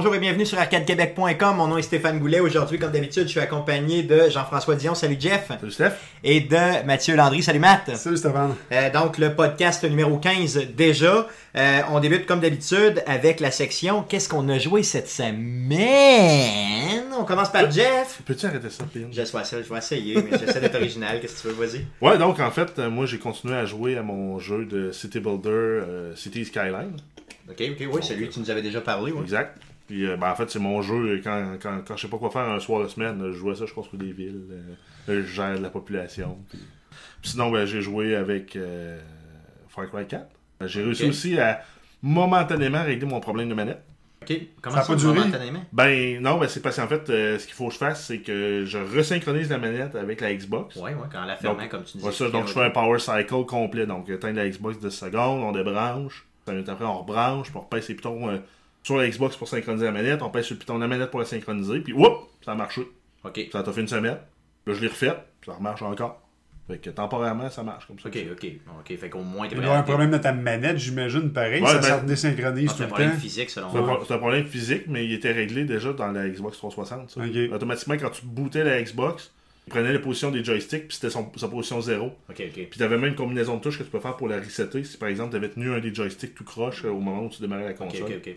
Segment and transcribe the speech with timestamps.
[0.00, 1.56] Bonjour et bienvenue sur arcadequebec.com.
[1.58, 2.40] Mon nom est Stéphane Goulet.
[2.40, 4.94] Aujourd'hui, comme d'habitude, je suis accompagné de Jean-François Dion.
[4.94, 5.48] Salut Jeff.
[5.48, 5.92] Salut Steph.
[6.24, 7.42] Et de Mathieu Landry.
[7.42, 7.94] Salut Matt.
[7.96, 8.54] Salut Stéphane.
[8.72, 11.28] Euh, donc, le podcast numéro 15 déjà.
[11.54, 15.82] Euh, on débute comme d'habitude avec la section Qu'est-ce qu'on a joué cette semaine
[17.18, 18.22] On commence par Jeff.
[18.24, 19.00] Peux-tu arrêter ça, Pin?
[19.12, 21.20] Je vais, essayer, je vais essayer, mais j'essaie d'être original.
[21.20, 21.84] Qu'est-ce que tu veux, vas-y.
[22.00, 25.20] Ouais, donc en fait, euh, moi j'ai continué à jouer à mon jeu de City
[25.20, 26.96] Builder euh, City Skyline.
[27.50, 29.12] Ok, ok, oui, celui que tu nous avais déjà parlé.
[29.12, 29.20] Ouais.
[29.20, 29.58] Exact.
[29.90, 31.20] Puis euh, ben, en fait, c'est mon jeu.
[31.24, 33.66] Quand, quand, quand je sais pas quoi faire un soir de semaine, je jouais ça,
[33.66, 34.44] je construis des villes,
[35.08, 36.38] euh, je gère la population.
[36.48, 36.60] Puis,
[37.20, 39.00] puis sinon, ben, j'ai joué avec euh,
[39.68, 40.28] Far Cry 4.
[40.66, 41.62] J'ai réussi aussi à
[42.02, 43.82] momentanément régler mon problème de manette.
[44.22, 44.32] Ok,
[44.62, 45.18] comment Ça a ça, pas duré?
[45.18, 45.64] momentanément?
[45.72, 48.18] Ben non, ben, c'est parce qu'en fait, euh, ce qu'il faut que je fasse, c'est
[48.18, 50.76] que je resynchronise la manette avec la Xbox.
[50.76, 52.06] Ouais, ouais, quand la fermant, comme tu disais.
[52.06, 53.86] Ouais, ça, donc je fais un power cycle complet.
[53.86, 56.26] Donc, éteindre la Xbox 10 secondes, on débranche.
[56.46, 58.38] 5 minutes après, on rebranche, puis on repèse les pitons euh,
[58.82, 60.22] sur la Xbox pour synchroniser la manette.
[60.22, 62.54] On pèse sur le piton de la manette pour la synchroniser, puis whoop, ça a
[62.54, 62.82] marché.
[63.24, 64.18] Ok, Ça t'a fait une semaine.
[64.66, 66.22] Là, je l'ai refait, puis ça remarche encore.
[66.68, 68.08] Fait que temporairement, ça marche comme ça.
[68.08, 68.46] ok, ok.
[68.78, 71.60] Ok, fait qu'au moins, Il y avoir un problème dans ta manette, j'imagine, pareil.
[71.62, 73.16] Ouais, ça ben- se désynchronise Ah, tout C'est un le problème temps.
[73.18, 74.04] physique, selon C'est un, moi.
[74.06, 77.10] c'est un problème physique, mais il était réglé déjà dans la Xbox 360.
[77.10, 77.20] ça.
[77.20, 77.52] Ok.
[77.52, 79.32] Automatiquement, quand tu bootais la Xbox,
[79.66, 82.06] il prenait la position des joysticks, puis c'était son- sa position 0.
[82.28, 82.52] Ok, ok.
[82.52, 84.96] Puis t'avais même une combinaison de touches que tu peux faire pour la resetter si
[84.96, 87.64] par exemple t'avais tenu un des joysticks tout croche euh, au moment où tu démarrais
[87.64, 88.02] la Ok, console.
[88.04, 88.36] ok, ok.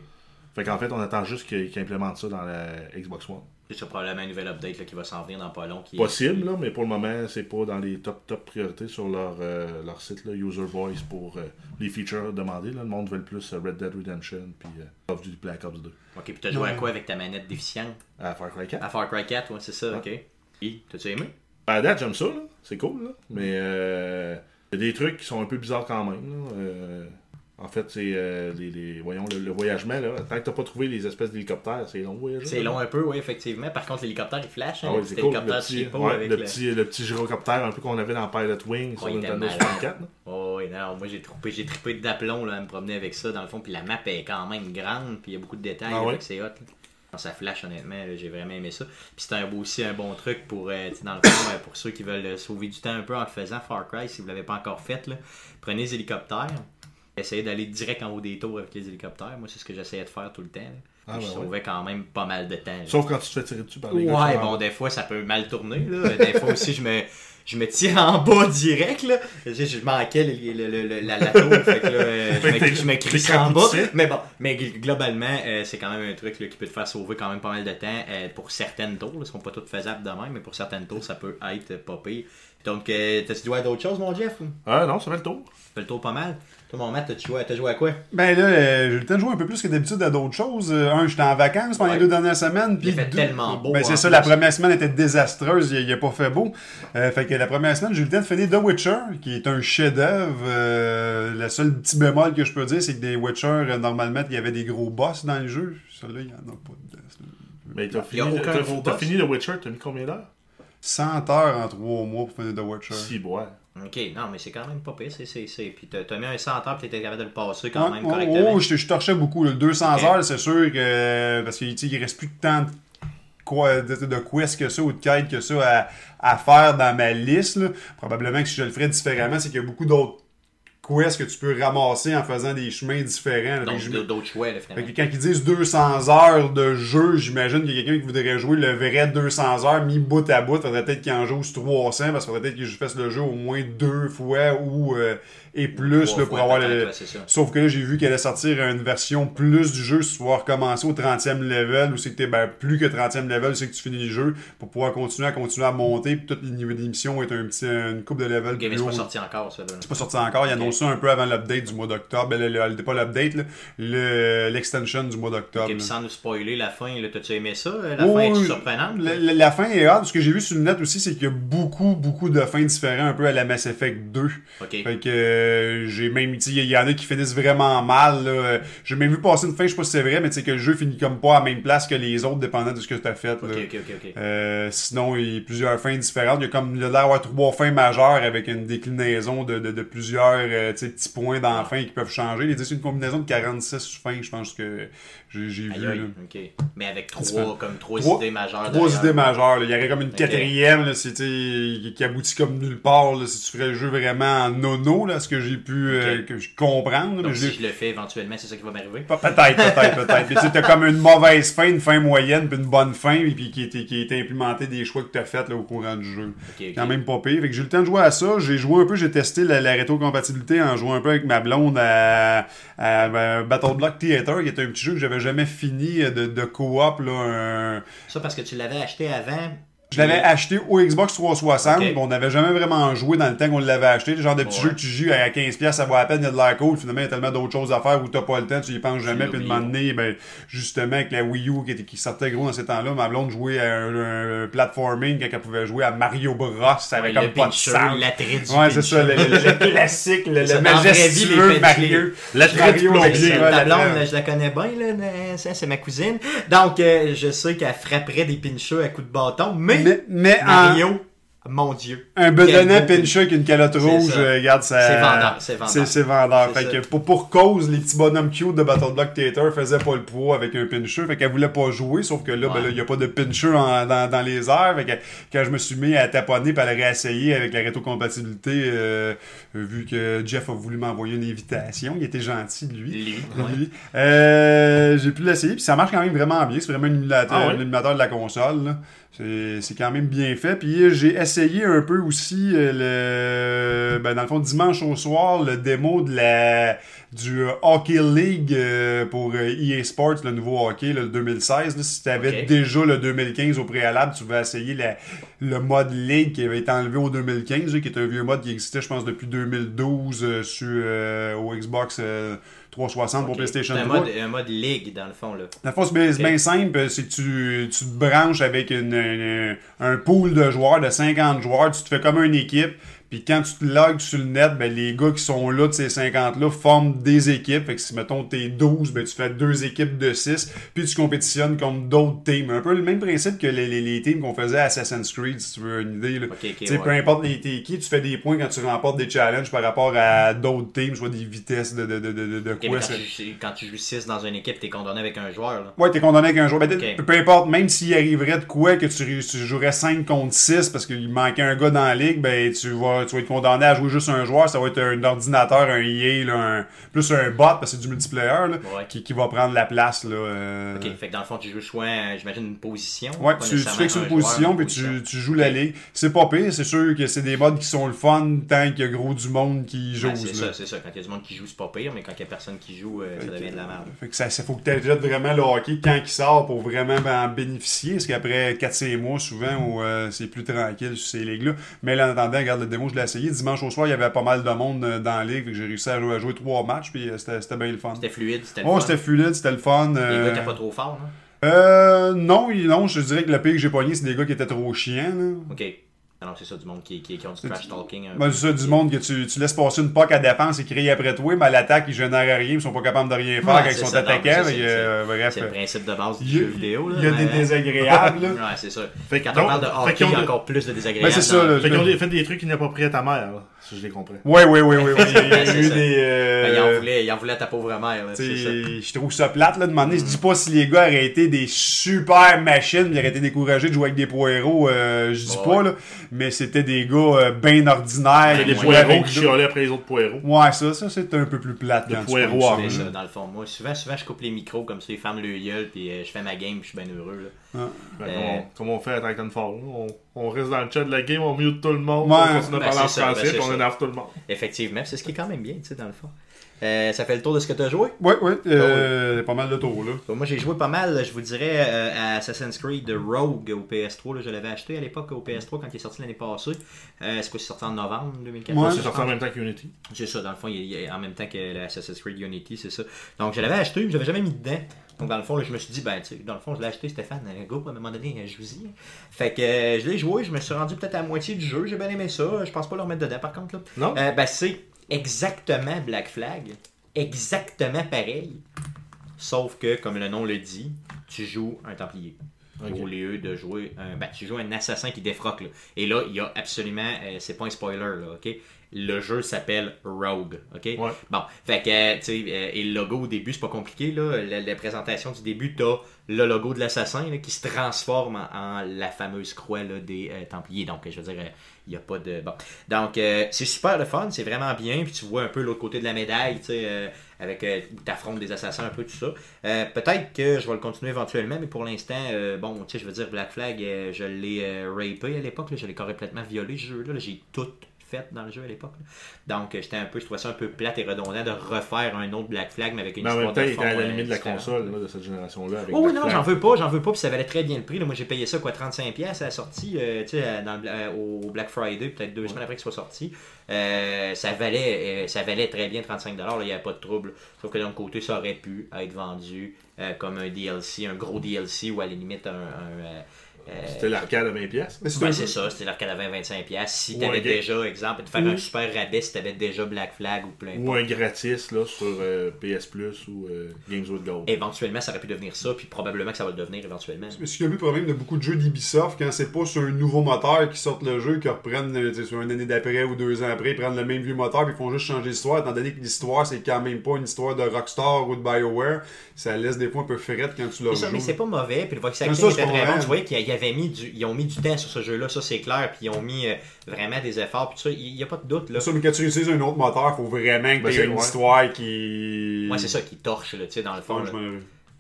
[0.56, 3.42] Fait qu'en fait, on attend juste qu'il qu'il implémente ça dans la Xbox One.
[3.72, 5.82] C'est probablement un nouvel update là, qui va s'en venir dans pas long.
[5.82, 9.08] Qui Possible, là, mais pour le moment, c'est pas dans les top top priorités sur
[9.08, 11.44] leur, euh, leur site, là, User Voice, pour euh,
[11.80, 12.72] les features demandés.
[12.72, 12.84] Là.
[12.84, 15.64] Le monde veut le plus euh, Red Dead Redemption puis euh, Call of Duty Black
[15.64, 15.92] Ops 2.
[16.18, 17.96] Ok, puis t'as joué à quoi avec ta manette déficiente?
[18.20, 18.84] À Far Cry 4.
[18.84, 20.08] À Far Cry 4, ouais, c'est ça, ok.
[20.62, 21.30] Et t'as-tu aimé?
[21.66, 22.42] À date, j'aime ça, là.
[22.62, 23.10] c'est cool, là.
[23.32, 24.36] mais euh,
[24.72, 26.30] il y a des trucs qui sont un peu bizarres quand même.
[26.30, 27.08] là.
[27.60, 30.00] En fait, c'est euh, les, les- voyons, le, le voyagement.
[30.00, 30.10] Là.
[30.28, 32.46] Tant que t'as pas trouvé les espèces d'hélicoptères, c'est long voyager.
[32.48, 33.70] C'est long un peu, oui, effectivement.
[33.70, 34.84] Par contre, l'hélicoptère, il flash.
[34.84, 35.34] Hein, Ah le petit c'est cool.
[35.36, 38.16] Le petit, cheapo ouais, avec le, le- petit, le petit gyrocoptère un peu qu'on avait
[38.16, 40.02] dans Pilot Wing sur Nintendo était 64.
[40.02, 40.08] là.
[40.26, 43.44] Oh, oui, non, moi j'ai trippé, j'ai trippé d'aplomb à me promener avec ça dans
[43.44, 45.62] le fond, puis la map est quand même grande, puis il y a beaucoup de
[45.62, 46.18] détails, Ah ouais?
[46.22, 46.48] c'est hot.
[47.18, 48.86] ça flash honnêtement, j'ai vraiment aimé ça.
[49.16, 51.92] Puis c'est un, aussi un bon truc pour, euh, dans le fond, euh, pour ceux
[51.92, 54.28] qui veulent euh, sauver du temps un peu en le faisant Far Cry, si vous
[54.28, 55.18] l'avez pas encore fait, là,
[55.62, 56.48] prenez les hélicoptères,
[57.18, 59.38] essayez d'aller direct en haut des tours avec les hélicoptères.
[59.40, 60.60] Moi c'est ce que j'essayais de faire tout le temps.
[61.06, 61.34] Ah, je ben ouais.
[61.34, 62.72] sauvais quand même pas mal de temps.
[62.72, 62.86] là.
[62.86, 64.14] Sauf quand tu te fais tirer dessus par les gars.
[64.26, 65.80] Ouais, bon, des fois, ça peut mal tourner.
[65.80, 66.08] Là.
[66.16, 67.02] Des fois aussi, je me,
[67.46, 69.04] je me tire en bas direct.
[69.04, 69.18] Là.
[69.46, 71.52] Je, je manquais le- le- le- le- la, la tour.
[71.56, 73.70] fait que là, euh, je, Fait me, je me t'es crisse en bas.
[73.94, 76.72] Mais bon, mais gl- globalement, euh, c'est quand même un truc là, qui peut te
[76.72, 79.12] faire sauver quand même pas mal de temps euh, pour certaines tours.
[79.12, 79.18] Là.
[79.24, 81.98] Elles sont pas toutes faisables de même, mais pour certaines tours, ça peut être pas
[82.02, 82.24] pire.
[82.64, 84.38] Donc, euh, t'as-tu joué à d'autres choses, mon Jeff?
[84.66, 85.42] Ah non, ça fait le tour.
[85.48, 86.38] Tu fais le tour pas mal.
[86.74, 87.92] Toi, mon Matt, t'as joué, à- t'as joué à quoi?
[88.14, 90.34] Ben là, euh, j'ai le temps de jouer un peu plus que d'habitude à d'autres
[90.34, 90.72] choses.
[90.72, 91.98] Euh, un, j'étais en vacances pendant Ouais.
[91.98, 92.80] les deux dernières semaines.
[92.82, 94.14] Il fait deux- tellement beau, Ben en c'est ça, plus.
[94.14, 96.52] la première semaine était désastreuse, il, il a pas fait beau.
[96.96, 99.36] Euh, fait que la première semaine, j'ai eu le temps de finir The Witcher, qui
[99.36, 100.34] est un chef-d'œuvre.
[100.48, 104.24] Euh, le seul petit bémol que je peux dire, c'est que des Witcher, euh, normalement,
[104.28, 105.78] il y avait des gros boss dans le jeu.
[105.92, 107.04] Celui-là, il y en a pas dedans.
[107.76, 108.40] Mais t'as Il y a fini,
[108.84, 108.98] boss.
[108.98, 110.26] fini le Witcher, t'as mis combien d'heures?
[110.82, 112.94] 100 heures en 3 mois pour finir The Witcher.
[112.96, 113.44] Si, ouais.
[113.76, 115.12] Ok, non, mais c'est quand même pas pire.
[115.12, 115.66] C'est, c'est, c'est.
[115.66, 118.52] Puis t'as, mis un centre, puis t'étais capable de le passer quand même oh, correctement.
[118.54, 119.44] oh, je, je torchais beaucoup.
[119.44, 119.52] là.
[119.52, 120.04] 200 Ok.
[120.04, 121.42] heures, c'est sûr que.
[121.44, 122.68] Parce qu'il reste plus de temps de,
[123.44, 125.88] quoi, de, de quest que ça ou de quête que ça
[126.20, 127.56] à, à faire dans ma liste.
[127.56, 127.70] là.
[127.98, 130.23] Probablement que si je le ferais différemment, c'est qu'il y a beaucoup d'autres
[130.86, 133.64] quests que tu peux ramasser en faisant des chemins différents.
[133.64, 134.88] Donc, je- d'autres choix, là, fait finalement.
[134.88, 138.38] que quand ils disent 200 heures de jeu, j'imagine qu'il y a quelqu'un qui voudrait
[138.40, 140.62] jouer le vrai 200 heures mis bout à bout.
[140.62, 143.10] Faudrait peut-être qu'il en joue sur 300 parce qu'il faudrait peut-être que je fasse le
[143.10, 145.16] jeu au moins deux fois ou euh,
[145.56, 146.90] et plus là, pour avoir le.
[147.28, 150.24] Sauf que là, j'ai vu qu'elle allait sortir une version plus du jeu si tu
[150.24, 153.68] vas recommencer au 30e level ou c'est que t'es ben, plus que 30e level, c'est
[153.70, 156.16] que tu finis le jeu pour pouvoir continuer à continuer à monter.
[156.16, 158.86] Puis tout le niveau d'émission est un petit, une coupe de level mais c'est haut.
[158.88, 159.64] pas sorti encore, ça.
[159.80, 160.60] C'est pas sorti encore, il Ok.
[160.60, 162.28] annonce ça un peu avant l'update du mois d'octobre.
[162.30, 163.46] Ben, le, le- pas l'update,
[163.78, 165.66] le- l'extension du mois d'octobre.
[165.66, 165.84] Ok, puis là.
[165.86, 167.74] sans nous spoiler la fin, t'as-tu aimé ça?
[167.98, 168.98] La Oh, fin est surprenante?
[169.00, 170.06] La, la- la fin est hard.
[170.06, 172.40] Ce que j'ai vu sur le net aussi, c'est qu'il y a beaucoup, beaucoup de
[172.42, 174.22] fins différentes un peu à la Mass Effect 2.
[174.62, 174.70] Ok.
[174.72, 178.62] Fait que euh, j'ai même, il y en a qui finissent vraiment mal.
[178.84, 180.44] J'ai même vu passer une fin, je sais pas si c'est vrai, mais tu sais
[180.44, 182.80] que le jeu finit comme pas à la même place que les autres, dépendant de
[182.80, 183.28] ce que tu as fait.
[183.30, 183.34] là.
[183.42, 184.14] Ok, ok, ok, ok.
[184.18, 186.40] Euh, sinon, il y a plusieurs fins différentes.
[186.42, 189.60] Il y a comme il y a l'air trois fins majeures avec une déclinaison de,
[189.60, 192.46] de, de plusieurs euh, petits points dans la fin qui peuvent changer.
[192.46, 194.88] Les 10, c'est une combinaison de 46 fins, je pense que
[195.34, 195.70] j'ai vu.
[195.70, 195.94] là.
[196.76, 198.72] Mais avec Tu trois, comme trois, Trois- idées majeures.
[198.72, 199.60] Trois idées majeures.
[199.60, 199.66] là.
[199.66, 203.16] Il y aurait comme une quatrième là, tu qui, aboutit comme nulle part.
[203.16, 206.20] Là, si tu ferais le jeu vraiment en nono, là, ce que j'ai pu euh,
[206.20, 206.26] Ok.
[206.26, 207.18] que je comprendre.
[207.22, 209.02] Donc mais si je le fais éventuellement, c'est ça qui va m'arriver?
[209.02, 210.26] Pe- Peut-être, peut-être, peut-être.
[210.30, 213.32] Mais tu t'as comme une mauvaise fin, une fin moyenne, puis une bonne fin, et
[213.32, 216.06] puis qui était, qui était implémenté des choix que t'as fait là, au courant du
[216.12, 216.34] jeu.
[216.76, 217.42] Quand même pas pire.
[217.42, 218.36] Fait que j'ai eu le temps de jouer à ça.
[218.40, 221.40] J'ai joué un peu, j'ai testé la, la rétrocompatibilité en jouant un peu avec ma
[221.40, 222.48] blonde à,
[222.78, 226.28] à, euh, Battle Block Theater, qui est un petit jeu que j'avais jamais fini de,
[226.46, 227.00] co-op.
[227.00, 229.52] Là, un- Ça parce que tu l'avais acheté avant.
[229.94, 231.84] Je l'avais acheté au Xbox 360, Ok.
[231.84, 234.16] puis on n'avait jamais vraiment joué dans le temps qu'on l'avait acheté.
[234.16, 234.64] Le genre de petit Ouais.
[234.64, 236.58] jeu que tu joues à 15$, ça vaut à peine, il y a de l'air
[236.58, 236.78] cool.
[236.78, 238.72] Finalement, il y a tellement d'autres choses à faire où t'as pas le temps, tu
[238.72, 239.28] y penses jamais.
[239.28, 240.16] Puis de moment donné, ben,
[240.48, 243.32] justement, avec la Wii U qui, était- qui sortait gros dans ces temps-là, ma blonde
[243.32, 246.50] jouait à un, un platforming quand elle pouvait jouer à Mario Bros.
[246.80, 248.00] Ça avait Ouais, comme le pas de pincher, sens.
[248.00, 252.00] l'attrait du Ouais, c'est ça, le, le- le classique, le, le vie, majestueux Mario.
[252.34, 253.30] L'attrait du plombier.
[253.40, 256.18] Ta blonde, je la connais bien, là, c'est ma cousine.
[256.50, 260.40] Donc, euh, je sais qu'elle frapperait des pinchers à coups de bâton, mais, Mais, mais
[260.42, 261.06] en, Mario,
[261.50, 262.08] mon Dieu.
[262.16, 264.20] Un Quel bedonnant beau pincher avec une calotte rouge, ça.
[264.20, 264.80] euh, regarde, ça.
[264.88, 265.70] C'est vendeur, c'est vendeur.
[265.70, 266.50] C'est, c'est vendeur.
[266.54, 266.72] C'est Fait ça.
[266.82, 270.04] que pour, pour cause, les petits bonhommes cute de Battle Block Theater faisaient pas le
[270.04, 271.06] poids avec un pincher.
[271.06, 273.08] Fait qu'elle voulait pas jouer, sauf que là, ben là, il y a pas de
[273.08, 274.74] pincher en- dans, dans les airs.
[274.78, 274.92] Fait que
[275.34, 279.14] quand je me suis mis à taponner puis à le réessayer avec la rétrocompatibilité, euh,
[279.54, 282.90] vu que Jeff a voulu m'envoyer une invitation, il était gentil, lui.
[282.90, 283.44] Lui, ouais.
[283.58, 283.70] Lui.
[283.96, 286.60] Euh, j'ai pu l'essayer, puis ça marche quand même vraiment bien.
[286.62, 287.56] C'est vraiment un émulateur, Ah ouais?
[287.56, 288.64] un émulateur de la console.
[288.64, 288.78] là.
[289.16, 290.56] C'est c'est quand même bien fait.
[290.56, 294.96] Puis euh, j'ai essayé un peu aussi euh, le ben, dans le fond dimanche au
[294.96, 296.80] soir le démo de la
[297.12, 298.58] du euh, Hockey League
[299.12, 301.78] pour EA Sports, le nouveau hockey, le 2016.
[301.78, 301.84] là.
[301.84, 304.98] si tu avais déjà le 2015 au préalable, tu vas essayer la-
[305.40, 308.42] le mode League qui avait été enlevé au 2015, là, qui est un vieux mode
[308.42, 312.36] qui existait, je pense, depuis 2012 euh, sur, euh, au Xbox euh,
[312.74, 313.36] 360 pour.
[313.38, 314.00] PlayStation C'est un 3.
[314.00, 315.46] mode, un mode ligue, dans le fond, là.
[315.72, 316.90] Fois, c'est bien, c'est bien simple.
[316.90, 321.42] C'est que tu, tu te branches avec une, une- un pool de joueurs, de 50
[321.42, 321.72] joueurs.
[321.72, 322.74] Tu te fais comme une équipe.
[323.14, 325.72] Puis quand tu te logs sur le net, ben, les gars qui sont là de
[325.72, 327.68] ces 50-là forment des équipes.
[327.68, 330.52] Fait que si, mettons, t'es 12, ben, tu fais deux équipes de 6.
[330.74, 332.50] Puis tu compétitionnes contre d'autres teams.
[332.50, 335.40] Un peu le même principe que les, les, les teams qu'on faisait à Assassin's Creed,
[335.40, 336.18] si tu veux une idée.
[336.18, 336.26] Là.
[336.32, 338.62] Ok, ok, Tu sais, Peu importe les t'es qui, tu fais des points quand tu
[338.62, 342.40] remportes des challenges par rapport à d'autres teams, soit des vitesses de, de, de, de,
[342.40, 342.80] de quoi.
[342.80, 345.74] quand, tu, quand tu joues 6 dans une équipe, t'es condamné avec un joueur, là.
[345.78, 346.62] Ouais, t'es condamné avec un joueur.
[346.68, 350.70] Ben, peu importe, même s'il arriverait de quoi que tu, tu jouerais 5 contre 6
[350.70, 353.66] parce qu'il manquait un gars dans la ligue, ben tu vas, tu vas être condamné
[353.66, 354.50] à jouer juste un joueur.
[354.50, 357.80] Ça va être un ordinateur, un EA, là, un, plus un bot parce que c'est
[357.82, 358.86] du multiplayer là, Ouais.
[358.90, 360.04] qui, qui va prendre la place.
[360.04, 360.76] Là, euh.
[360.78, 363.12] Ok, fait que dans le fond, tu joues soit, euh, j'imagine, une position.
[363.22, 365.76] Ouais, tu, tu un une position, puis tu, tu joues la ligue.
[365.94, 368.80] C'est pas pire, c'est sûr que c'est des modes qui sont le fun tant qu'il
[368.80, 370.08] y a gros du monde qui joue.
[370.10, 370.78] Ouais, c'est ça, c'est ça.
[370.84, 372.24] Quand il y a du monde qui joue, c'est pas pire, mais quand il y
[372.24, 373.86] a personne qui joue, euh, ça devient de la merde.
[374.00, 376.62] Fait que ça, ça faut que tu achètes vraiment le hockey quand il sort pour
[376.62, 377.94] vraiment en bénéficier.
[377.94, 381.54] Parce qu'après 4-5 mois, souvent, où, euh, c'est plus tranquille sur ces ligues-là.
[381.82, 383.30] Mais là, en attendant, regarde le démo, je l'ai essayé.
[383.30, 385.50] Dimanche au soir, il y avait pas mal de monde euh, dans la ligue.
[385.54, 386.92] J'ai réussi à jouer, à jouer trois matchs.
[386.92, 387.94] Puis euh, c'était bien le fun.
[387.96, 388.80] C'était fluide, c'était le Oh, fun.
[388.82, 389.94] c'était fluide, c'était le fun.
[389.94, 391.00] Les euh, gars pas trop forts,
[391.44, 391.50] là.
[391.50, 394.32] euh, non, non, je dirais que le pire que j'ai pogné, c'est des gars qui
[394.32, 395.14] étaient trop chiants.
[395.16, 395.32] Là.
[395.52, 395.64] Ok.
[396.24, 398.08] Non, c'est ça, du monde qui, qui, qui ont du trash talking.
[398.08, 400.60] un Ben, c'est ça, du monde que tu, tu laisses passer une POC à défense
[400.60, 403.16] et crier après toi, mais à l'attaque, ils génèrent rien, ils sont pas capables de
[403.16, 404.02] rien faire Ouais, quand ils sont ça,
[404.46, 406.96] c'est- euh, C'est le euh, principe de base du jeu vidéo, là.
[407.00, 408.22] il y a des mais- désagréables.
[408.22, 408.30] là.
[408.34, 408.82] Ouais, c'est ça.
[409.10, 411.08] Fait que Quand on parle de fait hockey, il y a encore plus de désagréables.
[411.10, 411.60] Ben, c'est ça, là.
[411.60, 413.90] Fait qu'ils ont des- fait des trucs inappropriés à ta mère, là, si je les
[413.90, 414.16] comprends.
[414.26, 414.92] Oui, oui, oui, oui.
[414.98, 415.04] oui.
[415.08, 415.74] Il y a Ben, eu ça.
[415.76, 415.96] des.
[415.96, 418.26] Ben, il, en Euh, voulait, il en voulait à ta pauvre mère, là, t'sais,
[418.82, 419.98] je trouve ça plate là, de demander.
[420.00, 423.70] Je dis pas si les gars auraient été des super machines, ils auraient été découragés
[423.70, 425.76] de jouer avec des poireaux, euh, je dis pas là,
[426.12, 428.34] mais c'était des gars euh, bien ordinaires.
[428.34, 430.20] Il y a ils des poireaux qui chialaient après les autres poireaux.
[430.24, 432.70] Ouais, ça, ça c'est un peu plus plate De quand tu poireaux penses à ça,
[432.70, 432.86] C'est là.
[432.86, 433.28] ça, dans le fond.
[433.28, 436.04] Moi, souvent, souvent, je coupe les micros comme ça, les ferment le gueule, puis euh,
[436.04, 437.30] je fais ma game, puis je suis bien heureux, là.
[438.00, 438.14] Fait Euh.
[438.16, 439.56] qu'on- Comme on fait à Titanfall.
[439.68, 442.18] On, on reste dans le chat de la game, on mute tout le monde, Ouais.
[442.22, 444.08] on continue à Ben, parler en ça, français, ben, on énerve tout le monde.
[444.30, 446.10] Effectivement, c'est ce qui est quand même bien, tu sais, dans le fond.
[446.62, 447.90] Euh, ça fait le tour de ce que tu as joué?
[448.00, 449.92] Ouais, ouais, euh, pas mal de tours là.
[450.08, 453.68] Donc, moi, j'ai joué pas mal, je vous dirais, euh, à Assassin's Creed Rogue au
[453.70, 454.16] PS3.
[454.16, 454.22] là.
[454.24, 456.52] je l'avais acheté à l'époque au PS3 quand il est sorti l'année passée.
[457.02, 458.66] Euh, c'est quoi, c'est sorti en novembre 2014?
[458.66, 458.72] Ouais.
[458.78, 459.72] C'est sorti en même temps qu'Unity.
[459.94, 462.56] C'est ça, dans le fond, il y a- en même temps que l'Assassin's Creed Unity,
[462.56, 462.84] c'est ça.
[463.20, 464.60] Donc, je l'avais acheté, mais je l'avais jamais mis dedans.
[465.00, 466.56] Donc, dans le fond, là, je me suis dit, ben, tu sais, dans le fond,
[466.56, 468.68] je l'ai acheté, Stéphane, un go, à un moment donné, euh, je vous y.
[469.12, 471.46] Fait que euh, je l'ai joué, je me suis rendu peut-être à la moitié du
[471.46, 472.46] jeu, j'ai bien aimé ça.
[472.46, 473.56] Je pense pas le remettre dedans, par contre.
[473.56, 473.62] Là.
[473.78, 473.96] Non?
[473.98, 476.54] Euh, ben, c'est exactement Black Flag.
[476.96, 478.36] Exactement pareil.
[479.18, 480.72] Sauf que, comme le nom le dit,
[481.08, 482.16] tu joues un Templier.
[482.62, 483.98] Au lieu de jouer un.
[483.98, 485.42] Ben, tu joues un assassin qui défroque.
[485.42, 485.48] Là.
[485.76, 486.94] Et là, il y a absolument.
[487.04, 488.30] euh, c'est pas un spoiler, là, ok?
[488.74, 490.66] Le jeu s'appelle Rogue, ok?
[490.66, 490.92] Ouais.
[491.10, 494.22] Bon, fait que, tu sais, euh, et le logo au début, c'est pas compliqué, là.
[494.24, 495.78] La, la présentation du début, t'as
[496.10, 500.26] le logo de l'assassin, qui se transforme en, en la fameuse croix, là, des euh,
[500.30, 500.66] Templiers.
[500.66, 501.24] Donc, je veux dire,
[501.66, 502.20] il n'y a pas de...
[502.20, 502.34] Bon.
[502.68, 505.60] Donc, euh, c'est super le fun, c'est vraiment bien, puis tu vois un peu l'autre
[505.60, 506.90] côté de la médaille, tu sais, euh,
[507.20, 509.14] avec, euh, où t'affrontes des assassins, un peu tout ça.
[509.46, 512.80] Euh, peut-être que je vais le continuer éventuellement, mais pour l'instant, euh, bon, tu sais,
[512.80, 516.24] je veux dire, Black Flag, euh, je l'ai euh, rapé à l'époque, je l'ai complètement
[516.24, 517.00] violé, ce jeu-là, là.
[517.00, 517.48] j'ai tout
[518.12, 518.74] dans le jeu à l'époque.
[519.28, 521.96] Donc, euh, j'étais un peu, je trouvais ça un peu plate et redondant de refaire
[521.98, 523.64] un autre Black Flag, mais avec une Mais en histoire même temps, de il était
[523.64, 524.38] à la euh, limite de la différente.
[524.38, 525.60] console là, de cette génération-là.
[525.72, 527.58] Oh oui, Black non, j'en veux pas, j'en veux pas, puis ça valait très bien
[527.58, 527.80] le prix.
[527.80, 527.86] là.
[527.86, 531.50] Moi, j'ai payé ça, quoi, 35$ à la sortie, euh, tu sais, euh, au Black
[531.50, 533.14] Friday, peut-être deux semaines après qu'il soit sorti.
[533.50, 536.80] Euh, ça, valait, euh, ça valait très bien 35$, là, il n'y avait pas de
[536.80, 537.14] trouble.
[537.42, 541.20] Sauf que d'un côté, ça aurait pu être vendu euh, comme un DLC, un gros
[541.20, 542.32] DLC, ou à la limite un...
[542.32, 543.02] un, euh, euh,
[543.68, 544.48] C'était l'arcade à 20$.
[544.48, 544.80] pièces.
[544.82, 546.46] Mais c'est ben, ça, c'était l'arcade à 20-25$.
[546.46, 546.78] piastres.
[546.78, 547.34] Si Ou tu avais un game.
[547.34, 550.58] déjà, exemple, de faire un super rabais si tu avais déjà Black Flag ou plein
[550.58, 554.30] Ou un gratis là, sur euh, PS Plus ou euh, Games with Gold.
[554.30, 557.08] Éventuellement, ça aurait pu devenir ça, puis probablement que ça va le devenir éventuellement.
[557.20, 559.32] Mais ce qui est un peu le problème de beaucoup de jeux d'Ubisoft, quand c'est
[559.32, 562.22] pas sur un nouveau moteur qui sortent le jeu, qu'ils reprennent euh, tu sais, sur
[562.22, 564.58] une année d'après ou deux ans après, ils prennent le même vieux moteur puis ils
[564.58, 567.44] font juste changer l'histoire, étant donné que l'histoire c'est quand même pas une histoire de
[567.44, 568.82] Rockstar ou de BioWare,
[569.16, 571.06] ça laisse des fois un peu frette quand tu le ça, mais joues.
[571.06, 571.66] c'est pas mauvais.
[571.70, 572.72] Puis le acting ça, était très pas bon.
[572.72, 572.80] vrai.
[572.80, 575.40] Tu voyais avaient mis du, ils ont mis du temps sur ce jeu-là, ça c'est
[575.40, 575.72] clair.
[575.76, 576.36] Puis ils ont mis euh,
[576.68, 577.50] vraiment des efforts.
[577.52, 578.60] Puis ça, il n'y a pas de doute là.
[578.60, 580.92] Ça, mais quand tu utilises un autre moteur, faut vraiment que Ben, tu c'est- une
[580.94, 581.00] ouais.
[581.00, 582.46] histoire qui.
[582.48, 584.00] Moi, c'est ça qui torche, là, tu sais, dans le fond.
[584.00, 584.12] là.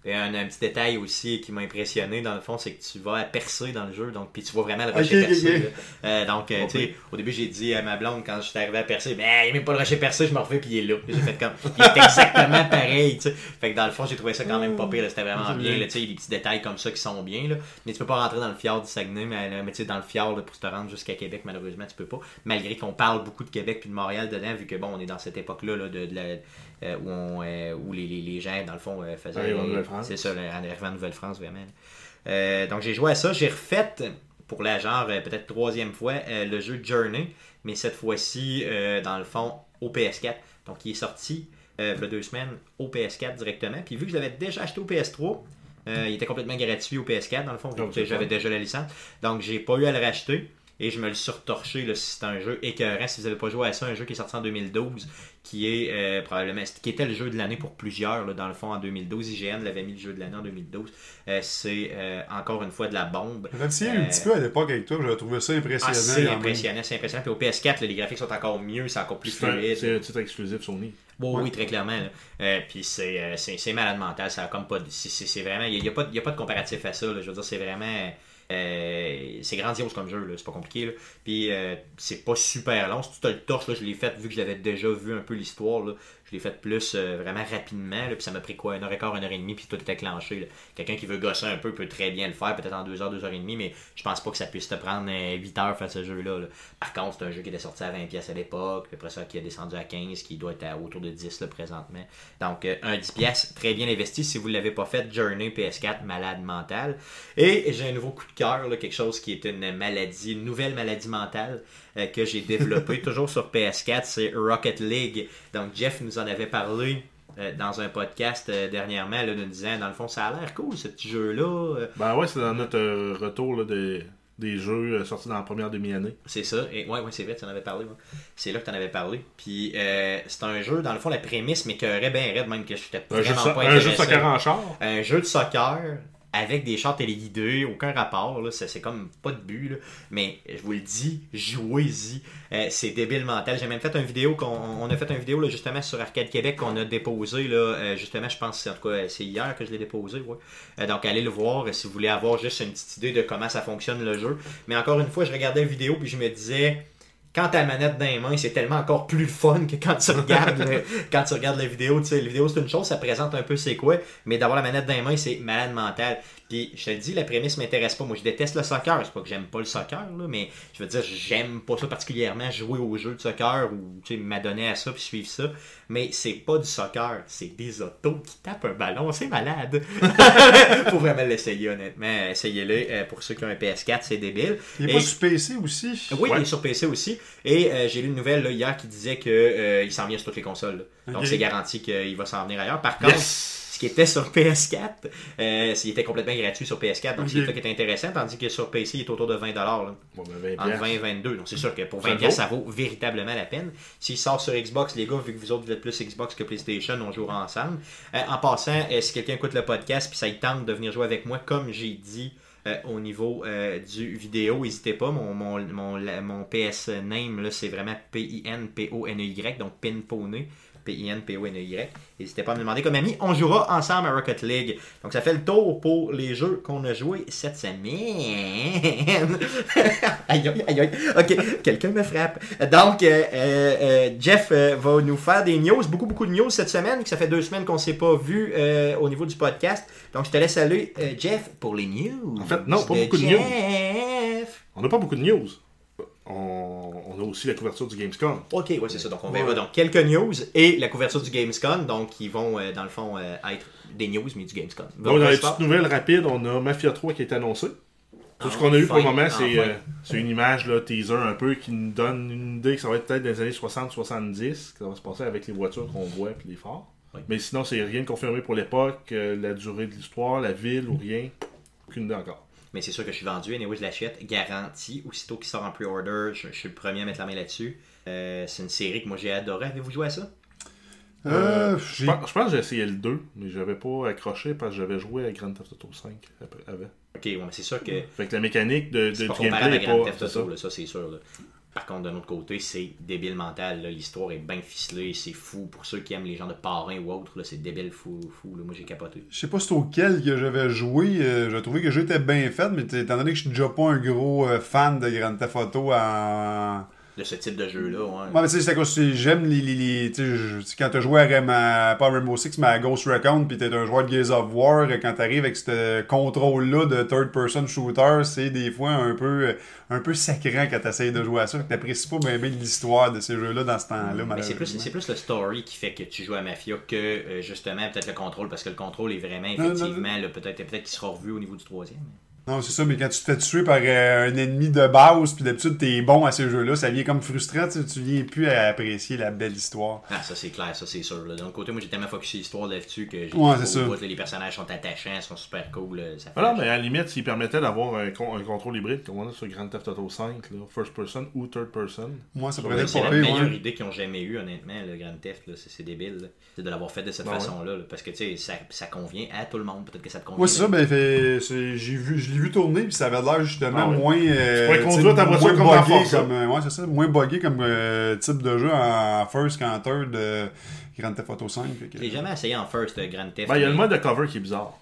[0.05, 2.99] Et un, un petit détail aussi qui m'a impressionné, dans le fond, c'est que tu
[2.99, 5.55] vas à percer dans le jeu, donc puis tu vois vraiment le rocher ok, percé.
[5.55, 5.63] ok.
[5.63, 6.09] là.
[6.09, 8.79] Euh, donc, euh, tu sais, au début, j'ai dit à ma blonde quand j'étais arrivé
[8.79, 10.69] à percer, mais il n'y a même pas le rocher percé, je me refais, puis
[10.71, 10.95] il est là.
[11.07, 13.31] J'ai fait comme, il est exactement pareil, tu sais.
[13.61, 15.77] Fait que dans le fond, j'ai trouvé ça quand même pas pire, c'était vraiment bien,
[15.77, 17.55] là, tu sais, il y a des petits détails comme ça qui sont bien, là.
[17.85, 19.95] Mais tu peux pas rentrer dans le fjord du Saguenay, mais, mais tu sais, dans
[19.97, 22.19] le fjord, là, pour te rendre jusqu'à Québec, malheureusement, tu peux pas.
[22.43, 25.05] Malgré qu'on parle beaucoup de Québec puis de Montréal dedans, vu que bon, on est
[25.05, 26.35] dans cette époque-là, là, de, de la-
[26.83, 29.39] euh, où, on, euh, où les, les, les gens, dans le fond, euh, faisaient.
[29.39, 30.07] Arrivent en Nouvelle-France.
[30.07, 31.65] C'est ça, en arrivant en Nouvelle-France, vraiment.
[32.69, 33.33] Donc j'ai joué à ça.
[33.33, 33.95] J'ai refait,
[34.47, 37.29] pour la genre, peut-être troisième fois, le jeu Journey,
[37.63, 38.65] mais cette fois-ci,
[39.03, 40.35] dans le fond, au PS4.
[40.65, 41.49] Donc il est sorti,
[41.79, 43.81] il y a deux semaines, au PS4 directement.
[43.85, 45.41] Puis vu que je l'avais déjà acheté au PS3,
[45.87, 48.91] euh, il était complètement gratuit au PS4, dans le fond, j'avais déjà la licence.
[49.21, 50.49] Donc j'ai pas eu à le racheter.
[50.79, 53.07] Et je me le suis retorché, là, si c'est un jeu écœurant.
[53.07, 55.07] Si vous n'avez pas joué à ça, un jeu qui est sorti en 2012,
[55.43, 58.53] qui est euh, probablement, qui était le jeu de l'année pour plusieurs, là, dans le
[58.53, 59.29] fond, en 2012.
[59.29, 60.89] IGN l'avait mis le jeu de l'année en 2012.
[61.27, 63.49] Euh, c'est euh, encore une fois de la bombe.
[63.51, 65.91] J'avais essayé un Euh, petit peu à l'époque avec toi, j'avais trouvé ça impressionnant.
[65.91, 66.39] Ah, c'est quand même.
[66.39, 67.23] impressionnant, c'est impressionnant.
[67.23, 69.77] Puis au PS4, là, les graphiques sont encore mieux, c'est encore plus C'est fluide.
[69.77, 70.93] c'est un titre exclusif Sony.
[71.19, 71.91] Oui, oui, très clairement.
[71.97, 72.09] là.
[72.41, 74.31] Euh, puis c'est, euh, c'est, c'est malade mental.
[74.31, 75.65] Ça a comme pas de- c'est, c'est- c'est vraiment.
[75.65, 77.05] Il n'y a, pas de- y a pas de comparatif à ça.
[77.07, 77.21] là.
[77.21, 78.11] Je veux dire, c'est vraiment.
[78.51, 80.95] Euh, c'est grandiose comme jeu, c'est pas compliqué.
[81.23, 83.01] Puis euh, c'est pas super long.
[83.01, 85.13] Si tu te le torches, là, je l'ai fait vu que je l'avais déjà vu
[85.13, 85.85] un peu l'histoire.
[86.33, 88.07] L'ai fait plus euh, vraiment rapidement.
[88.07, 89.67] Là, puis ça m'a pris quoi, une heure et quart, une heure et demie, puis
[89.69, 90.39] tout est enclenché.
[90.39, 90.45] là.
[90.73, 93.11] Quelqu'un qui veut gosser un peu peut très bien le faire, peut-être en deux heures,
[93.11, 95.57] deux heures et demie, mais je pense pas que ça puisse te prendre euh, 8
[95.59, 96.39] heures faire ce jeu-là.
[96.39, 96.47] là.
[96.79, 99.25] Par contre, c'est un jeu qui était sorti à 20$ pièces à l'époque, après ça
[99.25, 102.07] qui a descendu à 15, qui doit être à autour de 10 là, présentement.
[102.41, 105.13] Donc euh, un 10$ pièces très bien investi si vous l'avez pas fait.
[105.13, 106.97] Journey PS4, malade mental.
[107.37, 110.73] Et j'ai un nouveau coup de cœur, quelque chose qui est une maladie, une nouvelle
[110.73, 111.61] maladie mentale
[112.13, 115.27] que j'ai développée toujours sur PS4, c'est Rocket League.
[115.53, 117.03] Donc Jeff nous en avait parlé.
[117.39, 120.53] euh, dans un podcast euh, dernièrement, là, nous disant dans le fond, ça a l'air
[120.53, 121.75] cool ce petit jeu-là.
[121.79, 124.03] Euh, Ben ouais, c'est dans notre euh, retour là, des,
[124.37, 126.15] des jeux euh, sortis dans la première demi-année.
[126.27, 126.57] C'est ça.
[126.71, 127.85] Et ouais, ouais, c'est vrai, tu en avais parlé.
[127.85, 127.91] ouais.
[128.35, 129.25] C'est là que tu en avais parlé.
[129.37, 132.75] Puis euh, c'est un jeu, dans le fond, la prémisse m'écœurait bien raide, même que
[132.75, 133.95] je n'étais Un jeu, vraiment pas un jeu de intéressé.
[134.03, 134.59] soccer en char.
[134.81, 135.79] Un jeu de soccer
[136.33, 139.75] avec des chars téléguidés, aucun rapport, là, c'est comme pas de but, là.
[140.11, 142.21] mais je vous le dis, jouez-y,
[142.51, 143.57] Euh, c'est débile mental.
[143.59, 146.29] J'ai même fait une vidéo, qu'on on a fait une vidéo là, justement sur Arcade
[146.29, 149.65] Québec qu'on a déposé, là, euh, justement, je pense, en tout cas, c'est hier que
[149.65, 150.37] je l'ai déposé, ouais.
[150.79, 153.49] Euh, donc allez le voir si vous voulez avoir juste une petite idée de comment
[153.49, 154.37] ça fonctionne le jeu.
[154.67, 156.85] Mais encore une fois, je regardais la vidéo puis je me disais,
[157.35, 160.11] quand t'as la manette dans les mains, c'est tellement encore plus fun que quand tu
[160.21, 161.99] regardes le- quand tu regardes la vidéo.
[161.99, 164.55] Tu sais, la vidéo c'est une chose, ça présente un peu c'est quoi, mais d'avoir
[164.55, 166.19] la manette dans les mains, c'est malade mental.
[166.49, 168.03] Puis je te le dis, la prémisse m'intéresse pas.
[168.03, 169.01] Moi, je déteste le soccer.
[169.03, 171.87] C'est pas que j'aime pas le soccer, là, mais je veux dire, j'aime pas ça
[171.87, 175.51] particulièrement jouer aux jeux de soccer ou tu sais, m'adonner à ça puis suivre ça.
[175.89, 179.11] Mais c'est pas du soccer, c'est des autos qui tapent un ballon.
[179.11, 179.81] C'est malade.
[180.89, 182.27] Faut vraiment l'essayer, honnêtement.
[182.29, 182.85] Essayez-le.
[182.89, 184.57] Euh, pour ceux qui ont un PS4, c'est débile.
[184.79, 186.07] Il est Et- pas sur PC aussi.
[186.19, 186.37] oui, Ouais.
[186.39, 187.17] il est sur PC aussi.
[187.45, 190.35] Et euh, j'ai lu une nouvelle là, hier qui disait qu'il s'en vient sur toutes
[190.35, 190.85] les consoles.
[191.07, 191.13] là.
[191.13, 192.81] Donc c'est garanti qu'il va s'en venir ailleurs.
[192.81, 193.59] Par contre, Yes!
[193.73, 194.77] Ce qui était sur PS4.
[195.39, 197.31] Euh, il était complètement gratuit sur PS4, donc Ok.
[197.31, 199.53] c'est ça qui est intéressant, tandis que sur PC, il est autour de 20$.
[199.55, 199.95] Là.
[200.15, 200.79] Bon, ben, 20 Entre piastres.
[200.81, 201.37] 20 et 22.
[201.37, 202.55] Donc c'est sûr que pour Ça 20 le piastres, vaut.
[202.57, 203.71] ça vaut véritablement la peine.
[203.99, 206.43] S'il sort sur Xbox, les gars, vu que vous autres vous êtes plus Xbox que
[206.43, 207.79] PlayStation, on jouera ensemble.
[208.13, 210.91] Euh, en passant, euh, si quelqu'un écoute le podcast puis ça y tente de venir
[210.91, 212.31] jouer avec moi, comme j'ai dit
[212.67, 215.09] euh, au niveau euh, du vidéo, n'hésitez pas.
[215.11, 220.47] Mon, mon, mon, la- mon PS name, là, c'est vraiment P-I-N-P-O-N-E-Y, donc Pinponé.
[220.85, 221.89] P-I-N-P-O-N-E-Y.
[222.19, 223.15] N'hésitez pas à me demander comme ami.
[223.19, 224.79] On jouera ensemble à Rocket League.
[225.01, 227.79] Donc ça fait le tour pour les jeux qu'on a joués cette semaine.
[230.27, 230.91] aïe aïe aïe aïe.
[231.17, 232.39] Ok, quelqu'un me frappe.
[232.71, 236.69] Donc, euh, euh, euh, Jeff va nous faire des news, beaucoup beaucoup de news cette
[236.69, 239.35] semaine, que ça fait deux semaines qu'on ne s'est pas vu euh, au niveau du
[239.35, 239.87] podcast.
[240.13, 242.37] Donc je te laisse aller, Jeff, pour les news.
[242.39, 244.65] En fait, non, pas beaucoup de Jeff.
[244.75, 245.47] On n'a pas beaucoup de news.
[246.25, 248.39] On, on a aussi la couverture du Gamescom.
[248.53, 249.09] Ok, ouais, c'est ça.
[249.09, 249.55] Donc, on verra Ouais.
[249.55, 253.17] donc quelques news et la couverture du Gamescom, donc qui vont, euh, dans le fond,
[253.17, 253.65] euh, être
[253.95, 254.85] des news, mais du Gamescom.
[254.97, 257.67] Donc, dans les petites nouvelles rapides, on a Mafia 3 qui est annoncé.
[258.39, 259.69] Tout ce Ah, qu'on a eu pour le moment, c'est enfin.
[259.69, 262.89] euh, c'est une image, là, teaser un peu, qui nous donne une idée que ça
[262.89, 266.03] va être peut-être des années 60-70, que ça va se passer avec les voitures qu'on
[266.05, 266.85] voit et les phares.
[267.13, 267.21] Oui.
[267.29, 270.87] Mais sinon, c'est rien de confirmé pour l'époque, euh, la durée de l'histoire, la ville
[270.89, 271.29] ou rien.
[271.87, 272.45] Aucune idée encore.
[272.73, 273.53] Mais c'est sûr que je suis vendu.
[273.53, 274.25] Anyway, je l'achète.
[274.25, 275.03] Garantie.
[275.07, 277.79] Aussitôt qu'il sort en pre-order, je, je suis le premier à mettre la main là-dessus.
[278.07, 279.67] Euh, c'est une série que moi j'ai adoré.
[279.67, 280.31] Avez-vous joué à ça?
[281.25, 284.71] Euh, Je pense, je pense que j'ai essayé le 2, mais j'avais pas accroché parce
[284.71, 286.11] que j'avais joué à Grand Theft Auto 5
[286.41, 286.89] après- avant.
[287.15, 289.39] Ok, ouais, mais c'est sûr que Fait que la mécanique de, de, c'est pas du
[289.39, 290.11] comparable gameplay à Grand pas.
[290.11, 290.69] Theft Auto, ça.
[290.69, 291.09] c'est sûr.
[291.11, 291.17] là.
[291.73, 293.85] Par contre, d'un autre côté, c'est débile mental.
[293.87, 295.65] L'histoire est bien ficelée, c'est fou.
[295.65, 298.19] Pour ceux qui aiment les gens de parrain ou autres, là, c'est débile fou.
[298.41, 298.63] fou là.
[298.63, 299.23] Moi j'ai capoté.
[299.29, 301.17] Je sais pas c'est auquel que j'avais joué.
[301.21, 303.89] euh, j'ai trouvé que était bien fait, mais étant donné que je suis déjà pas
[303.91, 306.87] un gros euh, fan de Grand Theft en.
[307.15, 308.33] De ce type de jeu-là, ouais.
[308.33, 309.61] Ouais, mais tu sais, j'aime les.
[309.61, 310.23] les, les- tu
[310.65, 313.57] tu quand t'as joué à, à- pas à Rainbow Six, mais à Ghost Recon, pis
[313.57, 318.21] t'es un joueur de Gears of War, quand t'arrives avec ce contrôle-là de third-person shooter,
[318.23, 319.55] c'est des fois un peu,
[319.91, 321.59] un peu sacrant quand t'essayes de jouer à ça.
[321.59, 324.75] Que t'apprécies pas bien, bien l'histoire de ces jeux-là dans ce temps-là, Mais c'est plus,
[324.89, 328.13] plus le story qui fait que tu joues à Mafia que euh, justement peut-être le
[328.13, 331.55] contrôle, parce que le contrôle est vraiment effectivement, peut-être peut qu'il sera revu au niveau
[331.55, 331.99] du troisième.
[332.45, 335.33] Non, c'est ça, mais quand tu te fais tuer par euh, un ennemi de base,
[335.33, 338.23] puis d'habitude t'es bon à ces jeux-là, ça vient comme frustrant, tu sais, tu viens
[338.23, 340.01] plus à apprécier la belle histoire.
[340.09, 341.23] Ah, ça c'est clair, ça c'est sûr.
[341.25, 341.35] là.
[341.35, 343.97] D'un autre côté, moi j'ai tellement focusé l'histoire là-dessus que j'ai Ouais, c'est bout, là,
[344.07, 345.97] les personnages sont attachants, ils sont super cool.
[345.99, 348.75] là, Ça fait Voilà, mais à la limite, s'il permettait d'avoir un, con- un contrôle
[348.75, 352.11] hybride, comme on a sur Grand Theft Auto 5, là, first person ou third person.
[352.35, 353.55] Moi, ça pourrait être c'est la meilleure ouais.
[353.55, 355.53] idée qu'ils ont jamais eue, honnêtement, le Grand Theft, là.
[355.55, 356.17] c'est c'est débile.
[356.23, 356.27] là.
[356.57, 357.39] C'est de l'avoir fait de cette Ben ouais.
[357.39, 359.85] façon-là, là, parce que tu sais, ça, ça convient à tout le monde.
[359.85, 360.41] Peut-être que ça te convient.
[360.41, 363.21] Ouais, c'est ça, ben, fait, c'est- j'ai vu, je l'ai vu tourner, puis ça avait
[363.21, 363.97] l'air justement Ah ouais.
[363.97, 364.17] moins.
[364.17, 367.07] euh, Tu pourrais tu conduire ta voiture moins comme comme, euh, ouais, c'est ça, moins
[367.07, 370.45] buggé comme euh, type de jeu en first qu'en third de
[370.99, 371.63] Grand Theft Auto 5.
[371.79, 373.47] fait que- Je l'ai jamais essayé en first euh, Grand Theft.
[373.49, 374.73] Ben, il y a le mode de cover qui est bizarre.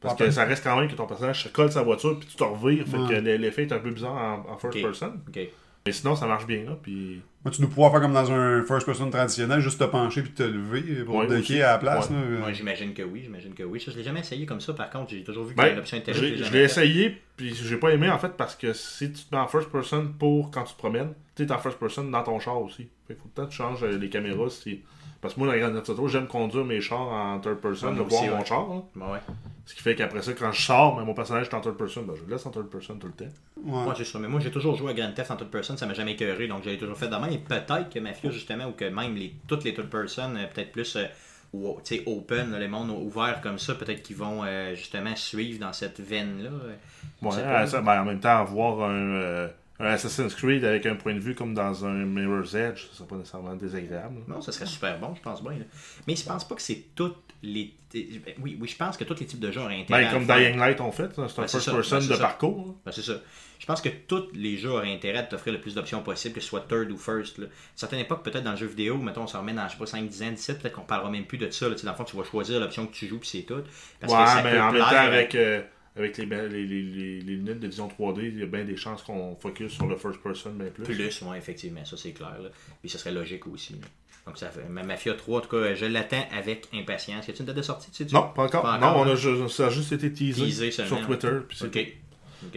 [0.00, 0.30] Parce Ah, que ben.
[0.32, 2.84] ça reste quand même que ton personnage se colle sa voiture puis tu te revires.
[2.86, 3.08] Fait Ouais.
[3.08, 4.12] que l'effet est un peu bizarre
[4.48, 5.12] en, en first person.
[5.28, 5.40] Ok.
[5.86, 6.76] Mais sinon, ça marche bien là.
[6.82, 7.22] Puis...
[7.44, 10.32] Moi, tu dois pouvoir faire comme dans un first person traditionnel, juste te pencher puis
[10.32, 12.10] te lever pour Ouais, te à la place.
[12.10, 12.16] Ouais.
[12.16, 12.38] là.
[12.40, 13.80] Moi, j'imagine que oui, j'imagine que oui.
[13.80, 15.76] Ça, je l'ai jamais essayé comme ça, par contre, j'ai toujours vu y Ben, avait
[15.76, 16.24] l'option intéressante.
[16.42, 19.40] je l'ai essayé puis j'ai pas aimé en fait parce que si tu te mets
[19.40, 22.40] en first person pour quand tu te promènes, tu es en first person dans ton
[22.40, 22.88] char aussi.
[23.06, 24.80] Fait que faut peut-être que tu changes les caméras si.
[25.20, 27.88] Parce que moi, dans la Grand Theft Auto, j'aime conduire mes chars en third person,
[27.90, 28.44] Ouais, de voir aussi, mon ouais.
[28.44, 28.60] char.
[28.70, 28.82] hein.
[28.96, 29.18] ouais.
[29.66, 32.02] Ce qui fait qu'après ça, quand je sors, mais mon personnage est en third person,
[32.02, 33.32] ben, je le laisse en third person tout le temps.
[33.56, 33.82] Ouais.
[33.84, 34.18] Moi, c'est ça.
[34.20, 36.46] Mais moi, j'ai toujours joué à Grand Theft en toute personne, ça m'a jamais écœuré,
[36.46, 37.32] donc j'avais toujours fait de même.
[37.32, 40.70] Et peut-être que Mafia, justement, ou que même les, toutes les toutes personnes, euh, peut-être
[40.70, 41.06] plus euh,
[41.52, 45.16] ou- tu sais, open, là, les mondes ouverts comme ça, peut-être qu'ils vont euh, justement
[45.16, 46.50] suivre dans cette veine-là.
[46.50, 46.74] euh.
[47.22, 49.48] Ouais, ça, ben, en même temps, avoir un, euh,
[49.80, 53.08] un Assassin's Creed avec un point de vue comme dans un Mirror's Edge, ça serait
[53.08, 54.20] pas nécessairement désagréable.
[54.28, 54.34] là.
[54.36, 55.52] Non, ça serait super bon, je pense bien.
[55.52, 55.64] là.
[56.06, 57.72] Mais je pense pas que c'est toutes les.
[58.04, 60.02] Ben, Oui, oui, je pense que tous les types de jeux auraient intérêt.
[60.02, 60.36] Ben, à comme faire.
[60.38, 62.18] Dying Light ont fait, c'est un Ben, first person de ça.
[62.18, 62.76] parcours.
[62.84, 63.20] Ben, c'est ça.
[63.58, 66.40] Je pense que tous les jeux auraient intérêt à t'offrir le plus d'options possible, que
[66.40, 67.38] ce soit third ou first.
[67.38, 67.44] Là.
[67.46, 69.72] À une certaine époque, peut-être dans le jeu vidéo, mettons, on s'en remet dans, je
[69.72, 71.68] sais pas, 5, 10 ans, 17, peut-être qu'on parlera même plus de ça.
[71.68, 71.74] Là.
[71.82, 73.62] Dans le fond, tu vas choisir l'option que tu joues, puis c'est tout.
[74.00, 75.62] Parce ouais, que ça mais peut en même temps, avec, euh,
[75.96, 78.76] avec les, les, les, les, les lunettes de vision 3D, il y a bien des
[78.76, 80.84] chances qu'on focus sur le first person bien plus.
[80.84, 82.36] Plus, ouais, effectivement, ça c'est clair.
[82.42, 82.50] Là.
[82.82, 83.72] Puis ça serait logique aussi.
[83.72, 83.86] là.
[84.26, 84.64] Donc ça fait.
[84.68, 87.26] ma Mafia 3, en tout cas, je l'attends avec impatience.
[87.28, 88.62] Y a-t-il une date de sortie, tu sais Non, pas encore.
[88.62, 89.48] Pas non, encore, on a, hein?
[89.48, 91.30] ça a juste été teasé, sur Twitter.
[91.48, 91.58] puis.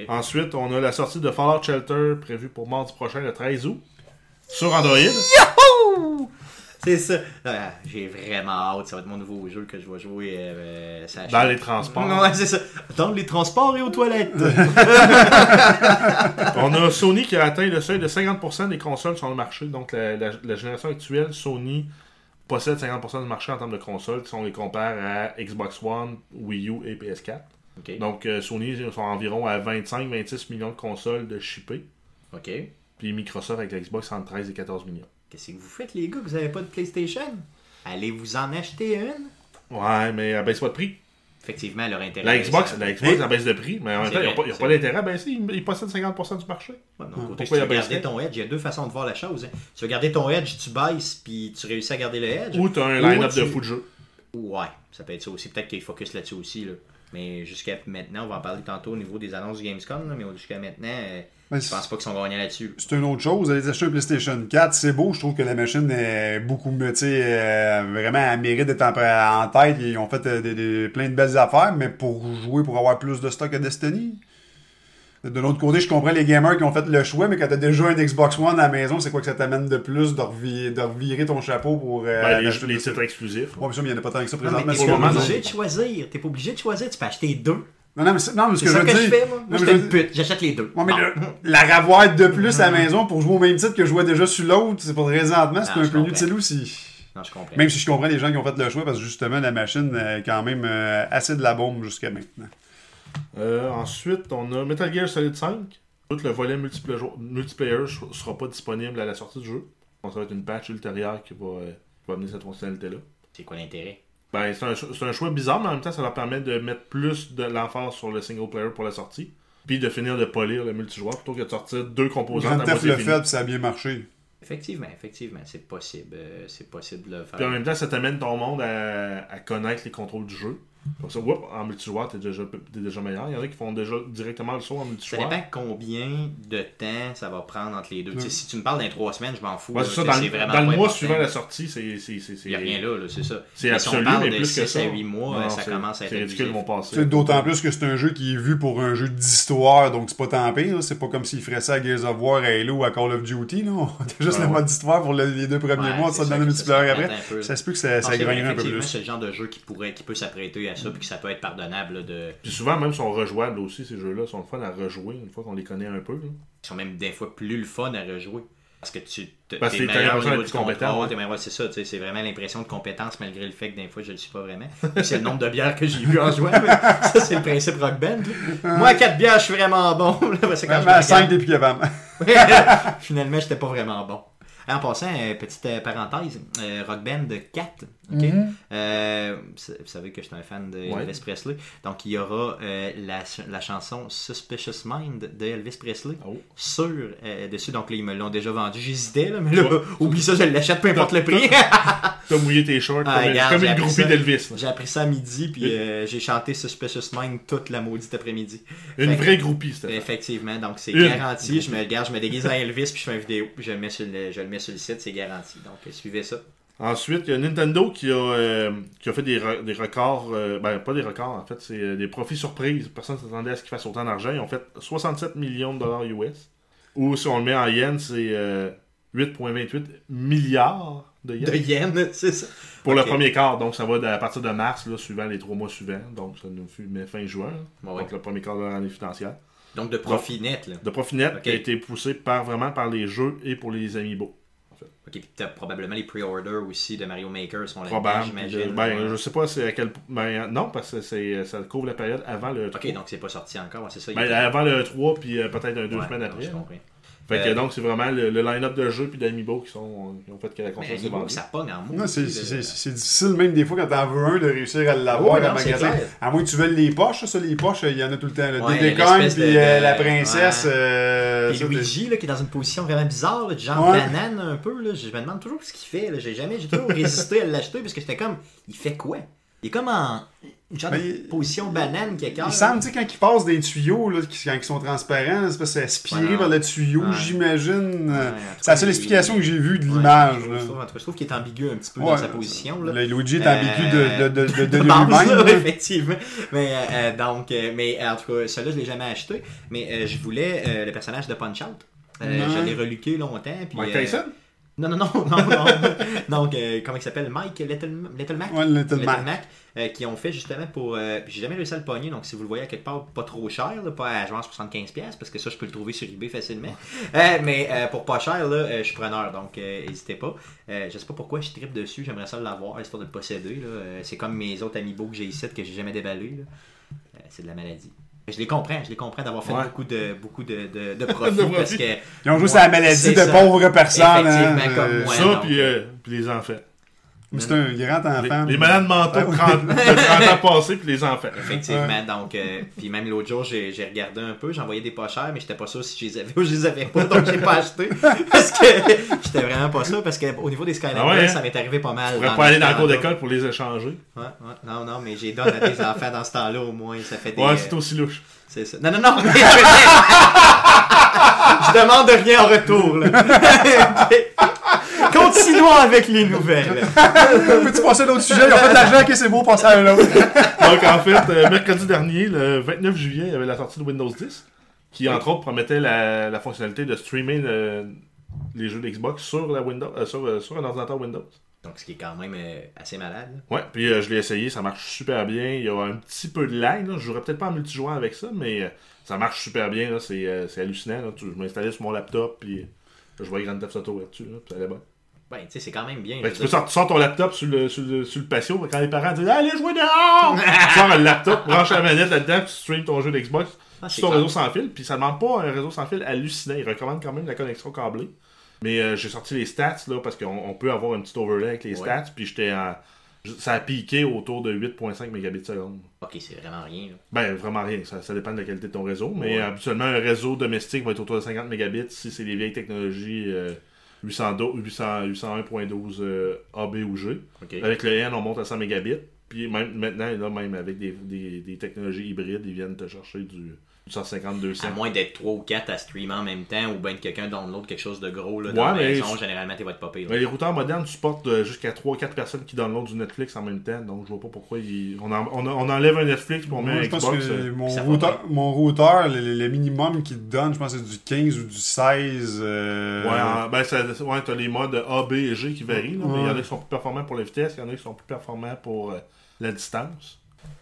[0.07, 3.81] Ensuite, on a la sortie de Fallout Shelter prévue pour mardi prochain, le 13 août,
[4.47, 4.97] sur Android.
[4.97, 6.29] Yahoo!
[6.83, 7.15] C'est ça.
[7.45, 8.87] Ah, J'ai vraiment hâte.
[8.87, 10.35] Ça va être mon nouveau jeu que je vais jouer.
[10.37, 12.07] euh, Dans les transports.
[12.33, 12.57] C'est ça.
[12.95, 14.33] Dans les transports et aux toilettes.
[16.57, 19.65] On a Sony qui a atteint le seuil de 50% des consoles sur le marché.
[19.67, 21.85] Donc la, la- la génération actuelle, Sony
[22.47, 26.17] possèdent 50% du marché en termes de consoles si on les compare à Xbox One,
[26.33, 27.39] Wii U et PS4.
[27.79, 27.97] Ok.
[27.99, 31.85] Donc euh, Sony sont environ à 25-26 millions de consoles de shippées.
[32.33, 32.49] Ok.
[32.97, 35.05] Puis Microsoft avec la Xbox entre 13 et 14 millions.
[35.29, 37.21] Qu'est-ce que vous faites, les gars, que vous avez pas de PlayStation?
[37.85, 39.29] Allez vous en acheter une?
[39.77, 40.95] Ouais, mais elle baisse pas de prix.
[41.41, 42.25] Effectivement, leur intérêt.
[42.25, 44.67] La Xbox, la Xbox elle baisse de prix, mais en même temps, ils n'ont pas,
[44.67, 45.31] d'intérêt à baisser.
[45.31, 46.73] Ils, possèdent 50% du marché.
[46.99, 48.91] Ouais, côté, Pourquoi si tu veux garder ton edge, il y a deux façons de
[48.91, 49.45] voir la chose.
[49.45, 49.57] hein.
[49.75, 52.57] Tu veux garder ton edge, tu baisses, puis tu réussis à garder le edge.
[52.57, 53.85] Ou tu as un line-up tu- de fou de jeu.
[54.33, 55.49] Ouais, ça peut être ça aussi.
[55.49, 56.65] Peut-être qu'ils focus là-dessus aussi.
[56.65, 56.73] Là.
[57.13, 60.15] Mais jusqu'à maintenant, on va en parler tantôt au niveau des annonces du Gamescom, là,
[60.15, 62.75] mais jusqu'à maintenant, euh, Mais je pense pas qu'ils sont gagnants là-dessus.
[62.77, 63.49] C'est une autre chose.
[63.49, 65.13] Allez acheter un PlayStation 4, c'est beau.
[65.13, 66.93] Je trouve que la machine est beaucoup mieux.
[66.93, 69.77] Tu sais, euh, vraiment, elle mérite d'être en, en tête.
[69.79, 72.99] Ils ont fait euh, des, des- plein de belles affaires, mais pour jouer, pour avoir
[72.99, 74.19] plus de stock à Destiny.
[75.23, 77.57] De l'autre côté, je comprends les gamers qui ont fait le choix, mais quand t'as
[77.57, 80.21] déjà un Xbox One à la maison, c'est quoi que ça t'amène de plus de,
[80.21, 82.03] revi- de revirer ton chapeau pour.
[82.05, 83.57] euh, Ben, les, acheter les le- titres exclusifs.
[83.57, 84.71] Ouais, mais ça, il n'y en a pas tant que ça présentement.
[84.71, 86.09] t'es pas obligé de choisir.
[86.09, 86.89] T'es pas obligé de choisir.
[86.89, 87.65] Tu peux acheter deux.
[87.99, 88.97] Non, non, mais, c'est- non, mais ce C'est que je ça que dire.
[89.01, 89.37] je fais, moi.
[89.37, 90.09] Non, Moi, mais j'étais je- une pute.
[90.13, 90.71] J'achète les deux.
[90.75, 93.73] Ouais, mais le- la ravoir de plus à la maison pour jouer au même titre
[93.75, 96.03] que je jouais déjà sur l'autre, c'est pour présentement, c'est Ah, un peu comprends.
[96.07, 96.79] inutile aussi.
[97.15, 97.57] Non, je comprends.
[97.57, 99.51] Même si je comprends les gens qui ont fait le choix parce que justement la
[99.51, 102.47] machine est quand même euh, assez de la bombe jusqu'à maintenant.
[103.37, 105.57] Euh, ensuite, on a Metal Gear Solid 5.
[106.09, 109.63] Tout le volet multiplayer, multiplayer ne sera pas disponible à la sortie du jeu.
[110.03, 112.97] Donc, ça va être une patch ultérieure qui va, euh, qui va amener cette fonctionnalité-là.
[113.33, 113.99] C'est quoi l'intérêt?
[114.33, 116.59] Ben, c'est un, c'est un choix bizarre, mais en même temps, ça leur permet de
[116.59, 119.31] mettre plus de l'emphase sur le single player pour la sortie.
[119.65, 122.83] Puis de finir de polir le multijoueur plutôt que de sortir deux composantes Grand Theft
[122.83, 124.07] le fait puis ça a bien marché.
[124.41, 126.15] Effectivement, effectivement, c'est possible.
[126.15, 127.49] euh, c'est possible de le Puis en faire.
[127.49, 130.59] même temps, ça t'amène ton monde à, à connaître les contrôles du jeu.
[131.01, 133.25] Comme ça, whoop, en multijoueur, t'es déjà, t'es déjà meilleur.
[133.29, 135.29] Il y en a qui font déjà directement le saut en Ça multijoueur.
[135.29, 138.17] dépend combien de temps ça va prendre entre les deux.
[138.29, 139.73] Si tu me parles dans trois semaines, je m'en fous.
[139.73, 140.93] Ouais, là, c'est ça, dans, c'est vraiment dans le mois important.
[140.93, 141.97] suivant la sortie, c'est.
[141.99, 143.43] c'est- c'est- Il n'y a rien là, là, c'est ça.
[143.53, 144.79] C'est Mais si on parle mais de plus que 6 ça.
[144.79, 147.83] à 8 mois, Non, ça c'est- commence à être C'est ridicule, d'autant plus que c'est
[147.85, 150.75] un jeu qui est vu pour un jeu d'histoire, donc c'est pas tant pire.
[150.77, 150.81] là.
[150.81, 153.11] C'est pas comme s'ils feraient ça à Gears of War, à Halo ou à Call
[153.11, 153.63] of Duty.
[153.63, 153.71] Là.
[154.17, 156.45] T'as juste Ouais, le mode d'histoire pour le- les deux premiers mois, ça ça donne
[156.45, 157.37] multiplayer ça après.
[157.39, 157.41] un.
[157.43, 158.81] Ça se peut que ça, ça grognerait un peu plus.
[158.83, 161.17] C'est le genre de jeu qui, pourrait, qui peut s'apprêter à ça, puis que ça
[161.17, 161.95] peut être pardonnable.
[161.95, 162.31] là, de...
[162.41, 164.23] Puis souvent, même, sont rejouables aussi, ces jeux-là.
[164.25, 166.13] Ils sont le fun à rejouer une fois qu'on les connaît un peu.
[166.13, 166.29] là.
[166.63, 168.43] Ils sont même des fois plus le fun à rejouer.
[168.81, 170.57] Parce que tu t- Parce t'es que t'as meilleur au l'impression niveau d'être du plus
[170.57, 171.09] compétent, contrôle, ouais.
[171.09, 173.71] t'es meilleur- ouais, c'est ça, tu sais, c'est vraiment l'impression de compétence malgré le fait
[173.71, 174.67] que des fois je le suis pas vraiment.
[174.95, 176.67] Puis c'est le nombre de bières que j'ai bu en jouant, mais
[177.09, 178.19] ça c'est le principe rock band.
[178.63, 178.77] là.
[178.77, 180.17] Moi à 4 bières je suis vraiment bon.
[180.31, 181.89] Là, parce que quand je à me 5 regarde- depuis capable.
[183.01, 184.21] Finalement, j'étais pas vraiment bon.
[184.67, 188.53] En passant, euh, petite euh, parenthèse, euh, Rock Band 4, Mhm.
[188.71, 191.01] Euh, vous savez que je suis un fan de Ouais.
[191.03, 191.57] Elvis Presley.
[191.83, 196.37] Donc, il y aura euh, la, la chanson Suspicious Mind de Elvis Presley Oh.
[196.55, 196.89] sur
[197.23, 197.71] euh, dessus.
[197.71, 198.79] Donc, là, ils me l'ont déjà vendu.
[198.79, 199.81] J'hésitais, mais là, Ouais.
[199.99, 201.49] oublie ça, je l'achète peu importe le prix.
[201.49, 204.49] T'as mouillé tes shorts Ah, comme, regarde, comme une groupie d'Elvis.
[204.55, 205.61] j'ai appris ça à midi, puis
[206.05, 208.61] j'ai chanté Suspicious Mind toute la maudite après-midi.
[208.97, 209.95] Une Fait que- vraie groupie, c'était.
[209.95, 211.61] Effectivement, donc c'est garanti.
[211.61, 213.71] Je me garde, je me déguise en Elvis, puis je fais une vidéo, puis je
[213.71, 215.59] le mets sur le, je le mets sur le site, c'est garanti.
[215.65, 216.37] Donc, suivez ça.
[216.79, 220.29] Ensuite, il y a Nintendo qui a, euh, qui a fait des, re- des records,
[220.33, 222.87] euh, ben pas des records en fait, c'est euh, des profits surprises.
[222.87, 224.31] Personne ne s'attendait à ce qu'ils fassent autant d'argent.
[224.33, 226.49] Ils ont fait 67 millions de dollars US.
[226.95, 228.71] Ou si on le met en yens, c'est euh,
[229.13, 231.51] 8,28 milliards de yens.
[231.51, 232.47] De Yen, c'est ça.
[232.83, 235.55] Pour le premier quart, donc ça va à partir de mars, là, suivant les trois
[235.55, 235.99] mois suivants.
[236.15, 237.51] Donc ça nous met fin juin,
[237.83, 238.03] Bon, ouais.
[238.03, 239.35] donc le premier quart de l'année financière.
[239.75, 240.77] Donc, de profit net, là.
[240.83, 243.97] De profit net qui a été poussé par, vraiment par les jeux et pour les
[243.97, 244.35] amiibo.
[245.09, 248.25] Ok, puis t'as probablement les pre-orders aussi de Mario Maker sont là Probable.
[248.25, 248.73] j'imagine.
[248.75, 249.07] Ben, Ouais.
[249.09, 252.23] je sais pas c'est à quel ben, non parce que c'est ça couvre la période
[252.27, 252.79] avant le 3.
[252.89, 254.13] Ok, donc c'est pas sorti encore, c'est ça.
[254.13, 256.41] Ben, avant le 3 puis euh, peut-être un deux Ouais, semaines après.
[256.41, 256.53] je là.
[256.53, 256.75] comprends.
[257.29, 260.15] Fait que Euh, donc c'est vraiment le, le line-up de jeux puis d'amiibo qui sont
[260.25, 261.33] qui ont fait que la console s'est Amiibo, vendue.
[261.33, 262.07] ça pogne en Non, mot.
[262.07, 265.33] c'est- c'est c'est difficile même des fois quand t'en veux un de réussir à l'avoir
[265.33, 265.91] Oh, à non, c'est magasin.
[266.19, 268.25] À moins que tu veuilles les poches, ça les poches, il y en a tout
[268.25, 268.51] le temps.
[268.51, 270.65] Le Ouais, de- puis euh, de- la princesse.
[270.65, 270.71] ouais.
[270.73, 273.89] euh, Et ça, Luigi, là, qui est dans une position vraiment bizarre, là, du genre
[273.89, 273.99] Ouais.
[273.99, 276.09] banane un peu, là, je me demande toujours ce qu'il fait.
[276.11, 276.17] là.
[276.19, 278.37] J'ai jamais, j'ai toujours résisté à l'acheter parce que j'étais comme,
[278.67, 279.17] il fait quoi?
[279.63, 280.21] Il est comme en
[280.71, 283.59] une genre Ben, de position banane quelque Il semble, tu sais, quand ils passent des
[283.59, 288.13] tuyaux, là, qui- quand ils sont transparents, c'est parce que aspiré par le tuyau, j'imagine.
[288.61, 290.35] C'est la seule explication que j'ai vue de l'image.
[290.43, 292.83] je, trouve, qu'il est ambigu un petit peu dans sa position.
[292.83, 292.91] Là.
[292.93, 295.47] Le Luigi est ambigu de, de, de, lui-même.
[295.47, 296.15] effectivement.
[296.51, 299.41] Mais euh, euh, donc, euh, mais en tout cas, celui-là, je l'ai jamais acheté.
[299.71, 301.85] Mais je voulais le personnage de Punch Out.
[302.21, 302.27] Ouais.
[302.53, 303.49] Je l'ai reluqué longtemps.
[303.73, 304.25] Mike Tyson
[304.79, 305.65] Non, non, non, non, non.
[306.29, 307.29] Donc, euh, comment il s'appelle?
[307.29, 309.47] Mike Little, Little Mac Ouais, Little Mac.
[309.77, 310.95] euh, qui ont fait justement pour.
[310.95, 313.05] euh, j'ai jamais réussi à le pogner, donc si vous le voyez à quelque part,
[313.07, 315.93] pas trop cher, là, pas à genre 75$, parce que ça, je peux le trouver
[315.93, 316.75] sur eBay facilement.
[317.13, 320.35] Euh, mais euh, pour pas cher, là, je suis preneur, donc n'hésitez pas.
[320.67, 323.55] Je sais pas pourquoi je tripe dessus, j'aimerais ça l'avoir, histoire de le posséder.
[323.55, 324.01] là.
[324.03, 326.37] C'est comme mes autres amiibo que j'ai ici, que j'ai jamais déballé.
[326.37, 326.43] là.
[327.29, 327.91] C'est de la maladie.
[328.31, 329.63] Je les comprends, je les comprends d'avoir fait Ouais.
[329.63, 331.83] beaucoup de beaucoup de, de, de profit De parce que
[332.25, 333.27] Ils ont joué Ouais, sur la maladie de ça.
[333.27, 334.27] pauvres personnes.
[334.27, 334.75] Effectivement, hein.
[334.75, 335.13] comme Euh, moi.
[335.15, 336.53] ça, puis, euh, puis les enfants.
[337.37, 338.45] C'est un grand enfant.
[338.45, 339.93] Les, les malades mentaux de 30, de 30
[340.33, 341.27] ans passés, puis les enfants.
[341.37, 345.29] Effectivement, donc, euh, puis même l'autre jour, j'ai regardé un peu, j'envoyais des pas chers,
[345.31, 347.37] mais j'étais pas sûr si je les avais ou je les avais pas, donc j'ai
[347.37, 347.87] pas acheté.
[348.31, 348.65] Parce que
[349.23, 351.27] j'étais vraiment pas sûr, parce qu'au niveau des Skylanders, Ah ouais, hein?
[351.27, 352.13] ça m'est arrivé pas mal.
[352.15, 353.95] On pourrait dans pas aller dans le cours d'école pour les échanger.
[354.15, 356.97] Ouais, ouais, non, non, mais j'ai donné à des enfants dans ce temps-là au moins,
[357.07, 357.41] ça fait des.
[357.43, 358.23] Ouais, c'est aussi louche.
[358.47, 358.77] c'est ça.
[358.81, 359.39] Non, non, non, mais je,
[361.67, 362.97] je demande rien en retour.
[362.97, 363.07] là.
[365.13, 366.81] Continuons avec les nouvelles.
[367.63, 368.41] Peux-tu passer à l'autre sujet?
[368.47, 370.03] Ils ont fait de l'argent, ok, c'est beau, passer à l'autre.
[370.05, 373.85] Donc, en fait, euh, mercredi dernier, le 29 juillet, il y avait la sortie de
[373.85, 374.45] Windows 10,
[374.91, 377.87] qui, entre autres, promettait la, la fonctionnalité de streamer le-
[378.55, 381.25] les jeux d'Xbox sur, la Windows, euh, sur, euh, sur un ordinateur Windows.
[381.63, 383.41] Donc, ce qui est quand même euh, assez malade.
[383.49, 385.55] Ouais, puis euh, je l'ai essayé, ça marche super bien.
[385.55, 386.93] Il y a un petit peu de lag, là.
[386.97, 388.67] je jouerais peut-être pas en multijoueur avec ça, mais euh,
[389.03, 389.99] ça marche super bien, là.
[389.99, 391.01] C'est, euh, hallucinant.
[391.01, 391.11] Là.
[391.17, 392.65] Je m'installais sur mon laptop, puis euh,
[393.23, 394.79] je voyais Grand Theft Auto là-dessus, là, puis ça allait bien.
[395.31, 396.21] Ben, tu sais, c'est quand même bien.
[396.23, 398.79] Ben, tu peux sortir sors ton laptop sur le, sur le, sur le patio, quand
[398.79, 400.35] les parents disent Allez jouer dehors
[400.73, 403.89] Tu sors le laptop, branche la manette là-dedans, puis tu streams ton jeu d'Xbox Ah,
[403.89, 404.17] sur ton clair.
[404.23, 406.55] réseau sans fil, puis ça demande pas un réseau sans fil hallucinant.
[406.57, 408.09] Il recommande quand même la connexion câblée.
[408.63, 411.49] Mais euh, j'ai sorti les stats là, parce qu'on on peut avoir un petit overlay
[411.49, 411.85] avec les Ouais.
[411.87, 412.73] stats, puis j'étais en.
[413.37, 415.79] Ça a piqué autour de 8.5 mégabits seconde.
[416.01, 416.87] Ok, c'est vraiment rien.
[416.87, 416.93] là.
[417.11, 417.83] Ben, vraiment rien.
[417.83, 419.13] Ça, ça dépend de la qualité de ton réseau.
[419.13, 419.41] Mais Ouais.
[419.41, 422.53] euh, habituellement, un réseau domestique va être autour de 50 mégabits si c'est les vieilles
[422.53, 423.51] technologies euh,
[424.03, 427.19] 800 800 801.12 euh, AB ou G.
[427.61, 428.95] Avec le N, on monte à 100 mégabits.
[429.27, 433.19] Puis même, maintenant, là, même avec des, des, des technologies hybrides, ils viennent te chercher
[433.19, 433.51] du
[433.91, 434.67] 150, 200.
[434.67, 437.27] À moins d'être 3 ou 4 à streamer en même temps, ou bien que quelqu'un
[437.27, 439.79] download quelque chose de gros là, Ouais, dans la mais maison, généralement, tu vas être
[439.79, 440.07] pas pire.
[440.07, 440.13] là.
[440.15, 443.61] Mais les routeurs modernes supportent euh, jusqu'à 3-4 personnes qui downloadent du Netflix en même
[443.61, 443.81] temps.
[443.81, 446.61] Donc, je vois pas pourquoi ils- on, en- on, on enlève un Netflix pour on
[446.61, 447.27] met Moi, un je pense Xbox.
[447.27, 450.89] que euh, mon routeur, mon routeur, le, minimum qu'il te donne, je pense que c'est
[450.89, 452.39] du 15 ou du 16.
[452.43, 455.97] euh, Ouais, en- ben, ça, ouais, t'as les modes A, B et G qui varient,
[455.97, 457.63] là, mais il y en a qui sont plus performants pour la vitesse, il y
[457.63, 458.99] en a qui sont plus performants pour euh,
[459.39, 460.19] la distance.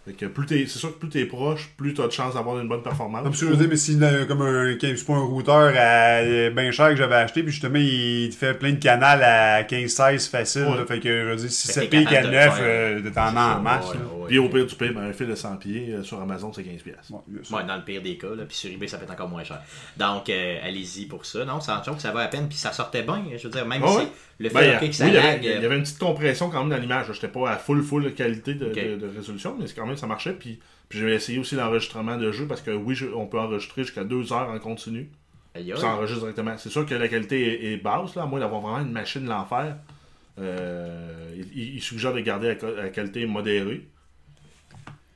[0.08, 2.60] Fait que plus t'es, c'est sûr que plus t'es proche, plus t'as de chances d'avoir
[2.60, 3.24] une bonne performance.
[3.24, 6.50] Comme si je veux dire, mais si là, comme un, c'est pas un routeur à,
[6.50, 10.30] bien cher que j'avais acheté, puis justement, il te fait plein de canals à 15-16
[10.30, 10.64] facile.
[10.64, 10.78] Ouais.
[10.78, 12.46] là, fait que, je veux dire, si Fait ça que pique à capable de 9,
[12.46, 12.64] le faire.
[12.66, 13.86] euh, t'en as en masse.
[14.28, 16.62] Puis au pire du pire, ben, un fil de 100 pieds euh, sur Amazon, c'est
[16.62, 16.82] 15$.
[16.84, 17.12] piastres.
[17.14, 17.56] Ouais, bien sûr.
[17.56, 19.44] Ouais, dans le pire des cas, là, puis sur eBay, ça peut être encore moins
[19.44, 19.62] cher.
[19.98, 21.46] Donc, euh, allez-y pour ça.
[21.46, 23.24] Non, ça en que ça va à peine, puis ça sortait bien.
[23.38, 24.08] Je veux dire, même si ouais?
[24.40, 25.98] le fait Ben, que ça oui, il y avait- lag, il y avait une petite
[26.00, 27.06] compression quand même dans l'image.
[27.14, 30.08] J'étais pas à full full qualité de, de- de résolution, mais c'est quand même ça
[30.08, 30.34] marchait.
[30.34, 33.84] Puis, puis j'ai essayé aussi l'enregistrement de jeu parce que oui, je- on peut enregistrer
[33.84, 35.10] jusqu'à 2 heures en continu.
[35.54, 35.72] Puis.
[35.76, 36.56] Ça enregistre directement.
[36.58, 39.24] C'est sûr que la qualité est, est basse, là, à moins d'avoir vraiment une machine
[39.24, 39.76] de l'enfer.
[40.40, 43.88] Euh, il, il suggère de garder la, la qualité modérée.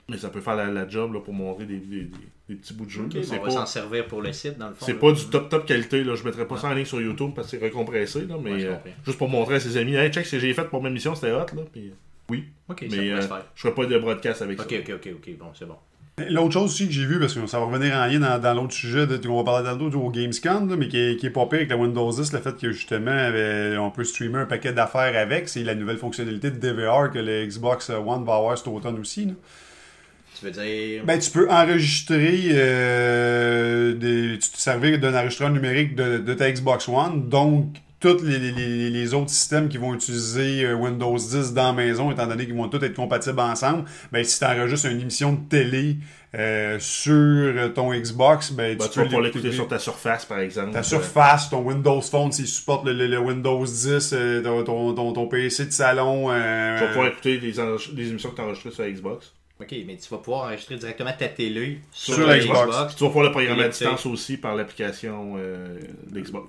[0.09, 2.11] Mais ça peut faire la, la job là, pour montrer des, des- des-
[2.49, 3.03] des petits bouts de jeu.
[3.05, 3.19] Ok, là.
[3.21, 4.85] bon, C'est on va s'en pas, servir pour le site, dans le fond.
[4.85, 4.99] c'est là.
[4.99, 6.03] pas du top top qualité.
[6.03, 6.15] Là.
[6.15, 8.25] Je mettrais pas ça en ligne sur YouTube parce que c'est recompressé.
[8.25, 10.53] Là, mais Ouais, euh, juste pour montrer à ses amis Hey, check ce que j'ai
[10.53, 11.45] fait pour ma mission, c'était hot.
[11.55, 11.93] Là, puis,
[12.31, 13.45] oui, Ok, ça mais pourrait euh, se faire.
[13.55, 14.63] je ferai pas de broadcast avec ça.
[14.65, 15.75] ok, ok, ok, bon, c'est bon.
[16.29, 18.53] L'autre chose aussi que j'ai vu, parce que ça va revenir en lien dans, dans
[18.53, 21.25] l'autre sujet de, qu'on va parler dans l'autre au Gamescom, là, mais qui est, qui
[21.25, 24.39] est pas pire avec la Windows 10, le fait que justement euh, on peut streamer
[24.39, 28.35] un paquet d'affaires avec, c'est la nouvelle fonctionnalité de DVR que le Xbox One va
[28.35, 29.25] avoir cet automne aussi.
[29.25, 29.33] là.
[30.37, 31.03] Tu veux dire?
[31.05, 36.51] Ben, tu peux enregistrer, euh, des, tu te servir d'un enregistreur numérique de, de ta
[36.51, 41.53] Xbox One, donc tous les, les- les- autres systèmes qui vont utiliser euh, Windows 10
[41.53, 44.87] dans la maison, étant donné qu'ils vont tous être compatibles ensemble, ben, si tu enregistres
[44.89, 45.97] une émission de télé
[46.33, 50.39] euh, sur ton Xbox, ben, Ben, tu tu peux pouvoir l'écouter sur ta surface, par
[50.39, 50.71] exemple.
[50.71, 54.63] ta Euh, Surface, ton Windows Phone, s'il supporte le, le- le Windows 10, euh, ton,
[54.63, 56.31] ton, ton- ton PC de salon.
[56.31, 57.51] euh, Tu vas pouvoir écouter les,
[57.95, 59.33] les émissions que tu enregistrées sur la Xbox.
[59.61, 62.61] Ok, mais tu vas pouvoir enregistrer directement ta télé sur, Sur Xbox.
[62.71, 62.95] Xbox.
[62.95, 65.77] Tu vas pouvoir le programmer à distance aussi par l'application euh.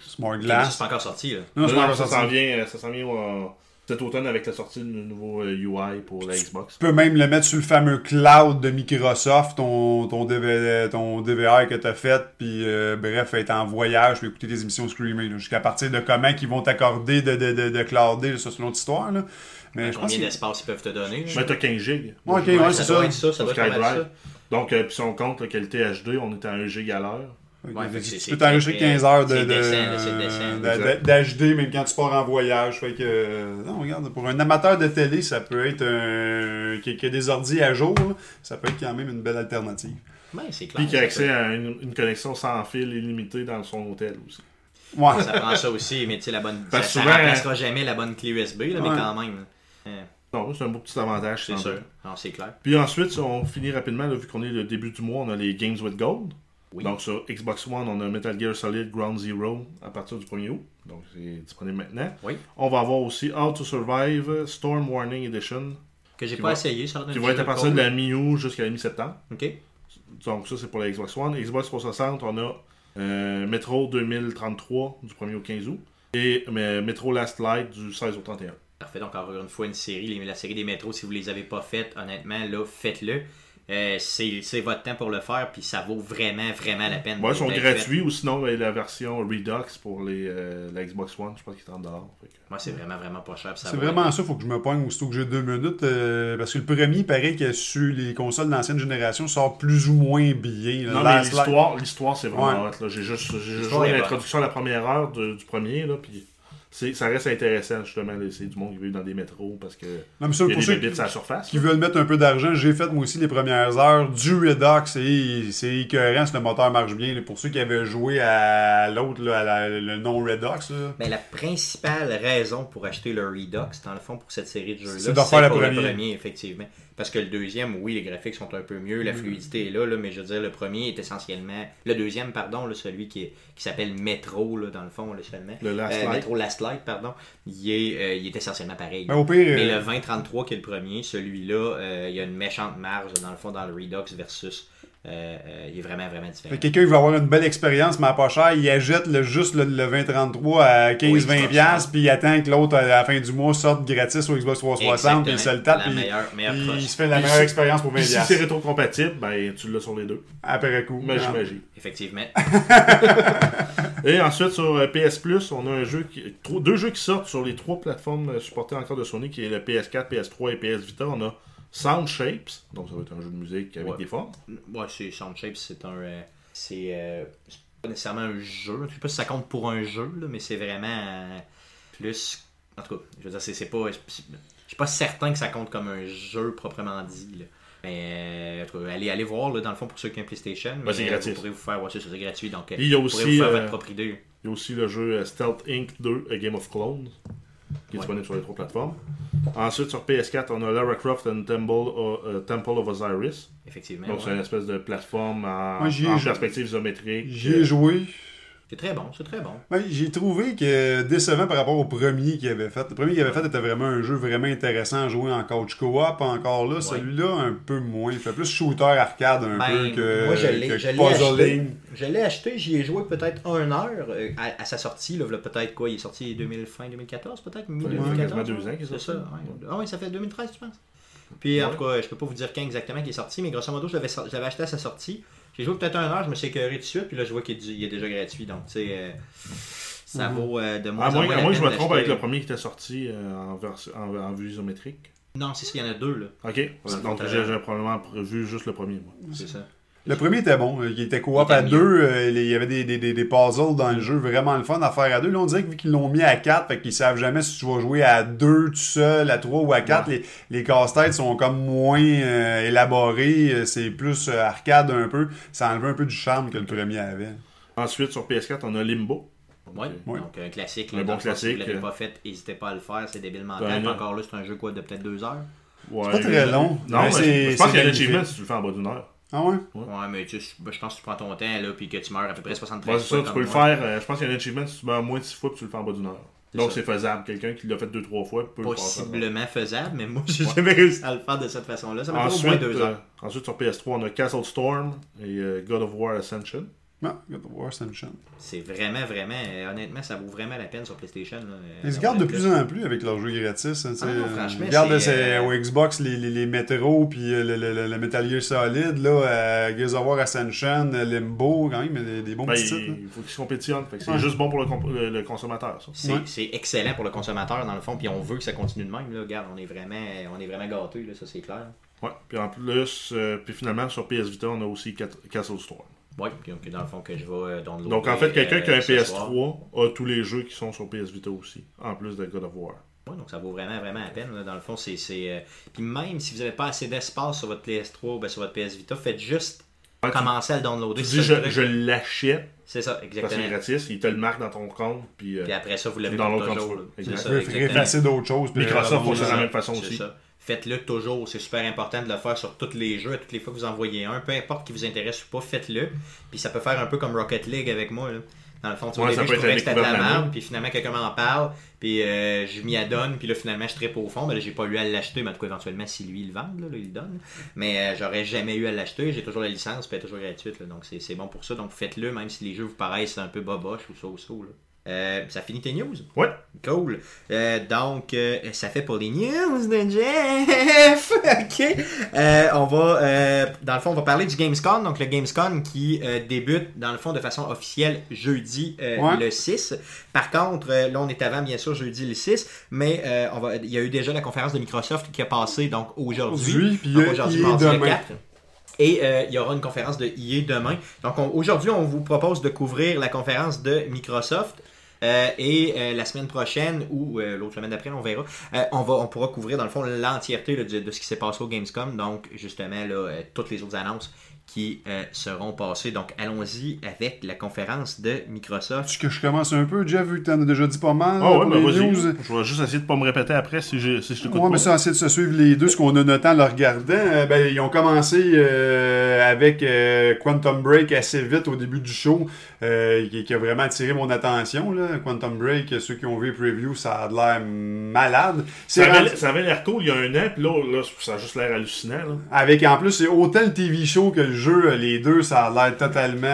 [0.00, 0.72] Smart Glass.
[0.72, 1.40] C'est pas encore sorti, là.
[1.56, 2.14] Non, encore ça sorti.
[2.14, 3.44] s'en vient, euh, ça s'en vient euh,
[3.86, 6.74] cet automne avec la sortie du nouveau euh, UI pour la Xbox.
[6.74, 11.20] Tu peux même le mettre sur le fameux cloud de Microsoft, ton, ton, DV ton
[11.20, 14.88] DVR que tu as fait, puis euh, bref, être en voyage, puis écouter des émissions
[14.88, 15.28] streamées.
[15.28, 15.36] là.
[15.36, 18.66] Jusqu'à partir de comment ils vont t'accorder de, de, de, de clouder, ça c'est une
[18.66, 19.10] autre histoire.
[19.10, 19.24] Là.
[19.74, 21.24] Mais je pense Combien d'espace ils peuvent te donner?
[21.36, 22.14] Mais t'as 15 gigs.
[22.26, 23.06] Ouais, ok, Ouais, ouais, ça c'est doit ça.
[23.06, 24.08] être ça, ça doit être ça.
[24.50, 27.00] Donc, euh, puis si on compte la qualité HD, on est à 1 gig à
[27.00, 27.34] l'heure.
[27.64, 30.18] Ouais, c'est- tu c'est peux t'enregistrer très- 15 heures de, c'est de- décent, là, c'est
[30.18, 30.56] décent.
[30.60, 32.80] de- de- d'HD, même quand tu pars en voyage.
[32.80, 36.96] Fait que, euh, non, regarde, pour un amateur de télé, ça peut être un, qui,
[36.96, 37.94] qui a des ordi à jour,
[38.42, 39.94] ça peut être quand même une belle alternative.
[40.34, 40.82] Ouais, c'est clair.
[40.82, 44.42] Puis qui a accès à une, une connexion sans fil illimitée dans son hôtel aussi.
[44.96, 45.22] Ouais.
[45.22, 46.64] Ça prend ça aussi, mais tu sais, la bonne.
[46.64, 48.96] Ça, Parce que ça souvent, remplacera jamais la bonne clé USB, là, mais Ouais.
[48.96, 49.44] quand même.
[50.34, 51.44] Non, c'est un beau petit avantage.
[51.46, 51.78] c'est sûr.
[52.04, 52.54] Non, c'est clair.
[52.62, 55.36] Puis ensuite, on finit rapidement, là, vu qu'on est le début du mois, on a
[55.36, 56.32] les Games with Gold.
[56.74, 56.84] Oui.
[56.84, 60.48] Donc sur Xbox One, on a Metal Gear Solid Ground Zero à partir du 1er
[60.48, 60.62] août.
[60.86, 62.10] Donc c'est disponible maintenant.
[62.22, 62.38] Oui.
[62.56, 65.76] On va avoir aussi How to Survive Storm Warning Edition
[66.16, 68.62] Que j'ai pas va- essayé, ça qui va être à partir de la mi-août jusqu'à
[68.64, 69.16] la mi-septembre.
[69.30, 69.44] Ok.
[70.24, 71.34] Donc ça c'est pour la Xbox One.
[71.38, 72.56] Xbox 360, on a
[72.96, 75.80] euh, Metro 2033 du 1er au 15 août.
[76.14, 78.52] Et euh, Metro Last Light du 16 au 31.
[78.82, 78.98] Parfait.
[79.00, 80.06] Donc, encore une fois, une série.
[80.06, 83.22] Les- La série des métros, si vous les avez pas faites, honnêtement, là, faites-le.
[83.70, 87.20] Euh, c'est c'est votre temps pour le faire, puis ça vaut vraiment, vraiment la peine.
[87.24, 91.16] Ouais, ils sont gratuits ou sinon ben, la version Redux pour les, euh, la Xbox
[91.18, 92.08] One, je pense qu'il est 30$.
[92.20, 93.52] Fait que- Moi, c'est vraiment, vraiment pas cher.
[93.56, 95.84] C'est vraiment la ça, faut que je me pogne aussitôt que j'ai deux minutes.
[95.84, 99.94] euh, parce que le premier, pareil que sur les consoles d'ancienne génération, sort plus ou
[99.94, 100.86] moins bien.
[100.86, 100.92] là.
[100.94, 102.70] Non, mais l'histoire, l'histoire c'est vraiment Ouais.
[102.70, 102.82] hot.
[102.82, 102.88] là.
[102.88, 106.26] J'ai juste j'ai juste l'introduction à la première heure de- du premier, là, puis
[106.72, 108.12] ça reste intéressant, justement.
[108.30, 109.86] C'est du monde qui vit dans des métros parce que
[110.20, 111.48] Non, mais ça, il y a pour des ceux bébites qui, à la surface.
[111.50, 114.98] qui veulent mettre un peu d'argent, j'ai fait moi aussi les premières heures du Redux
[114.98, 117.14] et c'est écœurant si le moteur marche bien.
[117.14, 117.20] là.
[117.20, 120.94] Pour ceux qui avaient joué à l'autre, là, à la- le non-Redux, là.
[120.98, 123.50] Ben, la principale raison pour acheter le Redux,
[123.84, 125.14] dans le fond, pour cette série de jeux-là, C'est le
[125.48, 125.76] pour premier.
[125.76, 126.64] le premier, effectivement.
[126.96, 129.86] Parce que le deuxième, oui, les graphiques sont un peu mieux, la fluidité est là,
[129.86, 131.66] là, mais je veux dire, le premier est essentiellement.
[131.86, 135.22] Le deuxième, pardon, là, celui qui, est- qui s'appelle Metro, là, dans le fond, là,
[135.22, 135.56] seulement.
[135.62, 136.14] Le Last Euh, Light.
[136.14, 137.14] Metro Last Light, pardon.
[137.46, 139.06] Il est, euh, il est essentiellement pareil.
[139.08, 142.24] Mais au pire, Mais euh, le 2033 qui est le premier, celui-là, il y a
[142.24, 144.68] une méchante marge dans le fond dans le Redux versus.
[145.04, 146.54] Euh, euh, il est vraiment, vraiment différent.
[146.60, 149.54] Quelqu'un qui veut avoir une belle expérience, mais à pas cher, il achète le, juste
[149.54, 151.10] le, le 2033 à 15-20$,
[151.42, 154.36] Oui, piastres, puis il attend que l'autre, à la fin du mois, sorte gratis au
[154.36, 155.92] Xbox 360, puis il se le tape, puis
[156.78, 157.94] il se fait la meilleure expérience pour 20$.
[157.96, 160.22] Puis si c'est rétro-compatible, ben tu l'as sur les deux.
[160.42, 161.00] Après coup.
[161.00, 161.32] Magie, Ah.
[161.32, 161.60] magie.
[161.76, 162.22] Effectivement.
[164.04, 167.00] Et ensuite, sur euh, PS Plus, on a un jeu qui, trois- deux jeux qui
[167.00, 170.56] sortent sur les trois plateformes supportées encore de Sony, qui est le PS4, PS3 et
[170.56, 171.04] PS Vita.
[171.06, 171.34] On a
[171.74, 173.96] Sound Shapes, donc ça va être un jeu de musique avec Ouais.
[173.98, 174.30] des formes.
[174.74, 175.94] Ouais, c'est Sound Shapes, c'est un.
[175.94, 178.86] euh, c'est euh, c'est pas nécessairement un jeu.
[178.88, 181.38] Je sais pas si ça compte pour un jeu, là, mais c'est vraiment euh,
[181.92, 182.44] plus.
[182.78, 183.90] En tout cas, je veux dire, c'est c'est pas.
[184.06, 187.36] c'est- Je suis pas certain que ça compte comme un jeu proprement dit.
[187.38, 187.44] là.
[187.84, 190.76] Mais euh, allez, allez voir là, dans le fond pour ceux qui ont PlayStation.
[190.92, 191.28] C'est mais, euh, gratis.
[191.30, 192.48] Vous pourrez vous faire, ouais, c'est c'est gratuit.
[192.48, 194.22] Donc, il y a vous pourrez aussi, vous faire euh, votre propre idée.
[194.44, 195.88] Il y a aussi le jeu Stealth Inc.
[196.00, 197.08] 2, A Game of Clones,
[197.92, 198.04] qui est Ouais.
[198.06, 198.94] disponible sur les trois plateformes.
[199.54, 203.50] Ensuite, sur PS4, on a Lara Croft and Temple, of- euh, Temple of Osiris.
[203.66, 204.06] Effectivement.
[204.06, 205.78] Donc, c'est une espèce de plateforme en,
[206.24, 207.26] perspective isométrique.
[207.28, 208.04] J'y ai joué.
[208.72, 209.50] C'est très bon, c'est très bon.
[209.70, 212.88] Ben, j'ai trouvé que décevant par rapport au premier qu'il avait fait.
[212.88, 215.74] Le premier qu'il avait fait était vraiment un jeu vraiment intéressant à jouer en coach
[215.74, 216.22] co-op.
[216.22, 218.12] Encore là, celui-là, un peu moins.
[218.12, 221.04] Il fait plus shooter arcade un Ben, peu que, moi, je l'ai- que je l'ai
[221.04, 221.18] acheté.
[221.18, 221.70] puzzling.
[221.94, 225.18] Je l'ai acheté, j'y ai joué peut-être une heure euh, à, à sa sortie.
[225.18, 227.68] Là, Voilà peut-être quoi Il est sorti 2000, fin 2014, peut-être?
[227.68, 228.16] Mi Ouais, 2014.
[228.16, 229.04] quasiment deux ans qu'il est C'est sorti.
[229.04, 229.12] ça.
[229.12, 229.66] ouais.
[229.70, 230.80] Ah oui, ça fait 2013, tu penses?
[231.40, 233.50] Puis en tout cas, je peux pas vous dire quand exactement qui est sorti, mais
[233.50, 235.22] grosso modo, je l'avais sor- je l'avais acheté à sa sortie.
[235.56, 237.32] J'ai joué peut-être une heure, je me suis écœuré tout de suite, puis là, je
[237.32, 238.46] vois qu'il est, déjà gratuit.
[238.46, 239.10] Donc, tu sais, euh,
[240.06, 240.34] ça Mhm.
[240.36, 242.18] vaut euh, de moins À en moins, à moins que je me trompe avec le
[242.18, 245.12] premier qui était sorti euh, en, vers- en, en vue isométrique.
[245.34, 246.26] Non, c'est ça, il y en a deux, là.
[246.44, 246.56] Ok,
[247.02, 249.00] donc j'ai probablement vu juste le premier.
[249.00, 249.14] Moi.
[249.32, 249.66] C'est ça.
[250.04, 250.80] Le premier était bon.
[250.82, 252.02] Il était coop à deux.
[252.02, 254.16] euh, Il y avait des, des, des, des puzzles dans le jeu.
[254.16, 255.30] Vraiment le fun à faire à deux.
[255.30, 257.56] Là, on dirait que vu qu'ils l'ont mis à quatre, fait qu'ils savent jamais si
[257.60, 260.08] tu vas jouer à deux tout seul, à trois ou à quatre.
[260.08, 263.52] Les, les casse-têtes sont comme moins euh, élaborés.
[263.54, 265.28] Euh, C'est plus euh, arcade un peu.
[265.52, 267.28] Ça enlève un peu du charme que le premier avait.
[267.76, 269.28] Ensuite, sur PS4, on a Limbo.
[269.76, 269.86] Ouais.
[270.06, 270.18] Ouais.
[270.18, 270.92] Donc, un classique.
[270.92, 271.62] Un Là, bon dans le fond, Si classique.
[271.62, 273.04] vous l'avez pas fait, n'hésitez pas à le faire.
[273.06, 273.80] C'est débile mental.
[273.82, 275.38] Ben, encore là, c'est un jeu quoi de peut-être deux heures?
[275.92, 277.84] Ouais, pas très long, Non, mais mais c'est- je pense c'est qu'il y a un
[277.86, 278.02] magnifique.
[278.08, 279.08] achievement si tu le fais en bas d'une heure.
[279.32, 279.54] Ah ouais?
[279.74, 279.84] Ouais.
[279.86, 282.12] Ouais, mais tu sais, je pense que tu prends ton temps là, puis que tu
[282.12, 283.54] meurs à peu près 73 Ouais, c'est ça, fois tu peux le moi.
[283.76, 283.82] faire.
[283.82, 285.50] euh, je pense qu'il y a un achievement si tu meurs moins de 6 fois
[285.50, 286.20] puis tu le fais en bas d'une heure.
[286.54, 287.24] Donc c'est faisable.
[287.24, 288.74] Quelqu'un qui l'a fait 2-3 fois peut le faire.
[288.76, 292.04] Possiblement faisable, mais moi, j'ai jamais réussi à le faire de cette façon-là.
[292.04, 293.02] Ça m'a fait au moins Ensuite, deux euh, heures.
[293.22, 296.66] ensuite, sur PS3, on a Castle Storm et euh, God of War Ascension.
[297.02, 298.12] Non, God of War Ascension.
[298.38, 301.38] C'est vraiment, vraiment, euh, honnêtement, ça vaut vraiment la peine sur PlayStation.
[301.38, 303.84] Là, euh, Ils se gardent de plus en plus avec leurs jeux gratis.
[303.84, 303.94] hein.
[304.00, 307.56] Ah non, franchement, Ils gardent euh, au Xbox les, les, les Metro puis euh, le,
[307.56, 311.92] le, le, le Metal Gear Solid, là, euh, Gears of War Ascension, Limbo, quand même,
[312.04, 312.88] des, des bons Ben, petits titres.
[312.92, 312.94] là.
[313.00, 313.86] il faut qu'ils compétitionnent.
[313.90, 314.18] Fait que c'est Ouais.
[314.20, 315.84] juste bon pour le, comp- le- le consommateur.
[315.94, 316.50] C'est Ouais.
[316.52, 319.12] excellent pour le consommateur, dans le fond, puis on veut que ça continue de même.
[319.12, 319.22] Là.
[319.22, 319.96] Regarde, on est vraiment,
[320.36, 321.66] on est vraiment gâtés, là, ça c'est clair.
[322.00, 322.10] Ouais.
[322.28, 325.80] Puis en plus, euh, puis finalement, sur PS Vita, on a aussi Castle Storm.
[326.18, 327.88] Ouais, donc dans le fond que je vais euh, downloader.
[327.90, 329.30] Donc en fait, quelqu'un qui a un euh, ce soir.
[329.30, 332.44] PS3 a tous les jeux qui sont sur PS Vita aussi, en plus de God
[332.44, 332.74] of War.
[333.08, 334.32] Ouais, donc ça vaut vraiment, vraiment la peine.
[334.34, 334.42] là.
[334.44, 334.96] Dans le fond, c'est.
[334.96, 335.40] c'est, euh,
[335.72, 338.52] Puis même si vous n'avez pas assez d'espace sur votre PS3 ou ben, sur votre
[338.52, 339.64] PS Vita, faites juste
[340.04, 341.02] Ouais, tu- commencer à le downloader.
[341.02, 343.42] Tu c'est dis, je, je l'achète C'est ça, parce que exactement.
[343.44, 345.98] c'est gratis, il te le marque dans ton compte, puis euh, Puis après ça, vous
[346.00, 346.46] l'avez Dans l'autre.
[346.96, 347.60] C'est Tu peux exactement.
[347.66, 348.54] effacer d'autres choses.
[348.54, 349.28] Microsoft ça.
[349.36, 349.96] la même façon C'est aussi.
[349.98, 350.16] ça.
[350.44, 351.28] Faites-le toujours.
[351.28, 353.12] C'est super important de le faire sur tous les jeux.
[353.12, 355.40] À toutes les fois que vous envoyez un, peu importe qui vous intéresse ou pas,
[355.40, 355.88] faites-le.
[356.30, 358.10] Puis ça peut faire un peu comme Rocket League avec moi.
[358.10, 358.18] là.
[358.62, 360.30] Dans le fond, tu vois, Ouais, ça je trouvais que c'était de la merde.
[360.32, 361.52] Puis finalement, quelqu'un m'en parle.
[361.80, 363.18] Puis euh, je m'y adonne.
[363.18, 364.26] Puis là, finalement, je tripe au fond.
[364.26, 365.22] Ben là, j'ai pas eu à l'acheter.
[365.22, 367.18] Mais en tout cas, éventuellement, si lui, il le vend, là, là, il le donne.
[367.54, 369.12] Mais euh, j'aurais jamais eu à l'acheter.
[369.12, 369.86] J'ai toujours la licence.
[369.86, 370.58] Puis elle est toujours gratuite.
[370.60, 370.66] là.
[370.66, 371.54] donc c'est c'est bon pour ça.
[371.54, 374.42] Donc faites-le, même si les jeux vous paraissent un peu boboche ou so-so.
[374.42, 374.50] là.
[374.88, 375.94] Euh, ça finit tes news?
[376.16, 376.30] Ouais.
[376.64, 377.00] Cool.
[377.30, 381.12] Euh, donc, euh, ça fait pour les news de Jeff.
[381.24, 381.76] OK.
[382.54, 384.82] On va, dans le fond, on va parler du Gamescom.
[384.82, 389.16] Donc, le Gamescom qui débute, dans le fond, de façon officielle jeudi Ouais.
[389.20, 389.74] le 6.
[390.12, 392.48] Par contre, là, on est avant, bien sûr, jeudi le 6.
[392.72, 393.02] Mais
[393.32, 395.88] on va, il y a eu déjà la conférence de Microsoft qui a passé, donc,
[395.96, 396.54] aujourd'hui.
[396.82, 397.86] Aujourd'hui, euh, aujourd'hui, est mardi le demain.
[397.86, 398.02] 4.
[398.78, 400.76] Et euh, il y aura une conférence de EA demain.
[401.02, 404.56] Donc on- aujourd'hui, on vous propose de couvrir la conférence de Microsoft.
[405.02, 408.24] Euh, et euh, la semaine prochaine ou euh, l'autre semaine d'après, on verra.
[408.54, 411.16] euh, on va, on pourra couvrir dans le fond l'entièreté de, de ce qui s'est
[411.16, 411.96] passé au Gamescom.
[411.96, 414.12] Donc justement là, euh, toutes les autres annonces
[414.46, 415.92] qui euh, seront passées.
[415.92, 418.88] Donc allons-y avec la conférence de Microsoft.
[418.90, 421.20] Tu que je commence un peu, Jeff, vu que t'en as déjà dit pas mal.
[421.22, 421.86] Ah ouais, ben les vas-y.
[421.90, 422.14] news?
[422.22, 424.50] Je vais juste essayer de pas me répéter après si je, si je t'écoute Ouais,
[424.50, 426.92] mais ça, essayer de se suivre les deux, ce qu'on a noté en le regardant.
[426.94, 431.92] Euh, ben, ils ont commencé euh, avec euh, Quantum Break assez vite au début du
[431.92, 432.26] show,
[432.62, 434.72] euh, qui, qui a vraiment attiré mon attention.
[434.72, 434.98] Là.
[435.04, 438.44] Quantum Break, ceux qui ont vu les previews, ça a l'air malade.
[438.68, 440.82] Ça rendu- avait, ça avait l'air cool il y a un an, puis là, là,
[441.00, 441.96] ça a juste l'air hallucinant.
[441.96, 442.16] Là.
[442.30, 445.50] Avec en plus, c'est autant le TV show que le jeu, les deux, ça a
[445.50, 446.28] l'air totalement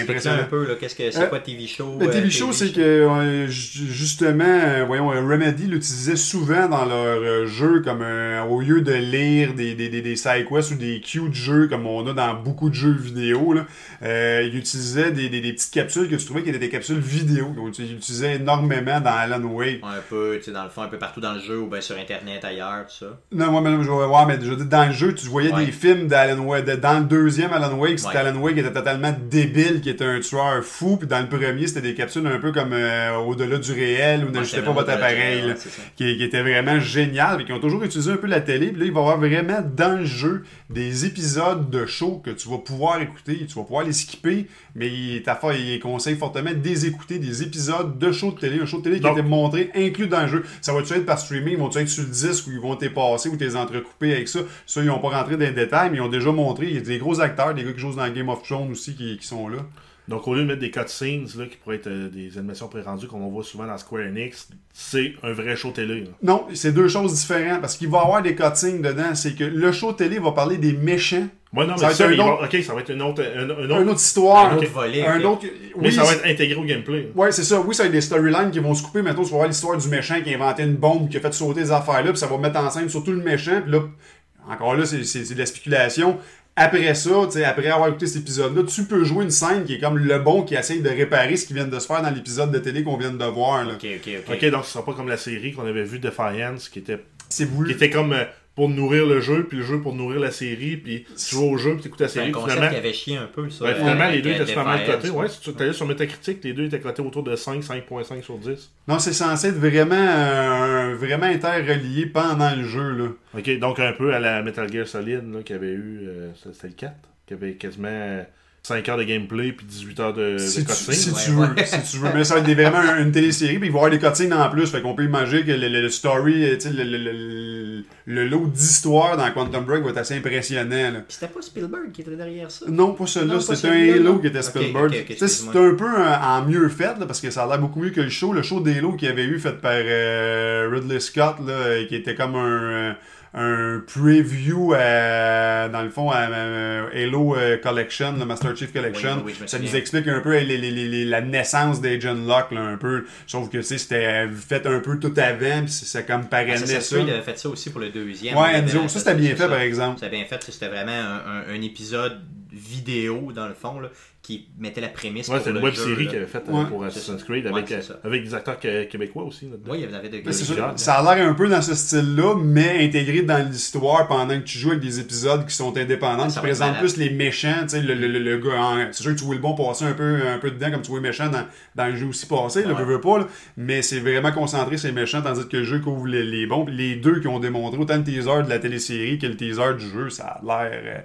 [0.00, 0.40] impressionnant.
[0.40, 2.72] un peu, là, qu'est-ce que c'est Euh, quoi TV Show Le euh, TV show, c'est
[2.72, 8.92] que ju- justement, voyons, Remedy l'utilisait souvent dans leur jeu comme euh, au lieu de
[8.92, 12.12] lire des, des, des, des side quests ou des queues de jeux comme on a
[12.12, 13.66] dans beaucoup de jeux vidéo, là,
[14.02, 16.98] euh, il utilisait des, des, des petites capsules que tu trouvais qui étaient des capsules
[16.98, 17.52] vidéo.
[17.54, 19.80] Donc, il utilisait énormément dans Alan Wake.
[19.82, 21.80] Un peu, tu sais, dans le fond, un peu partout dans le jeu ou bien
[21.80, 23.18] sur Internet ailleurs, tout ça.
[23.32, 25.52] Non, moi, mais je vais voir, mais je veux dire, dans le jeu, tu voyais
[25.52, 25.66] Ouais.
[25.66, 26.64] des films d'Alan Wake.
[26.80, 28.16] Dans le deuxième Alan Wake, c'était Ouais.
[28.28, 30.96] Alan Wake qui était totalement débile, qui était un tueur fou.
[30.96, 34.30] Puis dans le premier, c'était des capsules un peu comme euh, au-delà du réel, où
[34.30, 35.42] n'ajustez pas votre appareil.
[35.48, 35.54] là,
[35.96, 37.40] qui, qui était vraiment génial.
[37.40, 38.68] Et qui ont toujours utilisé un peu la télé.
[38.68, 42.30] Puis là, il va y avoir vraiment dans le jeu des épisodes de show que
[42.30, 43.46] tu vas pouvoir écouter.
[43.48, 44.46] Tu vas pouvoir les skipper.
[44.74, 44.88] Mais
[45.24, 48.60] ta fa- il conseille fortement de les écouter, des épisodes de show de télé.
[48.60, 50.44] Un show de télé qui Donc- était montré, inclus dans le jeu.
[50.60, 51.54] Ça va-tu être par streaming?
[51.54, 54.28] Ils vont-tu être sur le disque ou ils vont t'es passer ou t'es entrecouper avec
[54.28, 54.40] ça?
[54.66, 56.66] Ça, ils n'ont pas rentré dans les détails, mais ils ont déjà montré.
[56.68, 58.94] Il y a des gros acteurs, des gars qui jouent dans Game of Thrones aussi
[58.94, 59.58] qui, qui sont là.
[60.08, 63.06] Donc, au lieu de mettre des cutscenes là, qui pourraient être euh, des animations pré-rendues
[63.08, 66.00] comme on voit souvent dans Square Enix, c'est un vrai show télé.
[66.00, 66.06] là.
[66.22, 69.14] Non, c'est deux choses différentes parce qu'il va y avoir des cutscenes dedans.
[69.14, 71.28] C'est que le show télé va parler des méchants.
[71.54, 72.80] Ouais, non, Ça mais va ça, être mais un il va- autre- ok, ça va
[72.80, 74.52] être une autre, un, un Une autre, autre histoire.
[74.52, 75.06] Un autre volet.
[75.06, 75.42] Un autre.
[75.44, 77.10] mais oui, ça va être intégré au gameplay.
[77.14, 77.60] Ouais, c'est ça.
[77.60, 79.00] Oui, ça va être des storylines qui vont se couper.
[79.00, 81.32] Maintenant, tu vas voir l'histoire du méchant qui a inventé une bombe, qui a fait
[81.32, 83.62] sauter les affaires-là, puis ça va mettre en scène surtout le méchant.
[83.62, 83.80] Puis là,
[84.50, 86.18] encore là, c'est c'est- c'est de la spéculation.
[86.60, 89.74] Après ça, tu sais, après avoir écouté cet épisode-là, tu peux jouer une scène qui
[89.74, 92.10] est comme le bon qui essaye de réparer ce qui vient de se faire dans
[92.10, 93.64] l'épisode de télé qu'on vient de voir.
[93.64, 93.74] là.
[93.74, 94.34] Ok, ok, ok.
[94.34, 97.46] Ok, donc ce sera pas comme la série qu'on avait vue Defiance, qui était, C'est
[97.46, 97.70] qui voulu.
[97.72, 98.24] était comme euh,
[98.58, 101.56] pour nourrir le jeu, puis le jeu pour nourrir la série, puis tu joues au
[101.58, 102.32] jeu, puis tu écoutes la C'est un série.
[102.32, 103.72] concept Finalement, qui avait chié un peu, ça.
[103.72, 105.10] finalement les deux étaient super mal cotés.
[105.10, 108.36] Ouais, si tu allais sur Metacritic, les deux étaient cotés autour de 5, 5.5 sur
[108.36, 108.72] 10.
[108.88, 112.90] Non, c'est censé être vraiment, euh, vraiment interrelié pendant le jeu.
[112.96, 113.08] Là.
[113.38, 116.66] Ok, donc un peu à la Metal Gear Solid, là, qui avait eu, euh, c'était
[116.66, 116.94] le 4,
[117.28, 118.24] qui avait quasiment
[118.62, 120.92] 5 heures de gameplay, puis 18 heures de, Si de tu, cutscene.
[120.94, 121.46] si ouais, tu ouais.
[121.46, 122.08] veux, si tu veux.
[122.14, 124.34] Mais ça va être vraiment un- une télésérie, puis il va y avoir des cutscenes
[124.34, 124.66] en plus.
[124.66, 128.46] Fait qu'on peut imaginer que le, le- le story, euh, le, le, le, le lot
[128.46, 130.90] d'histoire dans Quantum Break va être assez impressionnant.
[130.92, 131.00] Là.
[131.06, 132.66] Puis c'était pas Spielberg qui était derrière ça?
[132.68, 134.92] Non, pas celui-là, c'était un Halo qui était Spielberg.
[135.16, 138.00] c'est un peu en mieux fait, là, parce que ça a l'air beaucoup mieux que
[138.02, 138.32] le show.
[138.34, 142.14] Le show d'Halo qu'il y avait eu fait par euh, Ridley Scott, là, qui était
[142.14, 142.92] comme un, euh,
[143.34, 146.18] un preview à- dans le fond à,
[146.94, 149.22] Halo euh, Collection, le Master Chief Collection.
[149.24, 152.62] Oui, oui, ça nous explique un peu les- les- les- la naissance d'Agent Locke, là,
[152.62, 153.04] un peu.
[153.26, 156.98] Sauf que c'était fait un peu tout avant, puis c'est comme Ah, parrainait ça, ça.
[156.98, 158.36] il avait fait ça aussi pour le deuxième.
[158.36, 159.48] Ouais, ça c'était bien fait ça.
[159.48, 159.98] par exemple.
[160.00, 162.20] C'était bien fait, c'était vraiment un, un- un épisode
[162.52, 163.88] vidéo, dans le fond, là,
[164.22, 166.64] qui mettait la prémisse Ouais, pour c'est une web jeu, série qu'il avait faite Ouais.
[166.68, 167.22] pour C'est Assassin's.
[167.24, 169.48] Creed Ouais, avec, euh, avec des acteurs que- québécois aussi.
[169.66, 171.62] Oui, il y avait de Mais c'est sûr, Gilliard, ça a l'air un peu dans
[171.62, 175.74] ce style-là, mais intégré dans l'histoire pendant que tu joues avec des épisodes qui sont
[175.78, 179.02] indépendants, Ouais, qui présentent plus les méchants, tu sais, le, le, le, le gars, c'est
[179.02, 180.98] sûr que tu vois le bon passer un peu, un peu dedans, comme tu vois
[181.00, 181.46] le méchant dans,
[181.76, 182.84] dans le jeu aussi passé, le Ouais.
[182.84, 183.28] veux, veux pas, là.
[183.56, 186.66] mais c'est vraiment concentré sur les méchants, tandis que le jeu couvre les, les bons.
[186.66, 189.88] Les deux qui ont démontré, autant le teaser de la télésérie que le teaser du
[189.88, 190.98] jeu, ça a l'air euh,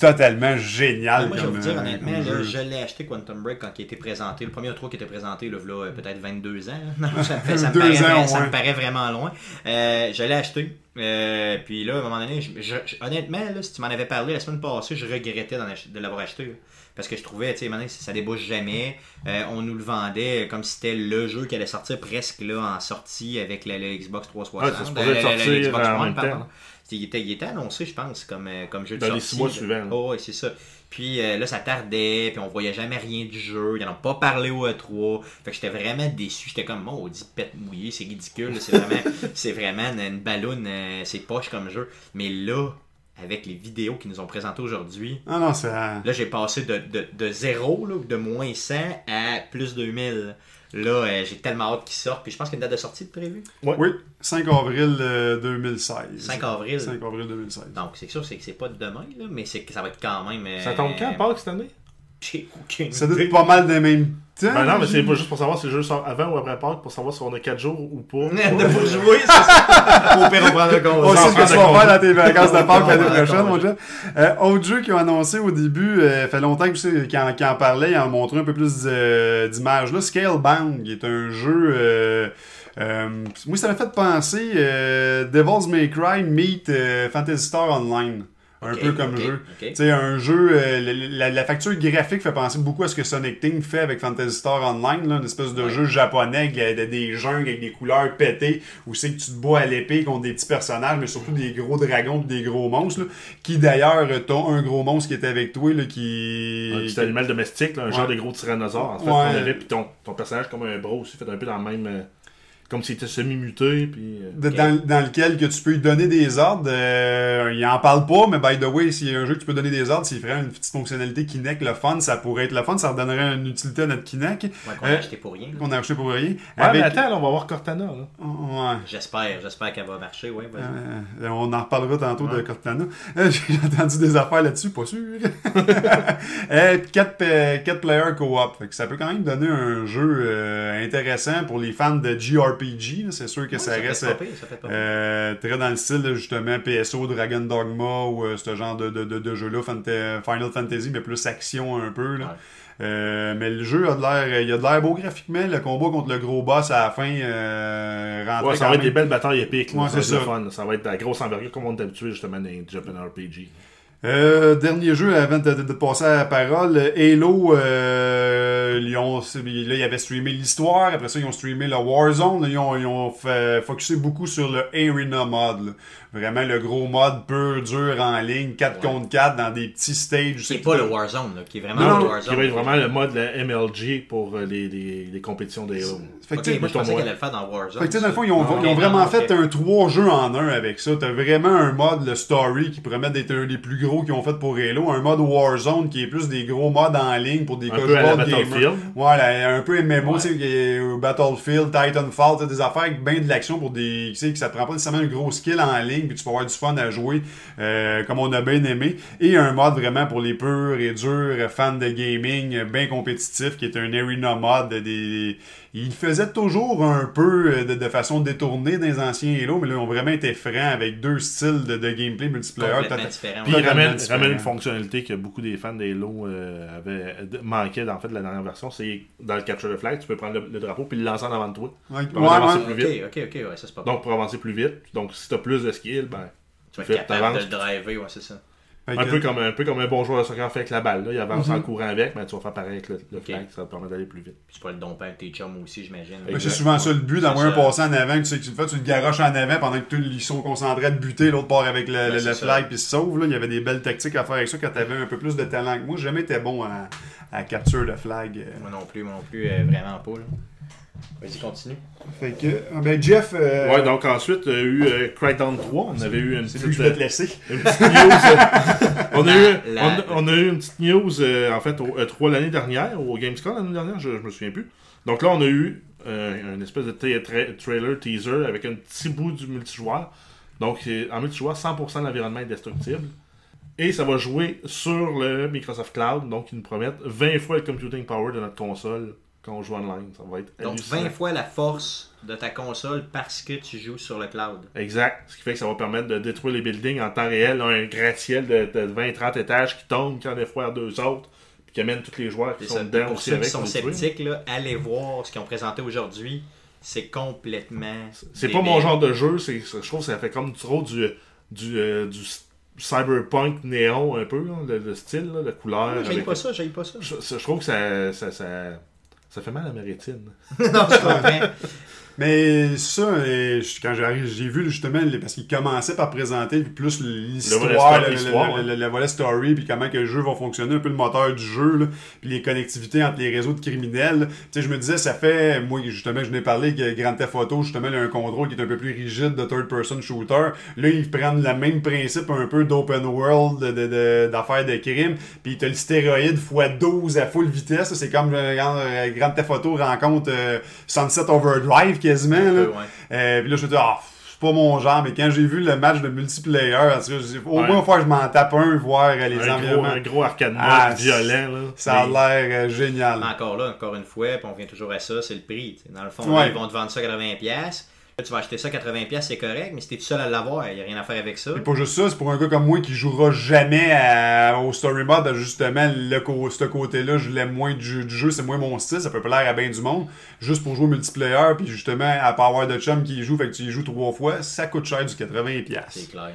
[0.00, 1.28] totalement génial.
[1.28, 3.82] Moi, je vais vous dire euh, honnêtement, là, je l'ai acheté Quantum Break quand il
[3.82, 4.44] a été présenté.
[4.44, 6.72] Le premier 3 qui était présenté, là, là, euh, peut-être 22 ans.
[7.00, 7.08] là.
[7.16, 9.32] Non, ça me, fait- ça me Deux paraît, ans, vrai- ça me paraît vraiment loin.
[9.66, 10.76] Euh, je l'ai acheté.
[10.98, 13.86] Euh, puis là, à un moment donné, je- je- je- honnêtement, là, si tu m'en
[13.88, 16.44] avais parlé la semaine passée, je regrettais de l'avoir acheté.
[16.46, 16.52] là.
[16.96, 18.96] Parce que je trouvais, tu sais, ça débouche jamais.
[19.26, 22.58] Euh, on nous le vendait comme si c'était le jeu qui allait sortir presque là
[22.76, 24.98] en sortie avec le, le Xbox 360.
[24.98, 26.46] Ouais, sortir Xbox en One, pardon.
[26.92, 29.28] Il était, il était annoncé, je pense, comme, euh, comme jeu de Dans les sortie.
[29.28, 29.88] six mois suivants.
[29.90, 30.52] Oh, ouais, c'est ça.
[30.90, 33.76] Puis euh, là, ça tardait, puis on voyait jamais rien du jeu.
[33.78, 35.22] Ils n'en ont pas parlé au E3.
[35.44, 36.48] Fait que j'étais vraiment déçu.
[36.48, 38.60] J'étais comme, oh, on dit pète mouillé, c'est ridicule.
[38.60, 39.00] C'est vraiment,
[39.34, 41.88] c'est vraiment une, une balloune, euh, c'est poche comme jeu.
[42.14, 42.70] Mais là,
[43.24, 46.00] avec les vidéos qu'ils nous ont présentées aujourd'hui, Ah non, ça.
[46.04, 48.74] là, j'ai passé de, de, de 0, là, ou de moins 100
[49.06, 50.34] à plus 2000.
[50.72, 52.22] Là, euh, j'ai tellement hâte qu'ils sortent.
[52.22, 53.42] Puis je pense qu'il y a une date de sortie de prévu.
[53.64, 53.88] Oui,
[54.20, 55.96] 5 avril euh, 2016.
[56.18, 56.80] 5 avril.
[56.80, 57.72] 5 avril 2016.
[57.74, 59.98] Donc, c'est sûr c'est que c'est pas demain, là, mais c'est que ça va être
[60.00, 60.46] quand même.
[60.46, 61.68] euh, Ça tombe quand, Pâques, cette année?
[62.20, 64.48] J'ai aucune Ça doit être pas mal des mêmes temps.
[64.54, 66.58] Ben non, mais c'est pas juste pour savoir si le jeu sort avant ou après
[66.58, 68.28] Pâques, pour savoir si on a 4 jours ou pas.
[68.72, 70.18] pour jouer, c'est ça.
[70.18, 71.16] Au pire, on prend le On compte.
[71.18, 73.46] sait ce que tu vas Prendre faire dans tes vacances de Pâques On l'année prochaine,
[73.46, 73.76] mon Jeff.
[74.16, 77.18] Euh, autre jeu qu'ils ont annoncé au début, euh, fait longtemps que tu sais, qu'ils
[77.18, 79.92] en, qu'ils en parlaient, ils en montraient un peu plus euh, d'images.
[79.92, 81.74] Là, Scalebound, qui est un jeu...
[81.76, 82.28] Euh,
[82.78, 83.08] euh,
[83.46, 88.24] moi, ça m'a fait penser euh, Devil's May Cry meet euh, Phantasy Star Online.
[88.62, 89.40] Un peu comme jeu.
[89.62, 89.68] ok.
[89.68, 92.94] Tu sais, un jeu, euh, la, la- la facture graphique fait penser beaucoup à ce
[92.94, 95.70] que Sonic Team fait avec Phantasy Star Online, là, une espèce de Ouais.
[95.70, 99.60] jeu japonais avec des jungles, avec des couleurs pétées, où c'est que tu te bats
[99.60, 103.00] à l'épée contre des petits personnages, mais surtout des gros dragons et des gros monstres,
[103.00, 103.06] là,
[103.42, 106.72] qui d'ailleurs, euh, t'as un gros monstre qui est avec toi, là, qui...
[106.74, 107.92] Un petit animal domestique, là, un Ouais.
[107.92, 108.90] genre de gros tyrannosaure.
[108.90, 109.10] En fait, Ouais.
[109.10, 111.64] qu'on avait, puis ton, ton personnage comme un bro aussi, fait un peu dans le
[111.64, 112.04] même.
[112.70, 114.20] Comme s'il était semi-muté, puis.
[114.22, 116.70] euh, dans, dans lequel que tu peux lui donner des ordres.
[116.70, 119.40] euh, il en parle pas, mais by the way, s'il y a un jeu que
[119.40, 122.44] tu peux donner des ordres, s'il ferait une petite fonctionnalité Kinect, le fun, ça pourrait
[122.44, 125.16] être le fun, ça redonnerait une utilité à notre Kinect, Ouais, qu'on a Euh, acheté
[125.16, 125.48] pour rien.
[125.58, 126.30] qu'on a acheté pour rien.
[126.30, 126.80] Ouais, avec...
[126.80, 127.84] mais attends, là, on va voir Cortana.
[127.86, 127.92] Là.
[128.24, 128.78] Ouais.
[128.86, 130.44] J'espère, j'espère qu'elle va marcher, ouais.
[130.56, 132.40] Euh, on en reparlera tantôt de.
[132.40, 132.84] Cortana.
[133.16, 134.98] Euh, J'ai entendu des affaires là-dessus, pas sûr.
[136.50, 138.62] euh, 4, players co-op.
[138.70, 142.59] Ça peut quand même donner un jeu euh, intéressant pour les fans de JRPG.
[143.10, 144.76] C'est sûr que Ouais, ça reste pas pire, ça fait pas pire.
[144.78, 149.04] euh, très dans le style justement PSO, Dragon Dogma ou euh, ce genre de, de,
[149.04, 152.16] de, de jeu-là, Fanta- Final Fantasy, mais plus action un peu.
[152.16, 152.24] Là.
[152.26, 152.30] Ouais.
[152.82, 155.46] Euh, mais le jeu a de l'air il a de l'air beau graphiquement.
[155.46, 158.90] Le combat contre le gros boss à la fin euh, Ouais, ça va être des
[158.90, 159.74] belles batailles épiques.
[159.74, 159.82] là.
[159.82, 160.20] Ouais, ça va ça.
[160.20, 160.50] fun.
[160.50, 162.92] Ça va être de la grosse envergure comme on est habitué justement dans les Japan
[162.92, 163.48] RPG.
[164.02, 169.18] Euh, dernier jeu avant de, de- de passer à la parole, Halo, euh, ils ont,
[169.18, 172.86] là ils avaient streamé l'histoire, après ça ils ont streamé le Warzone, ils ont, ils
[172.86, 175.72] ont fait, focusé beaucoup sur le Arena mode, là.
[176.14, 178.90] vraiment le gros mode pur, dur en ligne, 4 Ouais.
[178.90, 180.46] contre 4 dans des petits stages.
[180.46, 182.30] C'est pas le Warzone, là, qui est vraiment Non, le Warzone.
[182.34, 185.82] Qui va être vraiment le mode la MLG pour euh, les, les, les compétitions des
[185.84, 186.00] Halo.
[186.26, 187.82] Fait que, Ok, tu sais, moi je pensais qu'elle allait le faire dans Warzone.
[187.82, 189.30] Fait que, tu sais, dans le fond, ils ont, Ah, ils ont vraiment non, fait
[189.30, 190.92] un 3 jeux en un avec ça.
[190.98, 194.22] T'as vraiment un mode, le story, qui promet d'être un des plus gros qu'ils ont
[194.22, 194.90] fait pour Halo.
[194.90, 197.96] Un mode Warzone qui est plus des gros modes en ligne pour des Un peu
[197.96, 198.16] à la.
[198.16, 198.70] Battlefield.
[198.94, 200.20] Voilà, un peu MMO, Ouais.
[200.20, 204.08] tu sais, Battlefield, Titanfall, des affaires avec bien de l'action pour des.
[204.10, 206.24] Tu sais, que ça te prend pas nécessairement un gros skill en ligne, puis tu
[206.24, 207.22] peux avoir du fun à jouer,
[207.58, 208.96] euh, comme on a bien aimé.
[209.20, 213.64] Et un mode vraiment pour les purs et durs fans de gaming, bien compétitif, qui
[213.66, 214.74] est un arena mode.
[214.82, 215.36] Des...
[215.72, 219.68] Il faisait toujours un peu euh, de, de façon détournée dans les anciens Halo, mais
[219.68, 222.72] là, ils ont vraiment été francs avec deux styles de, de gameplay multiplayer.
[222.72, 223.42] Complètement différent.
[223.44, 228.00] Puis il Totalement ramène, une fonctionnalité que beaucoup des fans d'Halo euh, avaient manquaient en
[228.00, 230.48] fait de la dernière version, c'est dans le capture the flag, tu peux prendre le,
[230.52, 231.72] le drapeau puis le lancer en avant de toi.
[231.90, 232.74] Ouais, On va avancer ouais.
[232.74, 233.02] plus Ok, vite.
[233.04, 233.82] ok, ok, ouais, ça c'est pas.
[233.82, 234.74] Donc pour avancer plus vite.
[234.92, 236.30] Donc si tu as plus de skill, ben
[236.72, 238.40] Tu vas être capable de le driver, ouais, c'est ça.
[238.98, 241.04] Un peu comme un peu comme un bon joueur de soccer fait avec la balle.
[241.04, 241.12] Là.
[241.12, 241.54] Il avance Mhm.
[241.56, 243.24] en courant avec, mais tu vas faire pareil avec le, le Ok.
[243.26, 244.34] flag, ça va te permettre d'aller plus vite.
[244.46, 246.16] Puis tu pourrais le domper avec tes chums aussi, j'imagine.
[246.38, 248.50] C'est souvent ça le but, d'envoyer un passant en avant, que tu sais que tu
[248.50, 251.00] le fais, tu le garoches en avant pendant que tous ils sont concentrés à te
[251.00, 253.18] buter, l'autre part avec le, Ben, le- le flag puis se sauve.
[253.18, 253.26] Là.
[253.26, 255.36] Il y avait des belles tactiques à faire avec ça quand t'avais un peu plus
[255.36, 255.96] de talent que moi.
[255.96, 256.88] J'ai jamais été bon à,
[257.32, 258.38] à capture de flag.
[258.38, 258.44] euh.
[258.60, 260.12] Moi non plus, moi non plus, euh, vraiment pas.
[260.18, 260.24] Là.
[261.20, 261.76] Vas-y, continue.
[262.18, 265.56] Fait que, ah, ben Jeff, euh, Ouais, donc ensuite, il y a eu euh, Crackdown
[265.58, 265.94] 3.
[265.96, 267.28] On avait eu une petite, je vais euh, te laisser.
[267.50, 267.88] une petite news.
[267.90, 271.80] euh, on, a eu, on, a- on a eu une petite news, euh, en fait,
[271.80, 274.68] au E3 l'année dernière, au Gamescom l'année dernière, je, je me souviens plus.
[275.06, 278.74] Donc là, on a eu euh, une espèce de tra- tra- trailer, teaser, avec un
[278.74, 280.10] petit bout du multijoueur.
[280.58, 283.02] Donc, c'est- en multijoueur, 100% de l'environnement est destructible.
[283.78, 287.62] Et ça va jouer sur le Microsoft Cloud, donc ils nous promettent 20 fois le
[287.62, 290.12] computing power de notre console quand on joue online.
[290.16, 291.02] Ça va être Donc, hallucinant.
[291.02, 294.60] 20 fois la force de ta console parce que tu joues sur le cloud.
[294.74, 295.24] Exact.
[295.28, 297.60] Ce qui fait que ça va permettre de détruire les buildings en temps réel.
[297.62, 301.30] Un gratte-ciel de, de 20-30 étages qui tombe des fois à deux autres,
[301.64, 302.84] puis qui amène tous les joueurs qui sont ça.
[302.84, 306.42] dedans Pour aussi ceux qui sont sceptiques, là, allez voir ce qu'ils ont présenté aujourd'hui.
[306.82, 308.10] C'est complètement.
[308.34, 309.38] C'est pas mon genre de jeu.
[309.38, 311.08] c'est Je trouve que ça fait comme trop du,
[311.50, 312.20] du, euh, du
[312.78, 315.94] cyberpunk néon un peu, le, le style, là, la couleur.
[315.98, 316.98] Ah, J'aille avec- pas ça, j'aille pas ça.
[317.00, 318.80] Je, je trouve que ça, ça, ça,
[319.30, 320.30] ça fait mal à ma rétine.
[320.58, 321.54] non, je comprends.
[322.18, 327.68] Mais ça, euh, quand j'ai j'ai vu justement, parce qu'il commençait par présenter plus l'histoire,
[328.76, 331.42] Le volet story, puis comment que le jeu va fonctionner, un peu le moteur du
[331.42, 331.86] jeu, là,
[332.20, 334.28] puis les connectivités entre les réseaux de criminels.
[334.52, 337.34] Tu sais, je me disais, ça fait, moi justement, je n'ai parlé que Grand Theft
[337.34, 340.00] Auto, justement, il y a un contrôle qui est un peu plus rigide de third-person
[340.02, 340.50] shooter.
[340.76, 344.76] Là, ils prennent le même principe un peu d'open world, de- de- de- d'affaires de,
[344.76, 347.94] crime, puis t'as le stéroïde x 12 à full vitesse.
[347.94, 352.36] C'est comme euh, Grand Theft Auto rencontre euh, Sunset Overdrive quasiment.
[352.36, 352.60] Un Là.
[352.62, 352.74] ouais.
[353.12, 353.98] Euh, puis là, je me dis, ah,
[354.30, 357.16] c'est pas mon genre, mais quand j'ai vu le match de multiplayer, en tout cas,
[357.20, 357.66] j'ai- au Ouais.
[357.66, 359.88] moins, fois, je m'en tape un, voir euh, les Un gros, environnements.
[359.88, 361.52] un gros arcade mode Ah, violent.
[361.52, 361.60] Là.
[361.76, 363.22] Ça a l'air euh, génial.
[363.22, 365.76] Encore là, encore une fois, puis on vient toujours à ça, c'est le prix.
[365.90, 366.40] Dans le fond, Ouais.
[366.40, 367.86] là, ils vont te vendre ça 80$.
[368.22, 370.74] Tu vas acheter ça 80$, c'est correct, mais si t'es tout seul à l'avoir, il
[370.76, 371.52] n'y a rien à faire avec ça.
[371.56, 374.72] Et pas juste ça, c'est pour un gars comme moi qui jouera jamais à- au
[374.72, 378.58] story mode, justement, le, ce côté-là, je l'aime moins du jeu, du jeu, c'est moins
[378.58, 380.06] mon style, ça peut plaire à bien du monde.
[380.40, 383.48] Juste pour jouer multiplayer, puis justement, à pas avoir de chum qui y joue, fait
[383.50, 385.84] que tu y joues trois fois, ça coûte cher du 80$.
[385.90, 386.32] C'est clair.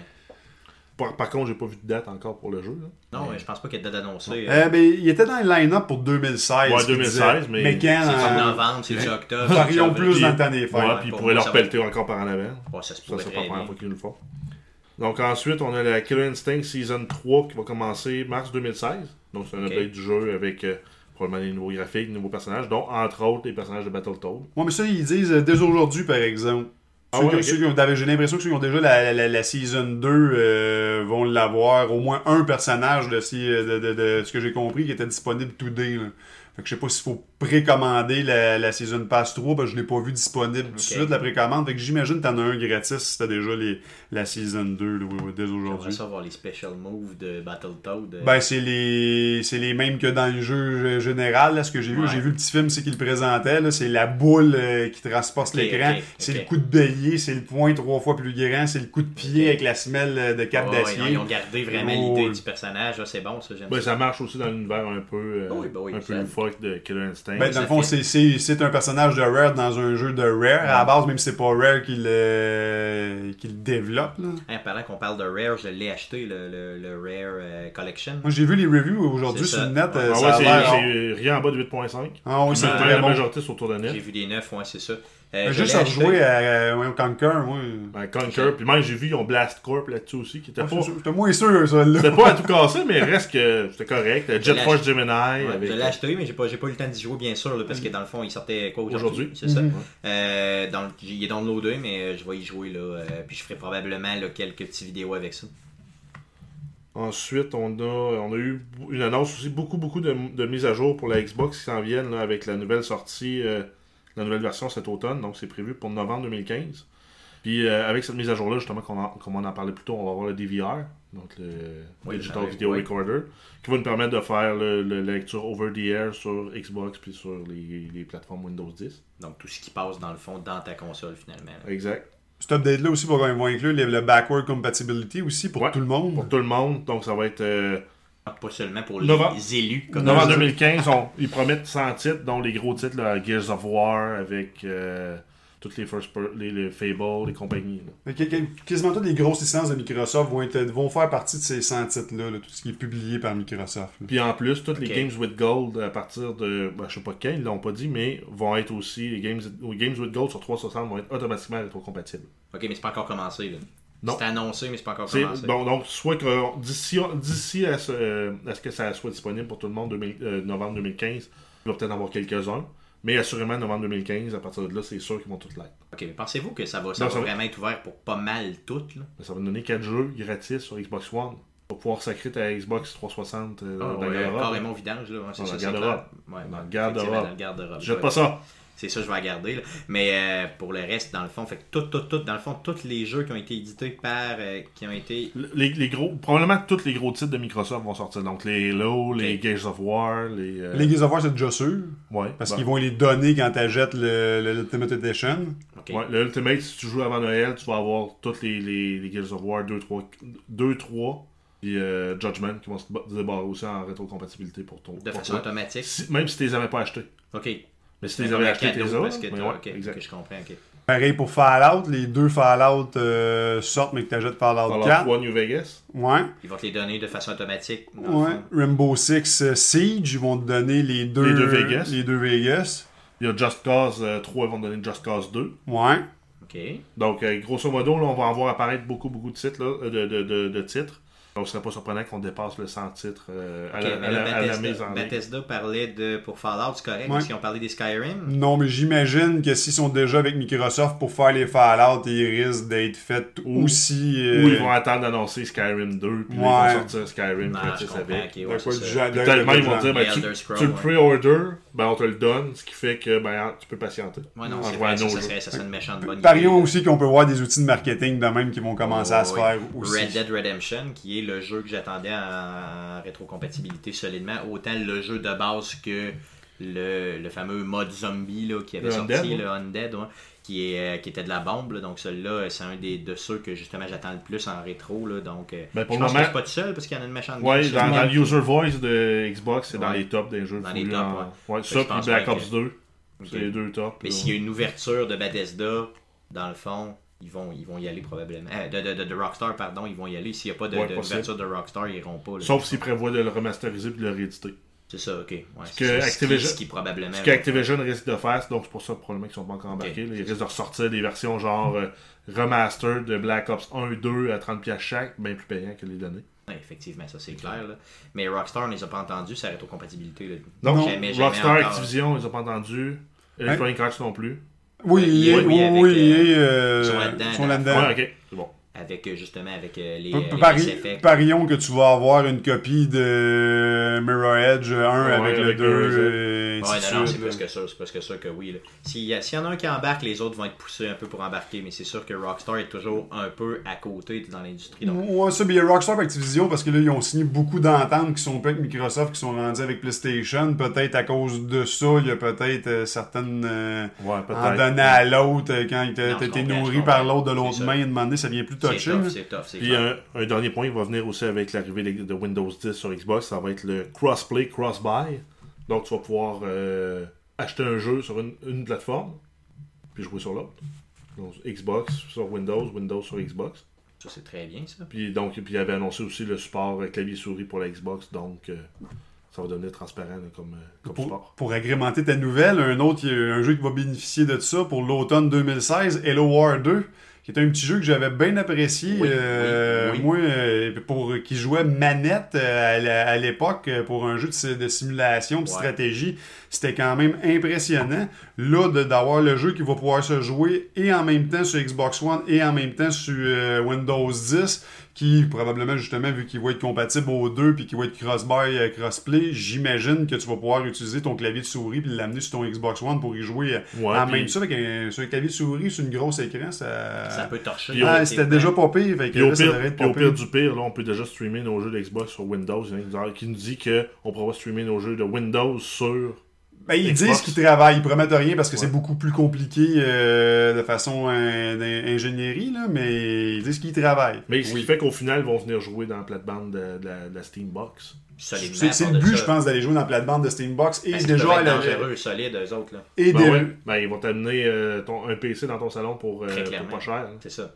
[0.97, 2.77] Par, par contre, j'ai pas vu de date encore pour le jeu.
[2.81, 3.19] là.
[3.19, 4.45] Non, mais je pense pas qu'il y ait de date annoncée.
[4.47, 6.71] Euh, ben, il était dans le line-up pour 2016.
[6.71, 7.47] Ouais, qu'il 2016, disait.
[7.49, 9.53] mais Mais quand c'est comme euh, novembre, c'est du octobre.
[9.53, 10.73] ça veut- plus dans des fêtes.
[10.73, 12.43] Ouais, Ouais, puis ils pour pourraient leur ça va pelleter encore par en avant.
[12.43, 14.15] Ouais, ça se Ça, pourrait c'est pas la première fois qu'ils le font.
[14.97, 18.95] Donc ensuite, on a la Killer Instinct Season 3 qui va commencer mars 2016.
[19.33, 20.75] Donc c'est un update du jeu avec euh,
[21.15, 24.43] probablement des nouveaux graphiques, des nouveaux personnages, dont entre autres les personnages de Battletoad.
[24.55, 26.67] Ouais, mais ça, ils disent euh, dès aujourd'hui, par exemple.
[27.15, 27.43] Ah Ceux ouais, qui- ok.
[27.43, 30.09] ceux qui ont- J'ai l'impression que ceux qui ont déjà la, la, la Season 2
[30.35, 31.91] euh, vont l'avoir.
[31.93, 35.05] Au moins un personnage de, ces- de, de, de ce que j'ai compris qui était
[35.05, 35.95] disponible today.
[35.95, 36.09] Là.
[36.55, 39.75] Fait que je sais pas s'il faut précommander la, la Season Pass 3, parce que
[39.75, 41.65] je l'ai pas vu disponible tout de suite, la précommande.
[41.67, 43.81] Fait que j'imagine que t'en as un gratis si t'as déjà les,
[44.11, 45.93] la Season 2 là, ouais, ouais, dès J'aimerais aujourd'hui.
[45.93, 48.15] ça voir les special moves de Battletoad.
[48.15, 51.55] euh, Ben, c'est les c'est les mêmes que dans le jeu général.
[51.55, 52.07] Là, ce que j'ai vu, Ouais.
[52.11, 53.59] j'ai vu le petit film, c'est qu'il le présentait.
[53.61, 55.95] là, C'est la boule euh, qui transporte l'écran.
[56.17, 59.01] c'est le coup de bélier, c'est le point trois fois plus grand, c'est le coup
[59.01, 61.03] de pied avec la semelle euh, de cap ouais, d'acier.
[61.09, 62.97] ils ont gardé vraiment Oh, l'idée du personnage.
[62.97, 63.91] là, C'est bon, ça, j'aime Ben, ça.
[63.91, 66.59] ça marche aussi dans l'univers un peu, euh, Oui, ben oui, un ça- peu fuck
[66.61, 67.24] de Killer Instinct.
[67.27, 70.21] Ben, dans le fond, c'est- c'est c'est un personnage de Rare dans un jeu de
[70.23, 70.69] Rare.
[70.69, 74.13] À la base, même si c'est pas Rare qui le, qui le développe.
[74.19, 74.27] Là.
[74.49, 78.13] Hein, pendant qu'on parle de Rare, je l'ai acheté, le, le, le Rare euh, Collection.
[78.21, 79.65] Moi, j'ai vu les reviews aujourd'hui C'est sur ça.
[79.65, 79.89] le net.
[79.95, 80.45] euh, ah ça ouais,
[81.15, 82.11] c'est- rien en bas de 8.5.
[82.25, 83.07] Ah oui, c'est la bon.
[83.09, 83.93] majorité sur Tour de J'ai net.
[83.93, 84.93] vu des neufs, ouais, c'est ça.
[85.33, 87.57] Euh, je Juste à rejouer à, ouais, au Conquer, moi.
[87.93, 90.65] Ben, Conquer, puis même j'ai vu, ils ont Blast Corp là-dessus aussi, qui était Ah,
[90.65, 90.79] pas.
[90.79, 91.99] J'étais moins sûr, ça, là.
[92.01, 94.31] C'était pas à tout casser, mais reste que c'était correct.
[94.41, 94.83] Jet Force.
[94.85, 95.09] Gemini.
[95.09, 95.69] Ouais, avec...
[95.69, 97.57] Je l'ai acheté, mais j'ai pas, j'ai pas eu le temps d'y jouer, bien sûr,
[97.57, 99.05] là, parce que dans le fond, il sortait quoi aujourd'hui?
[99.07, 99.29] Aujourd'hui.
[99.33, 99.61] C'est ça.
[99.61, 99.73] Mhm.
[100.05, 102.79] Euh, dans le- il est downloadé, mais euh, je vais y jouer là.
[102.79, 105.47] euh, puis je ferai probablement là, quelques petites vidéos avec ça.
[106.93, 110.73] Ensuite, on a, on a eu une annonce aussi, beaucoup, beaucoup de, de mises à
[110.73, 113.63] jour pour la Xbox qui s'en viennent là, avec la nouvelle sortie, euh,
[114.15, 115.21] la nouvelle version cet automne.
[115.21, 116.85] Donc, c'est prévu pour novembre 2015.
[117.43, 119.71] Puis, euh, avec cette mise à jour-là, justement, comme on, en- comme on en parlait
[119.71, 122.79] plus tôt, on va avoir le DVR, donc le Oui, Digital le- Video oui.
[122.79, 123.19] Recorder,
[123.63, 126.97] qui va nous permettre de faire le, le- la lecture over the air sur Xbox
[126.97, 129.03] puis sur les, les plateformes Windows 10.
[129.19, 131.51] Donc tout ce qui passe dans le fond dans ta console finalement.
[131.63, 131.71] là.
[131.71, 132.07] Exact.
[132.39, 135.71] Cet update-là aussi va, vont inclure le, le backward compatibility aussi pour Ouais.
[135.71, 136.15] tout le monde.
[136.15, 137.41] Pour tout le monde, donc ça va être.
[137.41, 137.79] euh,
[138.41, 139.37] Pas seulement pour les Novembre.
[139.53, 140.35] élus comme Novembre ça.
[140.35, 144.63] 2015, on- ils promettent 100 titres, dont les gros titres, là, Gears of War, avec
[144.63, 145.15] euh,
[145.59, 147.81] toutes les First les, les Fable, les compagnies.
[148.05, 148.13] là.
[148.65, 151.85] Quasiment toutes les grosses licences de Microsoft vont, être, vont faire partie de ces 100
[151.85, 153.93] titres-là, là, tout ce qui est publié par Microsoft.
[154.01, 154.07] là.
[154.07, 154.87] Puis en plus, toutes les.
[154.87, 157.87] Games with Gold, à partir de, ben, je sais pas quand, ils l'ont pas dit,
[157.87, 161.57] mais vont être aussi, les Games, les Games with Gold sur 360 vont être automatiquement
[161.61, 162.25] rétrocompatibles.
[162.55, 163.57] Ok, mais c'est pas encore commencé là.
[164.05, 164.15] Non.
[164.17, 165.45] C'est annoncé, mais c'est pas encore commencé.
[165.47, 169.57] donc, donc, soit que d'ici d'ici à, ce, à ce que ça soit disponible pour
[169.59, 171.29] tout le monde 2000, euh, novembre 2015,
[171.65, 172.65] il va peut-être en avoir quelques-uns.
[173.03, 175.73] Mais assurément, novembre 2015, à partir de là, c'est sûr qu'ils vont toutes l'être.
[175.93, 177.95] Ok, mais pensez-vous que ça va, ça Non, va ça va- vraiment être ouvert pour
[177.97, 179.03] pas mal toutes là?
[179.19, 181.35] Mais ça va donner 4 jeux gratis sur Xbox One.
[181.67, 184.41] Pour pouvoir sacrer ta Xbox 360 euh, Ah, dans le ouais, garde-robe.
[184.41, 185.19] carrément vidange, là.
[185.19, 186.03] Ouais, c'est Dans ça, le garde-robe.
[186.31, 187.57] Ouais, Dans le garde-robe.
[187.75, 187.79] le.
[187.79, 188.39] Jette pas ça.
[188.77, 189.55] C'est ça, je vais la garder.
[189.55, 189.61] là.
[189.87, 192.39] Mais euh, pour le reste, dans le fond, fait que tout, tout, tout, dans le
[192.39, 194.35] fond, tous les jeux qui ont été édités par.
[194.39, 195.31] euh, qui ont été.
[195.53, 198.21] Les, les gros, probablement tous les gros titres de Microsoft vont sortir.
[198.23, 200.59] Donc les Halo, les Gears of War, les.
[200.59, 201.77] euh, Les Gears of War, c'est déjà sûr.
[202.11, 202.55] Ouais, Parce bon.
[202.57, 205.45] qu'ils vont les donner quand tu achètes le, le Ultimate Edition.
[205.77, 205.95] Ok.
[205.95, 209.11] Ouais, le Ultimate, si tu joues avant Noël, tu vas avoir tous les, les, les
[209.11, 210.09] Gears of War 2, 3,
[210.49, 211.27] 2, 3
[211.63, 214.93] et euh, Judgment qui vont se ba- se débarrer aussi en rétrocompatibilité pour ton.
[214.93, 215.39] De pour façon toi.
[215.41, 215.83] automatique.
[215.85, 217.05] Si- même si tu les avais pas achetés.
[217.33, 217.49] Ok.
[218.05, 219.99] Mais si tu C'est les avais achetés, parce que ouais, exact.
[219.99, 220.55] je comprends, ok.
[220.85, 225.03] Pareil pour Fallout, les deux Fallout euh, sortent, mais que tu achètes Fallout, Fallout 4.
[225.05, 225.81] 3 New Vegas.
[225.95, 226.19] Ouais.
[226.43, 227.87] Ils vont te les donner de façon automatique.
[227.97, 228.05] ouais.
[228.11, 228.43] fond.
[228.51, 231.87] Rainbow Six euh, Siege, ils vont te donner les deux, Les deux Vegas.
[231.91, 232.85] Les deux Vegas.
[233.19, 235.53] Il y a Just Cause euh, 3, ils vont donner Just Cause 2.
[235.65, 235.95] Ouais.
[236.43, 236.59] Ok.
[236.97, 239.63] Donc, euh, grosso modo, là, on va en voir apparaître beaucoup, beaucoup de titres.
[239.63, 241.01] Là, euh, de, de, de, de titres.
[241.35, 244.09] Donc, ce serait pas surprenant qu'on dépasse le 100 titres euh, à, la, à la-
[244.23, 245.03] la Bethesda, mise en ligne.
[245.03, 246.15] Bethesda parlait de.
[246.15, 247.07] Pour Fallout, c'est correct, Ouais.
[247.09, 248.23] parce qu'ils ont parlé des Skyrim?
[248.29, 252.69] Non, mais j'imagine que s'ils sont déjà avec Microsoft pour faire les Fallout, ils risquent
[252.69, 254.13] d'être faits aussi.
[254.15, 256.45] Ou euh, ils vont attendre d'annoncer Skyrim 2, puis Ouais.
[256.45, 258.31] ils vont sortir Skyrim Non, gratis avec.
[258.37, 260.67] ok, ouais, Tellement ils vont dire, ben, tu, le ouais.
[260.73, 261.39] pre-order,
[261.73, 264.21] ben on te le donne, ce qui fait que ben, tu peux patienter.
[264.37, 266.21] Ouais, non, c'est vrai, ça, ça serait, ça serait une méchante bonne idée.
[266.21, 269.25] Parions aussi qu'on peut voir des outils de marketing de même qui vont commencer à
[269.25, 269.99] se Ouais, faire aussi.
[270.01, 275.19] Red Dead Redemption, qui est le jeu que j'attendais en rétrocompatibilité solidement, autant le jeu
[275.19, 276.11] de base que
[276.61, 279.37] le, le fameux mode zombie là, qui avait Le sorti, Undead, ouais.
[279.37, 280.05] le Undead, ouais,
[280.43, 281.73] qui, est, euh, qui était de la bombe.
[281.73, 281.81] là.
[281.81, 285.05] donc celui-là, c'est un des, de ceux que justement j'attends le plus en rétro.
[285.05, 286.95] Là, donc euh, Ben, pour je le pense moment- que pas tout seul parce qu'il
[286.95, 289.91] y en a une méchante Ouais, game, dans, le user voice de Xbox, c'est dans
[289.91, 290.61] les tops des jeux.
[290.61, 291.63] Dans les tops, en- ouais.
[291.63, 292.65] Ça, puis Black Ops que- 2,
[293.21, 293.27] Ok.
[293.31, 293.97] c'est les deux tops.
[294.03, 295.87] Mais s'il y a une ouverture de Bethesda,
[296.31, 296.95] dans le fond,
[297.25, 298.49] ils vont, ils vont y aller probablement.
[298.53, 300.31] Euh, de, de, de, de Rockstar, pardon, ils vont y aller.
[300.31, 301.21] S'il n'y a pas de- Ouais, de- possible.
[301.21, 302.37] d'ouverture de, Rockstar, ils iront pas.
[302.37, 302.45] là.
[302.45, 304.53] Sauf s'ils prévoient de le remasteriser puis de le rééditer.
[304.87, 305.31] C'est ça, ok.
[305.31, 307.13] Ouais, Ce c'est que ça, Activision- qui, ce qui probablement.
[307.13, 309.71] Ce qu'Activision risque de faire, c'est donc c'est pour ça probablement qu'ils sont pas encore
[309.71, 310.05] embarqués.
[310.05, 310.15] Là.
[310.15, 311.87] Ils risquent de ressortir des versions genre euh,
[312.33, 315.95] remaster de Black Ops 1 et 2 à 30$ chaque, bien plus payant que les
[315.95, 316.23] données.
[316.47, 317.67] Ouais, effectivement, ça c'est clair.
[317.67, 317.75] Là.
[318.13, 320.27] Mais Rockstar, on les a pas entendus, sa rétrocompatibilité.
[320.27, 320.35] Là.
[320.61, 321.67] Non, Jamais, jamais Rockstar, encore.
[321.71, 322.99] Activision, ils ont pas entendu.
[323.39, 324.41] Electronic Arts non plus.
[324.85, 325.43] Oui, Oui, il est- oui,
[325.81, 327.87] oui, ils sont là-dedans, ils sont dans la là-dedans.
[327.87, 328.47] Ouais, ok, c'est bon.
[328.77, 332.25] Avec euh, justement avec euh, les, P- euh, les pari- parions que tu vas avoir
[332.25, 335.99] une copie de Mirror Edge 1 avec le avec 2 Mirror's Edge.
[335.99, 338.51] et Ouais, ainsi non, non, c'est plus que sûr, c'est plus que sûr que oui.
[338.53, 338.59] là.
[338.83, 341.07] S'il y, y en a un qui embarque, les autres vont être poussés un peu
[341.07, 344.85] pour embarquer, mais c'est sûr que Rockstar est toujours un peu à côté dans l'industrie.
[344.85, 347.23] Donc, Ouais, ça, puis il y a Rockstar Activision parce que là, ils ont signé
[347.23, 350.53] beaucoup d'ententes qui sont pas avec Microsoft, qui sont rendues avec PlayStation.
[350.53, 353.45] Peut-être à cause de ça, il y a peut-être euh, certaines.
[353.45, 354.57] euh, Ouais, en peut-être.
[354.57, 358.57] donnant à l'autre, quand comprends, nourri par l'autre de l'autre main, demander, ça vient plus
[358.73, 359.09] touché.
[359.09, 359.99] c'est tough, c'est Puis clair.
[360.15, 363.27] un, un dernier point qui va venir aussi avec l'arrivée de Windows 10 sur Xbox,
[363.27, 365.19] ça va être le crossplay, cross-buy.
[365.69, 367.05] Donc tu vas pouvoir euh,
[367.37, 369.13] acheter un jeu sur une, une plateforme,
[369.93, 370.53] puis jouer sur l'autre.
[371.17, 373.65] Donc Xbox sur Windows, Windows sur Xbox.
[373.99, 374.85] Ça, c'est très bien, ça.
[374.87, 378.49] Puis donc puis il avait annoncé aussi le support euh, clavier-souris pour la Xbox, donc
[378.49, 378.57] euh,
[379.31, 381.33] ça va devenir transparent là, comme, euh, comme Pour, support.
[381.35, 384.37] pour agrémenter ta nouvelle, un autre, il y a un jeu qui va bénéficier de
[384.37, 386.85] ça pour l'automne 2016, Hello War 2,
[387.25, 388.97] qui est un petit jeu que j'avais bien apprécié.
[388.99, 390.03] Oui, euh, oui, oui.
[390.03, 394.55] Moi, euh, pour qui jouait manette euh, à l'époque euh, pour un jeu de, si-
[394.55, 395.51] de simulation, de Ouais.
[395.55, 396.19] stratégie,
[396.51, 398.07] c'était quand même impressionnant.
[398.37, 401.99] Là, d'avoir le jeu qui va pouvoir se jouer et en même temps sur Xbox
[402.03, 404.63] One et en même temps sur Windows 10,
[404.95, 408.57] qui probablement justement vu qu'il va être compatible aux deux puis qu'il va être cross-buy
[408.57, 412.39] euh, crossplay, j'imagine que tu vas pouvoir utiliser ton clavier de souris puis l'amener sur
[412.39, 415.07] ton Xbox One pour y jouer euh, Ouais, en même ça avec un, sur un
[415.07, 417.09] clavier de souris sur une grosse écran, ça.
[417.09, 417.73] Ça peut torcher.
[417.85, 419.89] Ah, c'était déjà pas pire, fait que au là, ça pire, devrait être puis au
[419.93, 420.25] pas pire pire.
[420.25, 422.63] du pire, là, on peut déjà streamer nos jeux d'Xbox sur Windows.
[422.71, 423.57] Il y en a qui nous- qui nous dit
[424.03, 426.13] qu'on pourra streamer nos jeux de Windows sur
[426.67, 427.11] Ben, ils Xbox.
[427.11, 428.61] disent qu'ils travaillent, ils promettent rien parce que Ouais.
[428.61, 431.05] c'est beaucoup plus compliqué euh, de façon
[431.59, 434.21] d'ingénierie, là, mais ils disent qu'ils travaillent.
[434.29, 434.61] Mais ce Oui.
[434.61, 437.15] qui fait qu'au final, ils vont venir jouer dans la plate-bande de, de la, de
[437.15, 437.95] la Steambox.
[438.17, 438.71] solidement.
[438.71, 441.41] C'est le but, je pense, d'aller jouer dans la plate-bande de Steambox et qu'ils déjà
[441.43, 442.73] la- dangereux, solides, eux autres.
[442.73, 442.83] Là.
[442.97, 445.95] et Ben des- ouais, ben, ils vont t'amener euh, ton- un PC dans ton salon
[445.95, 446.93] pour, euh, pour pas cher.
[446.93, 447.17] hein.
[447.19, 447.51] C'est ça.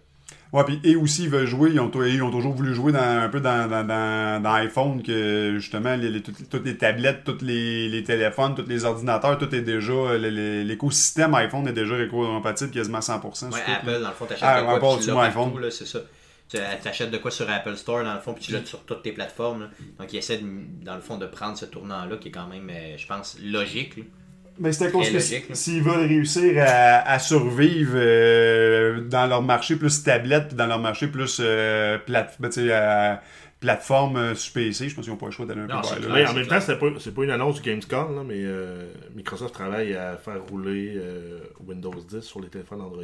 [0.52, 3.00] Ouais, puis et aussi ils veulent jouer, ils ont, ils ont toujours voulu jouer dans,
[3.00, 7.24] un peu dans, dans, dans, dans iPhone que justement les, les- toutes, toutes les tablettes,
[7.24, 11.96] tous les, les téléphones, tous les ordinateurs, tout est déjà le- l'écosystème iPhone est déjà
[11.96, 13.36] rétro-compatible quasiment à 100%.
[13.36, 13.72] sur Ouais, tout.
[13.72, 15.52] Apple, dans le fond, t'achètes Ah, de quoi, tu iPhone?
[15.70, 16.00] c'est ça.
[16.50, 19.04] Tu achètes de quoi sur Apple Store, dans le fond, puis tu l'as sur toutes
[19.04, 19.62] tes plateformes.
[19.62, 19.70] là.
[20.00, 22.68] Donc, ils essaient, de- dans le fond, de prendre ce tournant-là, qui est quand même,
[22.72, 23.98] euh, je pense, logique.
[23.98, 24.04] là.
[24.60, 25.20] Ben, c'est à cause que
[25.56, 30.80] s'ils veulent réussir à, à survivre euh, dans leur marché plus tablette, puis dans leur
[30.80, 33.16] marché plus euh, plate, ben, euh,
[33.60, 35.82] plateforme euh, sur PC, je pense qu'ils n'ont pas le choix d'aller un peu Non,
[35.82, 36.16] vers là.
[36.16, 36.60] Mais en même clair.
[36.60, 40.18] temps, c'est pas, c'est pas une annonce du Gamescom, là, mais euh, Microsoft travaille à
[40.18, 43.04] faire rouler euh, Windows 10 sur les téléphones Android.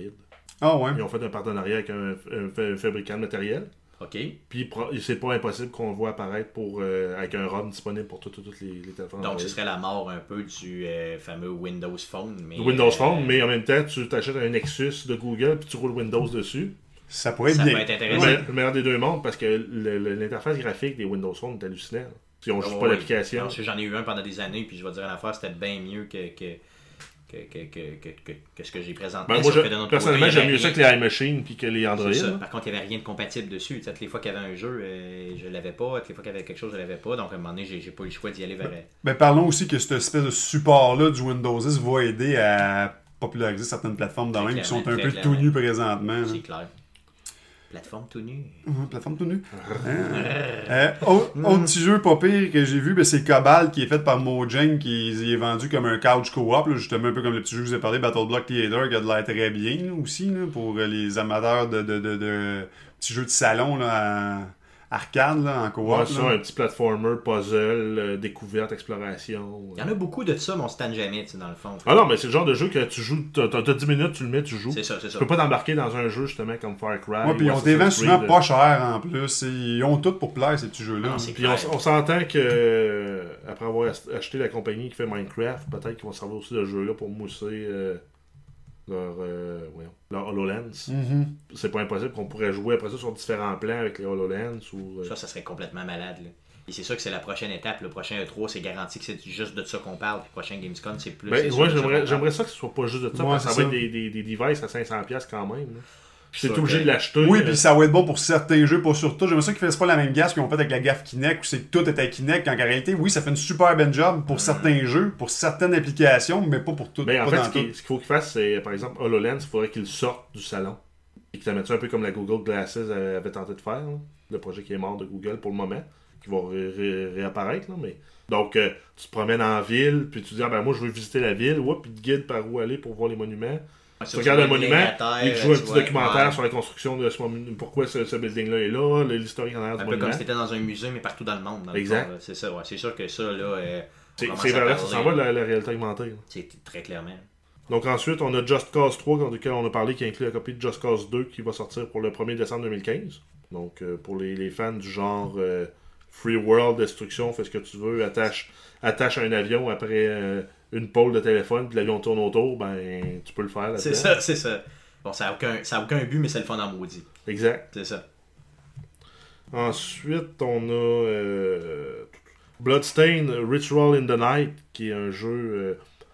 [0.61, 0.91] Ah ouais.
[0.95, 3.67] Ils ont fait un partenariat avec un, un fabricant de matériel.
[4.01, 4.17] OK.
[4.49, 4.69] Puis
[5.01, 8.31] c'est pas impossible qu'on le voit apparaître pour, euh, avec un ROM disponible pour tous
[8.61, 12.37] les, les téléphones Donc, ce serait la mort un peu du euh, fameux Windows Phone.
[12.45, 15.69] Mais, Windows euh, Phone, mais en même temps, tu t'achètes un Nexus de Google puis
[15.69, 16.73] tu roules Windows dessus.
[17.07, 17.73] Ça pourrait être Ça bien.
[17.75, 18.43] peut être intéressant.
[18.47, 22.07] le meilleur des deux mondes parce que l'interface graphique des Windows Phone est hallucinante.
[22.45, 23.49] Ils ont juste Ouais, pas l'application.
[23.49, 25.79] J'en ai eu un pendant des années, puis je vais dire une affaire, c'était bien
[25.79, 26.57] mieux que, que,
[27.51, 29.25] que, que, que, que, que- que ce que j'ai présenté.
[29.27, 29.59] Ben, moi, je-
[29.89, 32.11] personnellement, j'aime mieux ça que les iMachine puis que les Android.
[32.39, 33.81] Par contre, il n'y avait rien de compatible dessus.
[33.85, 35.99] Toutes les fois qu'il y avait un jeu, euh, je l'avais pas.
[35.99, 37.15] Toutes les fois qu'il y avait quelque chose, je l'avais pas.
[37.15, 38.69] Donc, à un moment donné, j'ai pas eu le choix d'y aller vers.
[39.03, 43.63] Ben, parlons aussi que cette espèce de support-là du Windows 10 va aider à populariser
[43.63, 46.23] certaines plateformes dans même qui sont un peu tout nues présentement.
[46.25, 46.67] C'est clair.
[47.75, 48.43] Plateforme tout nue.
[48.65, 49.41] Mhm, plateforme tout nue.
[49.87, 53.87] Euh, autre, autre petit jeu pas pire que j'ai vu, ben, c'est Cobalt qui est
[53.87, 57.33] fait par Mojang qui il est vendu comme un couch co-op, justement un peu comme
[57.33, 59.23] le petit jeu que je vous ai parlé, Battle Block Theater, qui a de l'air
[59.25, 62.67] très bien là, aussi là, pour euh, les amateurs de, de, de, de
[62.99, 64.39] petits jeux de salon là, à-
[64.95, 65.87] arcade là, en coop.
[65.87, 67.55] Ouais, ça, un petit platformer, puzzle,
[67.99, 69.61] euh, découverte, exploration.
[69.75, 71.49] Il y en a beaucoup de ça, mais on se tanne jamais, tu sais, dans
[71.49, 71.77] le fond.
[71.85, 74.13] Ah non, mais c'est le genre de jeu que tu joues, t'as t'as 10 minutes,
[74.13, 74.71] tu le mets, tu joues.
[74.71, 75.19] C'est ça, c'est Tu ça.
[75.19, 77.11] peux pas t'embarquer dans un jeu justement comme Far Cry.
[77.27, 79.43] Ouais, puis ou ils ont des ventes Assassin's souvent pas cher en plus.
[79.43, 81.09] et Ils ont tout pour plaire, ces petits jeux-là.
[81.33, 85.69] Puis on, on s'entend que euh, après avoir ach- acheté la compagnie qui fait Minecraft,
[85.69, 87.95] peut-être qu'ils vont servir aussi de jeu-là pour mousser euh,
[88.87, 89.59] leur, euh,
[90.11, 90.89] leur HoloLens.
[90.89, 91.27] Mhm.
[91.55, 94.99] C'est pas impossible qu'on pourrait jouer après ça sur différents plans avec les HoloLens ou.
[95.01, 96.17] euh, Ça, ça serait complètement malade.
[96.23, 96.29] Là.
[96.67, 97.81] Et c'est sûr que c'est la prochaine étape.
[97.81, 100.21] Le prochain E3, c'est garanti que c'est juste de ça qu'on parle.
[100.21, 101.29] Puis le prochain Gamescom, c'est plus.
[101.29, 101.69] Ben, ouais,
[102.05, 103.69] j'aimerais, ça que ce soit pas juste de ça, Ouais, parce que ça va être
[103.71, 105.67] des, des, des devices à 500$ quand même.
[105.75, 105.81] là.
[106.37, 107.25] Puis c'est obligé de l'acheter.
[107.25, 109.25] Oui, puis ça va être bon pour certains jeux, pas sur tout.
[109.27, 111.41] J'aimerais ça qu'ils fassent pas la même gaffe qu'ils ont fait avec la gaffe Kinect,
[111.41, 113.75] où c'est que tout est à Kinect, quand en réalité, oui, ça fait une super
[113.77, 117.05] bonne job pour certains jeux, pour certaines applications, mais pas pour tout.
[117.05, 119.87] Ben, en fait, ce qu'il faut qu'il fasse, c'est, par exemple, HoloLens, il faudrait qu'il
[119.87, 120.75] sorte du salon.
[121.33, 123.81] Et qu'il la mette ça un peu comme la Google Glasses avait, tenté de faire.
[123.81, 123.97] là.
[124.31, 125.83] Le projet qui est mort de Google pour le moment,
[126.23, 127.69] qui va ré- ré- réapparaître.
[127.69, 127.97] Là, mais...
[128.29, 130.89] Donc, euh, tu te promènes en ville, puis tu dis, ah, ben moi, je veux
[130.89, 131.59] visiter la ville.
[131.59, 133.59] Oups, puis te guide par où aller pour voir les monuments.
[134.09, 134.75] Tu regardes les monument,
[135.23, 138.57] et tu joues un petit documentaire sur la construction de ce monument, pourquoi ce, building-là
[138.57, 140.05] est là, le- l'historique en arrière du Un peu monument.
[140.07, 141.63] comme si t'étais dans un musée, mais partout dans le monde.
[141.63, 142.09] dans le Exact.
[142.09, 142.15] là.
[142.19, 142.61] C'est ça, ouais.
[142.65, 143.81] C'est sûr que ça, là, euh,
[144.17, 146.05] C'est commence c'est à vrai, ça s'en va de la, réalité augmentée.
[146.07, 146.15] là.
[146.27, 147.17] C'est très clairement.
[147.69, 150.53] Donc ensuite, on a Just Cause 3, duquel on a parlé, qui inclut la copie
[150.53, 153.21] de Just Cause 2, qui va sortir pour le 1er décembre 2015.
[153.51, 155.65] Donc euh, pour les, les fans du genre euh,
[156.21, 158.49] Free World, destruction, fais ce que tu veux, attache,
[158.81, 160.41] attache un avion après euh,
[160.71, 164.19] une pôle de téléphone, puis l'avion tourne autour, ben tu peux le faire C'est ça,
[164.21, 164.63] c'est ça.
[165.03, 167.03] Bon, ça n'a aucun, ça a aucun but, mais c'est le fun en maudit.
[167.27, 167.69] Exact.
[167.73, 168.07] C'est ça.
[169.53, 172.05] Ensuite, on a euh,
[172.59, 175.29] Bloodstain Ritual in the Night, qui est un jeu.
[175.29, 175.73] euh,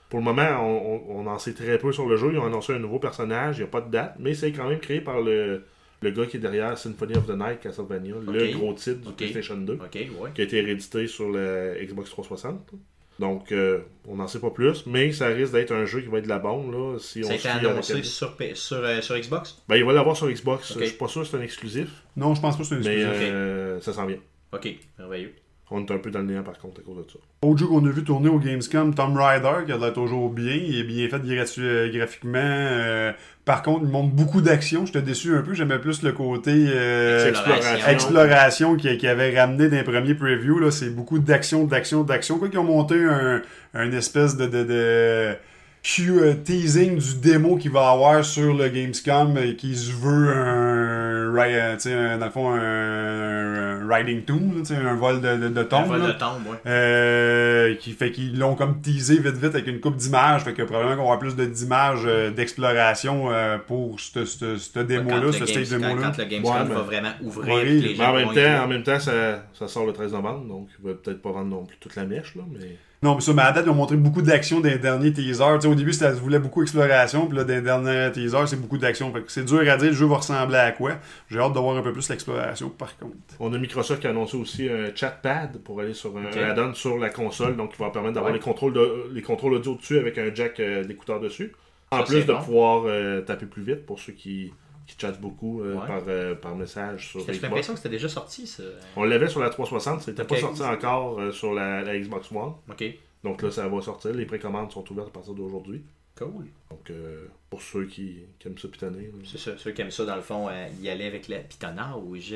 [0.10, 2.32] pour le moment, on, on- on en sait très peu sur le jeu.
[2.34, 4.68] Ils ont annoncé un nouveau personnage, il n'y a pas de date, mais c'est quand
[4.68, 5.64] même créé par le,
[6.02, 9.14] le gars qui est derrière Symphony of the Night Castlevania, le gros titre du.
[9.14, 10.30] PlayStation 2, Ok, ouais.
[10.34, 12.72] qui a été réédité sur la Xbox 360.
[13.20, 16.18] Donc, euh, on n'en sait pas plus, mais ça risque d'être un jeu qui va
[16.18, 19.00] être de la bombe là, si Ça on a été annoncé sur, P- sur, euh,
[19.02, 19.62] sur Xbox?
[19.70, 20.76] Ben, il va l'avoir sur Xbox.
[20.80, 23.02] Je suis pas sûr que c'est un exclusif, Non, je pense pas que c'est mais
[23.02, 23.30] exclusif.
[23.32, 24.18] euh, ça s'en vient.
[24.54, 25.34] Ok, merveilleux.
[25.74, 27.18] On est un peu dans le néant par contre à cause de ça.
[27.44, 30.54] Autre jeu qu'on a vu tourner au Gamescom, Tomb Raider, qui a l'air toujours bien.
[30.54, 31.22] Il est bien fait
[31.60, 32.40] euh, graphiquement.
[32.42, 33.14] euh,
[33.46, 34.86] par contre, il montre beaucoup d'action.
[34.86, 35.54] J'étais déçu un peu.
[35.54, 37.88] J'aimais plus le côté euh, Exploration.
[37.88, 40.60] exploration qui, qui avait ramené d'un premier preview.
[40.60, 42.38] Là, c'est beaucoup d'action, d'action, d'action.
[42.38, 43.42] Quoi qu'ils ont monté un,
[43.74, 45.38] un espèce de, de, de Q-
[46.44, 51.38] teasing du démo qu'il va avoir sur le Gamescom et qui se veut un, euh,
[51.86, 54.22] un- dans le fond, un, un riding
[54.64, 55.88] sais, un vol de, de, de Un tombe.
[55.88, 56.08] vol là.
[56.08, 56.58] de tombe, ouais.
[56.68, 60.44] Euh, qui fait qu'ils l'ont comme teasé vite vite avec une coupe d'images.
[60.44, 64.20] Fait que probablement qu'on va avoir plus de d'images euh, d'exploration euh, pour cette,
[64.86, 66.02] démo-là, ce stage quand, démo-là.
[66.12, 68.28] quand le Gamescom Ouais, mais- va vraiment ouvrir, Ouais, puis les Mais gens en même
[68.36, 71.32] temps, en même temps ça, ça sort le 13 novembre, donc il va peut-être pas
[71.32, 72.78] vendre non plus toute la mèche, là, mais...
[73.04, 75.56] Non, mais ça, mais à date, ils ont montré beaucoup d'action dans les derniers teasers.
[75.56, 78.48] Tu sais, au début, ça se voulait beaucoup exploration, puis là, dans les derniers teasers,
[78.48, 79.12] c'est beaucoup d'action.
[79.12, 80.92] Fait que c'est dur à dire le jeu va ressembler à quoi.
[81.28, 83.16] J'ai hâte de voir un peu plus l'exploration, par contre.
[83.40, 87.00] On a Microsoft qui a annoncé aussi un chatpad pour aller sur un add-on sur
[87.00, 88.38] la console, donc qui va permettre d'avoir Ouais.
[88.38, 91.54] les, contrôles de- les contrôles audio dessus avec un jack euh, d'écouteur dessus.
[91.90, 92.40] En Ça, plus de bon.
[92.40, 94.54] pouvoir euh, taper plus vite pour ceux qui,
[94.92, 95.88] qui chattent beaucoup euh, Ouais.
[95.88, 98.64] par, euh, par message sur J'ai l'impression que c'était déjà sorti, ça.
[98.96, 102.54] On l'avait sur la 360, c'était pas sorti encore euh, sur la, la Xbox One.
[102.70, 102.84] Ok.
[103.24, 104.12] Donc là, ça va sortir.
[104.14, 105.84] Les précommandes sont ouvertes à partir d'aujourd'hui.
[106.18, 106.46] Cool.
[106.70, 109.12] Donc, euh, pour ceux qui, qui aiment ça pitonner.
[109.24, 109.52] C'est ça.
[109.58, 112.36] Ceux qui aiment ça, dans le fond, euh, y aller avec le pitonnage.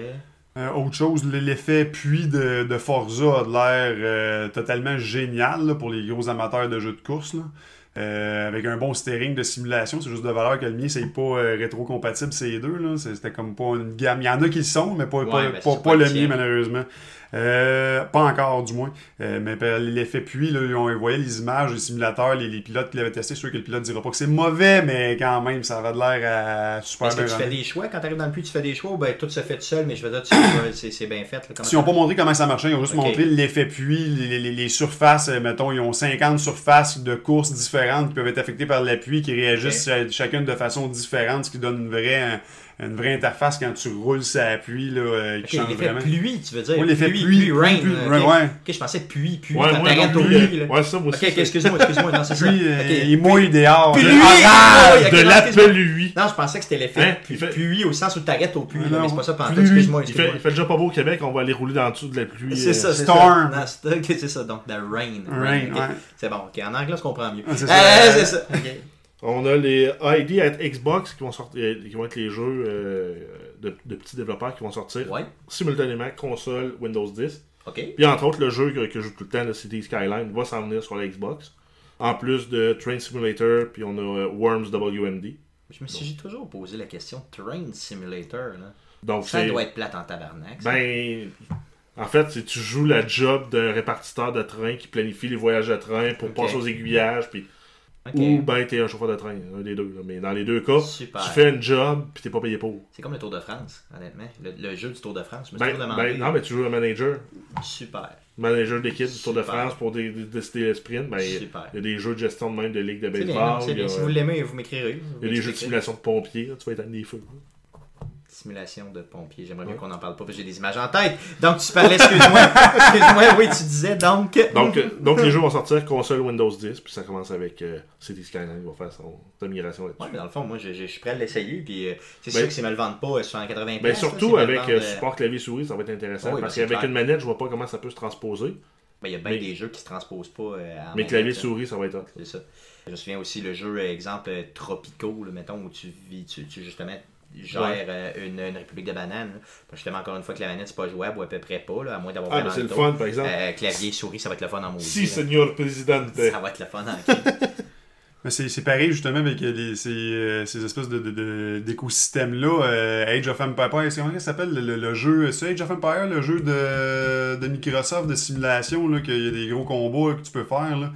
[0.58, 5.76] Euh, autre chose, l'effet puits de, de Forza a de l'air euh, totalement génial là,
[5.76, 7.34] pour les gros amateurs de jeux de course.
[7.34, 7.44] là.
[7.98, 11.06] Euh, avec un bon steering de simulation, c'est juste de valeur que le mien, c'est
[11.14, 12.76] pas euh, rétro-compatible ces deux.
[12.78, 12.98] là.
[12.98, 14.22] C'était comme pas une gamme.
[14.22, 16.28] Il y en a qui le sont, mais pas, Ouais, pas, ben, pas- le mien,
[16.28, 16.84] malheureusement.
[17.36, 18.92] Euh, pas encore, du moins.
[19.22, 22.98] Euh, mais l'effet puits, là, on voyait les images, les simulateurs, les, les pilotes qui
[22.98, 23.36] l'avaient testé.
[23.36, 25.98] sûr que le pilote dira pas que c'est mauvais, mais quand même, ça avait de
[26.00, 27.88] l'air à super Est-ce que bien tu fais des choix?
[27.90, 29.56] Quand tu arrives dans le puits, tu fais des choix ou ben tout se fait
[29.56, 30.42] tout seul, mais je veux dire, tu sais,
[30.74, 31.38] c'est c'est bien fait.
[31.38, 34.40] là, Ils n'ont pas montré comment ça marchait, ils ont juste montré l'effet puits, les,
[34.40, 38.38] les- les surfaces, euh, mettons, ils ont 50 surfaces de courses différentes qui peuvent être
[38.38, 41.90] affectées par la pluie, qui réagissent ch- chacune de façon différente, ce qui donne une
[41.90, 42.40] vraie,
[42.78, 46.02] une vraie interface quand tu roules sa pluie, là, euh, qui Ok, change l'effet vraiment.
[46.02, 46.76] pluie, tu veux dire.
[46.78, 47.76] Oui, l'effet pluie, pluie, pluie, rain.
[47.78, 48.28] pluie, là, rain, ok.
[48.28, 48.44] ouais.
[48.68, 49.56] Ok, je pensais pluie, pluie.
[49.56, 50.74] Ouais, moi, non pluie, euh, là.
[50.76, 51.26] ouais, ça, moi aussi.
[51.26, 52.46] ok, c'est- excuse-moi, excuse-moi, non, c'est ça.
[52.46, 53.94] Pluie, euh, il mouille dehors.
[53.94, 54.04] Pluie!
[54.04, 54.12] là.
[54.46, 58.20] Ah, de non, l'appel Non, je pensais que c'était l'effet Hein, pluie au sens où
[58.20, 59.62] t'arrêtes au puits, Ah mais c'est pas ça pluie.
[59.62, 60.34] excuse-moi, Il fait, excuse-moi.
[60.36, 62.18] il fait déjà pas beau au Québec, on va aller rouler dans le dessous de
[62.18, 62.58] la pluie.
[62.58, 63.52] C'est euh, ça, c'est Storm.
[63.80, 65.22] c'est c'est ça, donc the rain.
[65.32, 65.62] Rain.
[66.18, 67.44] C'est bon, ok, en anglais, on se comprend mieux.
[67.48, 68.38] Ah, c'est Ah, ça.
[69.28, 72.64] On a les ID at Xbox qui vont sortir, euh, qui vont être les jeux
[72.68, 73.16] euh,
[73.60, 77.44] de, de petits développeurs qui vont sortir Ouais, simultanément console Windows 10.
[77.66, 77.94] ok.
[77.96, 80.32] Puis entre autres, le jeu que, que je joue tout le temps, le City Skyline,
[80.32, 81.54] va s'en venir sur la Xbox.
[81.98, 85.34] En plus de Train Simulator, puis on a euh, Worms WMD.
[85.72, 88.50] Je me suis toujours posé la question Train Simulator.
[88.60, 88.74] Là.
[89.02, 90.62] Donc Ça doit être plate en tabarnak.
[90.62, 90.72] ça.
[90.72, 91.30] Ben.
[91.98, 95.78] En fait, tu joues la job d'un répartiteur de train qui planifie les voyages de
[95.78, 97.48] train pour passer aux aiguillages, puis
[98.14, 99.92] Ou ben t'es un chauffeur de train, un des deux.
[99.96, 100.02] là.
[100.06, 101.24] Mais dans les deux cas, Super.
[101.24, 102.86] tu fais un job puis t'es pas payé pour.
[102.92, 104.28] C'est comme le Tour de France, honnêtement.
[104.44, 105.50] Le, le jeu du Tour de France.
[105.52, 106.04] Je me suis Ben, demandé.
[106.14, 107.18] ben, non, mais tu joues un manager,
[107.64, 108.12] Super.
[108.38, 109.42] manager d'équipe du Tour de.
[109.42, 111.10] France pour dé- dé- décider le sprint.
[111.10, 111.68] Ben, il y a- Super.
[111.74, 113.36] il y a des jeux de gestion de même de ligue de bien, baseball.
[113.44, 113.88] non, a.
[113.90, 115.02] Si vous l'aimez, vous m'écrirez.
[115.22, 117.24] il y a des jeux de simulation de pompiers, là, tu vas éteindre des feux.
[118.46, 119.44] Simulation de pompier.
[119.48, 121.18] J'aimerais bien qu'on en parle pas parce que j'ai des images en tête.
[121.42, 122.42] Donc tu parlais, excuse-moi.
[122.76, 124.38] excuse-moi, oui, tu disais donc.
[124.54, 127.80] Donc, euh, donc les jeux vont sortir console Windows 10, puis ça commence avec euh,
[128.00, 130.04] City Skyline, il va faire son, sa migration là-dessus.
[130.04, 131.62] Ouais, mais dans le fond, moi, je, je- je suis prêt à l'essayer.
[131.62, 133.96] Puis euh, c'est Ben- sûr que si me le vendent pas euh, sur 80 Ben,
[133.96, 136.30] surtout avec euh, support clavier souris, ça va être intéressant.
[136.30, 138.56] Oui, ben, parce c'est qu'avec une manette, je vois pas comment ça peut se transposer.
[139.02, 140.44] Ben, il y a bien Mais- des jeux qui se transposent pas.
[140.44, 140.60] euh, en
[140.96, 141.40] Mais manette, clavier là.
[141.40, 142.06] souris, ça va être hot.
[142.16, 142.40] C'est ça.
[142.86, 146.24] Je me souviens aussi le jeu, euh, exemple, euh, Tropico, là, mettons, où tu vis,
[146.26, 146.96] tu, tu justement
[147.44, 147.86] Ouais.
[147.88, 149.32] euh, une, une république de bananes.
[149.74, 151.84] Justement, encore une fois, que la manette, c'est pas jouable ou à peu près pas,
[151.84, 153.30] là, à moins d'avoir Ah, mais c'est le fun, par exemple.
[153.32, 154.86] Euh, clavier, souris, ça va être le fun en maudit.
[154.86, 155.08] si, là.
[155.08, 156.06] Seigneur Président.
[156.16, 156.96] Ça va être le fun en.
[158.26, 162.64] Mais c'est c'est pareil justement avec les- ces, euh, ces espèces de, de- de- d'écosystèmes-là.
[162.66, 165.70] Euh, Age of Empire, c'est comment ça s'appelle le, le- le jeu C'est Age of
[165.72, 170.10] Empire, le jeu de, de Microsoft de simulation, là, qu'il y a des gros combats
[170.10, 170.92] là, que tu peux faire, là,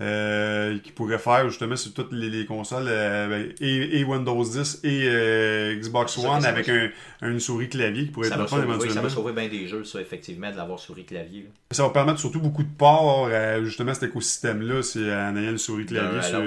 [0.00, 4.42] euh, qui pourrait faire justement sur toutes les, les consoles, euh, ben, et, et Windows
[4.42, 6.88] 10 et euh, Xbox ça One ça avec un,
[7.22, 9.84] une souris clavier qui pourrait ça, être fun oui, ça va sauver bien des jeux,
[9.84, 11.42] ça, effectivement, de l'avoir souris clavier.
[11.42, 11.48] là.
[11.70, 15.58] Ça va permettre surtout beaucoup de ports à justement cet écosystème-là, c'est en ayant le
[15.58, 16.20] souris clavier.
[16.22, 16.42] Sur-.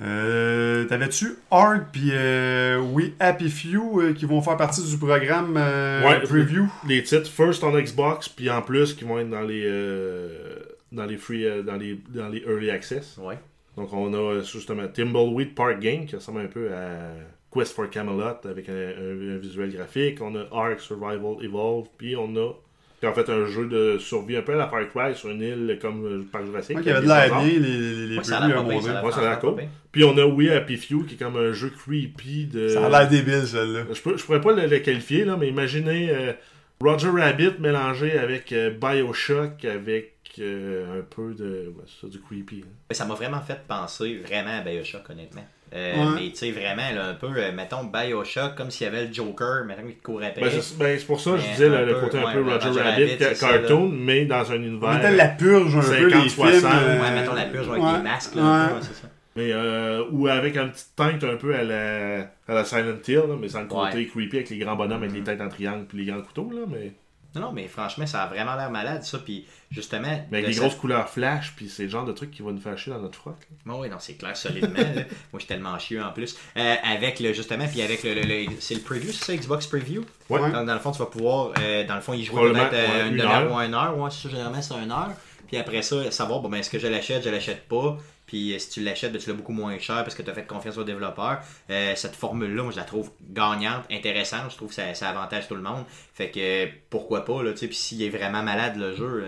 [0.00, 5.56] Euh, T'avais-tu Arc puis euh, oui Happy Few euh, qui vont faire partie du programme
[5.58, 6.20] euh, Ouais.
[6.22, 6.66] preview?
[6.88, 10.58] Les titres first on Xbox, puis en plus qui vont être dans les euh,
[10.90, 13.18] dans les free euh, dans les dans les early access.
[13.18, 13.38] Ouais.
[13.76, 17.10] Donc on a justement Thimbleweed Park Game qui ressemble un peu à
[17.52, 20.18] Quest for Camelot avec un, un- un visuel graphique.
[20.22, 22.52] On a Ark Survival Evolve, puis on a
[23.00, 25.30] qui est en fait un jeu de survie un peu à la Far Cry sur
[25.30, 26.76] une île comme euh, Parc Jurassique.
[26.76, 29.56] Ouais, qui avait de l'air bien, les, les, ça a l'air cool.
[29.90, 32.68] Puis on a We Happy Few qui est comme un jeu creepy de.
[32.68, 33.84] Ça a l'air débile, celle-là.
[33.92, 36.32] Je, peux, je pourrais pas le, le qualifier, là, mais imaginez euh,
[36.80, 41.72] Roger Rabbit mélangé avec euh, Bioshock, avec euh, un peu de.
[41.76, 42.64] ouais, c'est ça, du creepy.
[42.64, 42.94] hein.
[42.94, 45.46] Ça m'a vraiment fait penser vraiment à Bioshock, honnêtement.
[45.72, 46.10] Euh, Ouais.
[46.16, 49.12] Mais tu sais, vraiment, là, un peu, euh, mettons, Bioshock, comme s'il y avait le
[49.14, 50.40] Joker, mettons, qui te courait après.
[50.42, 52.42] Ben, c'est ben, c'est pour ça que je disais le, peu, côté un ouais, peu
[52.42, 54.90] Roger, Roger Rabbit, ça, cartoon, mais dans un univers.
[54.94, 56.64] mettait la purge un peu, 50, les 60, films.
[56.64, 57.92] ouais, euh, Ouais, mettons la purge avec ouais.
[57.98, 58.78] des masques, là, un peu, Ouais.
[58.80, 59.08] ouais, c'est ça.
[59.36, 63.14] Mais euh, ou avec un petit teinte un peu à la, à la Silent Hill,
[63.28, 64.06] là, mais sans le côté Ouais.
[64.06, 66.62] creepy avec les grands bonhommes avec les têtes en triangle puis les grands couteaux, là,
[66.68, 66.92] mais,
[67.34, 69.18] Non, non, mais franchement, ça a vraiment l'air malade, ça.
[69.18, 70.08] Puis justement.
[70.30, 72.42] mais avec de des cette- grosses couleurs flash, puis c'est le genre de truc qui
[72.42, 73.36] va nous faire chier dans notre froc.
[73.64, 74.78] Bon, oui, non, c'est clair, solidement.
[74.78, 74.84] là.
[74.94, 75.04] Moi,
[75.34, 76.36] je suis tellement chieux en plus.
[76.56, 78.14] Euh, avec le, justement, puis avec le.
[78.14, 80.04] le- le- c'est le preview, c'est ça, Xbox Preview?
[80.28, 80.50] Ouais.
[80.50, 83.08] Dans, dans le fond, tu vas pouvoir, euh, dans le fond, y jouer peut-être euh,
[83.10, 83.52] une, heure.
[83.52, 83.96] ou une heure.
[83.98, 85.10] Ouais, ça, généralement, c'est une heure.
[85.46, 87.96] Puis après ça, savoir, bon, ben, est-ce que je l'achète, je l'achète pas?
[88.30, 90.34] Puis euh, si tu l'achètes, ben, tu l'as beaucoup moins cher parce que tu as
[90.34, 91.40] fait confiance au développeur.
[91.68, 94.52] Euh, cette formule-là, moi, je la trouve gagnante, intéressante.
[94.52, 95.84] Je trouve que ça, ça avantage tout le monde.
[96.14, 97.66] Fait que pourquoi pas, là, tu sais.
[97.66, 99.24] Puis s'il est vraiment malade, le jeu,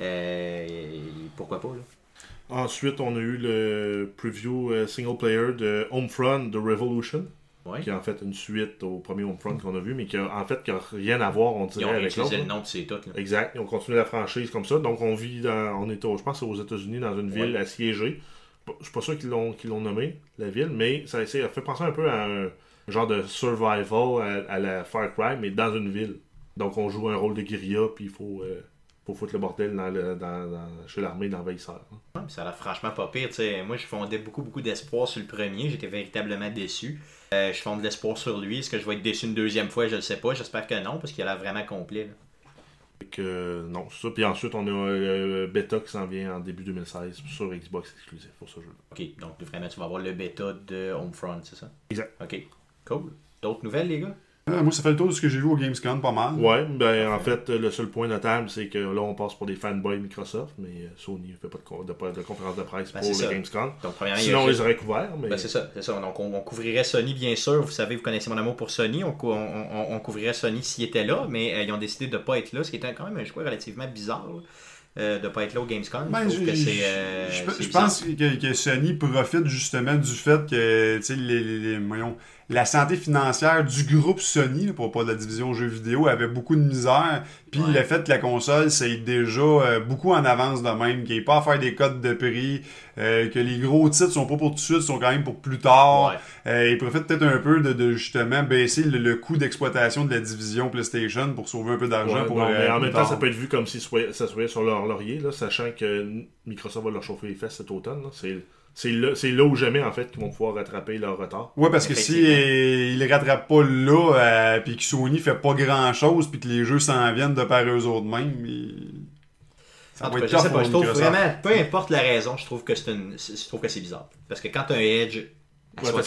[0.00, 0.66] euh,
[1.36, 1.82] pourquoi pas, là.
[2.48, 7.26] Ensuite, on a eu le preview single player de Homefront de Revolution,
[7.64, 7.80] Ouais.
[7.80, 10.32] qui est en fait une suite au premier Homefront qu'on a vu, mais qui a,
[10.32, 12.28] en fait qui a rien à voir, on Ils dirait, ont avec l'autre.
[12.28, 12.86] utilisé le nom de ces.
[13.16, 13.50] Exact.
[13.56, 14.78] Ils ont continué la franchise comme ça.
[14.78, 15.82] Donc, on vit dans.
[15.82, 18.20] On est, au- je pense, aux États-Unis, dans une ville assiégée.
[18.80, 21.92] Je suis pas sûr qu'ils l'ont nommé, la ville, mais ça, ça fait penser un
[21.92, 22.50] peu à un
[22.88, 26.16] genre de survival à, la Far Cry, mais dans une ville.
[26.56, 28.60] Donc, on joue un rôle de guérilla, puis il faut, euh,
[29.04, 31.84] faut foutre le bordel dans le, dans, chez l'armée d'envahisseurs.
[32.14, 32.24] hein.
[32.28, 33.28] Ça a l'air franchement pas pire.
[33.28, 33.62] tu sais.
[33.62, 35.68] Moi, je fondais beaucoup, beaucoup d'espoir sur le premier.
[35.70, 37.00] J'étais véritablement déçu.
[37.34, 38.60] Euh, je fonde de l'espoir sur lui.
[38.60, 39.86] Est-ce que je vais être déçu une deuxième fois?
[39.86, 40.34] Je ne sais pas.
[40.34, 42.04] J'espère que non, parce qu'il a l'air vraiment complet.
[42.04, 42.12] là.
[43.10, 44.10] Que, non, c'est ça.
[44.10, 48.30] Puis ensuite, on a euh, Beta qui s'en vient en début 2016 sur Xbox exclusif
[48.38, 48.70] pour ce jeu.
[48.90, 51.70] Ok, donc vraiment, tu vas avoir le bêta de Homefront, c'est ça?
[51.90, 52.12] Exact.
[52.22, 52.46] Ok,
[52.84, 53.12] cool.
[53.42, 54.16] D'autres nouvelles, les gars?
[54.48, 56.34] Euh, moi, ça fait le tour de ce que j'ai vu au Gamescom, pas mal.
[56.34, 59.56] Ouais, ben en fait, le seul point notable, c'est que là, on passe pour des
[59.56, 63.08] fanboys Microsoft, mais euh, Sony ne fait pas de, de, conférence de presse Ben, pour
[63.08, 63.26] le ça.
[63.26, 63.72] Gamescom.
[63.82, 65.30] Donc, Sinon, on les aurait couverts, mais.
[65.30, 66.00] Ben, c'est ça, c'est ça.
[66.00, 67.60] Donc, on, on couvrirait Sony, bien sûr.
[67.60, 69.02] Vous savez, vous connaissez mon amour pour Sony.
[69.02, 72.06] On, cou- on, on- on couvrirait Sony s'il était là, mais euh, ils ont décidé
[72.06, 74.40] de ne pas être là, ce qui était quand même un choix relativement bizarre là,
[75.02, 76.06] euh, de ne pas être là au Gamescom.
[76.08, 76.50] Ben, je je, que
[76.84, 77.28] euh,
[77.72, 82.16] pense que, que Sony profite justement du fait que tu sais, les, les- les- voyons,
[82.48, 86.54] la santé financière du groupe Sony, pour pas de la division jeux vidéo, avait beaucoup
[86.54, 87.24] de misère.
[87.50, 87.72] Puis Ouais.
[87.72, 91.20] le fait que la console, c'est déjà euh, beaucoup en avance de même, qu'il n'y
[91.20, 92.62] ait pas à faire des codes de prix,
[92.98, 95.40] euh, que les gros titres sont pas pour tout de suite, sont quand même pour
[95.40, 96.12] plus tard.
[96.12, 96.52] Ouais.
[96.52, 100.14] Euh, ils profitent peut-être un peu de, de, justement baisser le, le coût d'exploitation de
[100.14, 102.20] la division PlayStation pour sauver un peu d'argent.
[102.20, 103.08] Ouais, pour, non, mais en même temps, tard.
[103.08, 106.06] ça peut être vu comme si ça soit sur leur laurier, là, sachant que
[106.46, 108.02] Microsoft va leur chauffer les fesses cet automne.
[108.12, 108.38] C'est,
[108.78, 111.50] c'est, là, c'est là ou jamais, en fait, qu'ils vont pouvoir rattraper leur retard.
[111.56, 115.54] Ouais, parce que si ils les rattrapent pas là, euh, puis que Sony fait pas
[115.54, 118.34] grand chose, puis que les jeux s'en viennent de par eux autres mêmes,
[119.94, 122.00] ça En va tout être cas, je sais pas, je trouve vraiment, peu importe la
[122.00, 124.10] raison, je trouve que c'est une, c'est- je trouve que c'est bizarre.
[124.28, 125.20] Parce que quand t'as un Edge,
[125.82, 126.02] Ouais, de le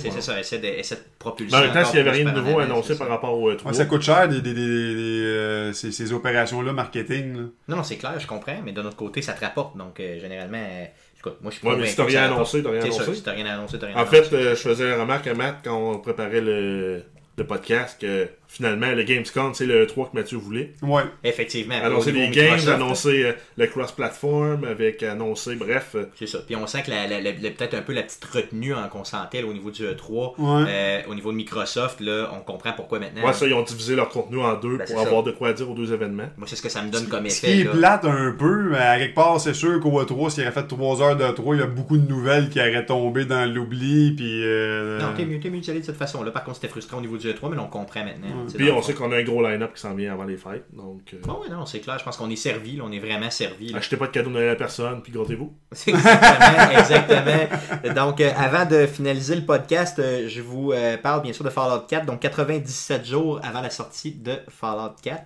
[0.00, 0.20] c'est ouais.
[0.20, 1.54] ça, essaie de, essaie de propulser.
[1.56, 3.66] Mais en même temps, s'il n'y avait rien de nouveau annoncé par rapport au E3,
[3.68, 7.36] Ouais, ça coûte cher, des, des, des, des- des, euh, ces, ces opérations-là marketing.
[7.36, 7.42] Là.
[7.68, 9.76] Non, non, c'est clair, je comprends, mais d'un autre côté, ça te rapporte.
[9.76, 10.84] Donc, euh, généralement, euh,
[11.28, 13.14] écoute, moi, je suis Ouais, mais si t'as rien annoncé, t'as rien ça, annoncé.
[13.14, 14.22] si t'as rien annoncé, t'as rien En annoncé.
[14.22, 17.02] fait, euh, je faisais la remarque à Matt quand on préparait le,
[17.36, 20.72] le podcast que finalement, le Gamescom, c'est le 3 que Mathieu voulait.
[20.80, 21.02] Ouais.
[21.24, 21.74] Effectivement.
[21.82, 25.90] Annoncer des games, annoncer euh, le cross-platform, avec annoncer, bref.
[25.96, 26.38] euh, C'est ça.
[26.46, 29.02] Puis on sent que la, la- la- la- peut-être un peu la petite retenue qu'on
[29.04, 30.64] sentait là, au niveau du E3, Ouais.
[30.68, 33.26] euh, au niveau de Microsoft, là, on comprend pourquoi maintenant.
[33.26, 35.06] Ouais, ça, ils ont divisé leur contenu en deux Ben, pour ça.
[35.06, 36.28] avoir de quoi dire aux deux événements.
[36.36, 37.54] Moi, c'est ce que ça me donne comme Ce effet.
[37.56, 37.70] qui est là.
[37.72, 41.02] plate un peu, mais à quelque part, c'est sûr qu'au E3, s'il aurait fait 3
[41.02, 44.12] heures de 3, il y a beaucoup de nouvelles qui auraient tombé dans l'oubli.
[44.16, 46.30] Puis, euh, Non, t'es mieux, t'es mieux d'y aller de cette façon-là.
[46.30, 48.28] Par contre, c'était frustrant au niveau du E3, mais là, on comprend maintenant.
[48.28, 48.43] Ouais.
[48.52, 50.66] Puis on sait qu'on a un gros line-up qui s'en vient avant les fêtes.
[50.72, 51.98] Donc, euh, Bon, ouais, non, c'est clair.
[51.98, 52.76] Je pense qu'on est servi.
[52.76, 53.68] là, on est vraiment servi.
[53.68, 53.78] là.
[53.78, 55.52] achetez pas de cadeaux de Noël à personne, puis grottez-vous.
[55.86, 57.94] Exactement, exactement.
[57.94, 61.50] Donc, euh, avant de finaliser le podcast, euh, je vous euh, parle bien sûr de
[61.50, 65.22] Fallout 4, donc 97 jours avant la sortie de Fallout 4.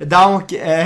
[0.00, 0.84] Donc, euh,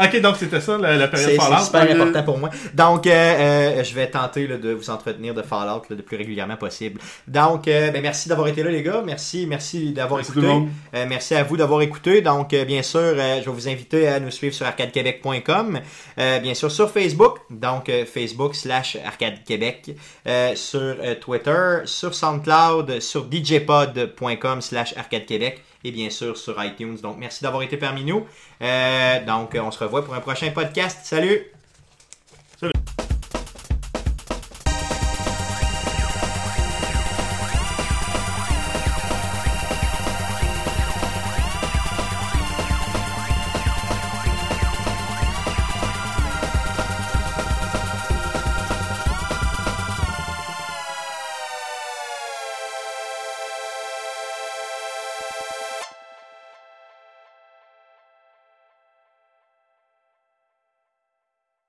[0.04, 1.64] ok, donc c'était ça la, la période c'est Fallout.
[1.64, 2.50] super important pour moi.
[2.74, 6.16] Donc, euh, euh, je vais tenter là, de vous entretenir de Fallout là, le plus
[6.16, 7.00] régulièrement possible.
[7.26, 9.02] Donc, euh, ben, merci d'avoir été là, les gars.
[9.04, 10.46] Merci, merci d'avoir écouté.
[10.92, 12.20] merci à vous d'avoir écouté.
[12.20, 15.80] Donc, euh, bien sûr, euh, je vais vous inviter à nous suivre sur arcadequebec.com.
[16.18, 17.38] Euh, bien sûr, sur Facebook.
[17.50, 19.90] Donc, euh, Facebook slash Arcade Québec.
[20.26, 26.96] Euh, sur Twitter, sur SoundCloud, sur djpod.com slash Arcade Québec et bien sûr sur iTunes.
[27.02, 28.26] Donc, merci d'avoir été parmi nous.
[28.62, 31.00] Euh, donc, on se revoit pour un prochain podcast.
[31.04, 31.46] Salut!
[32.58, 32.72] Salut!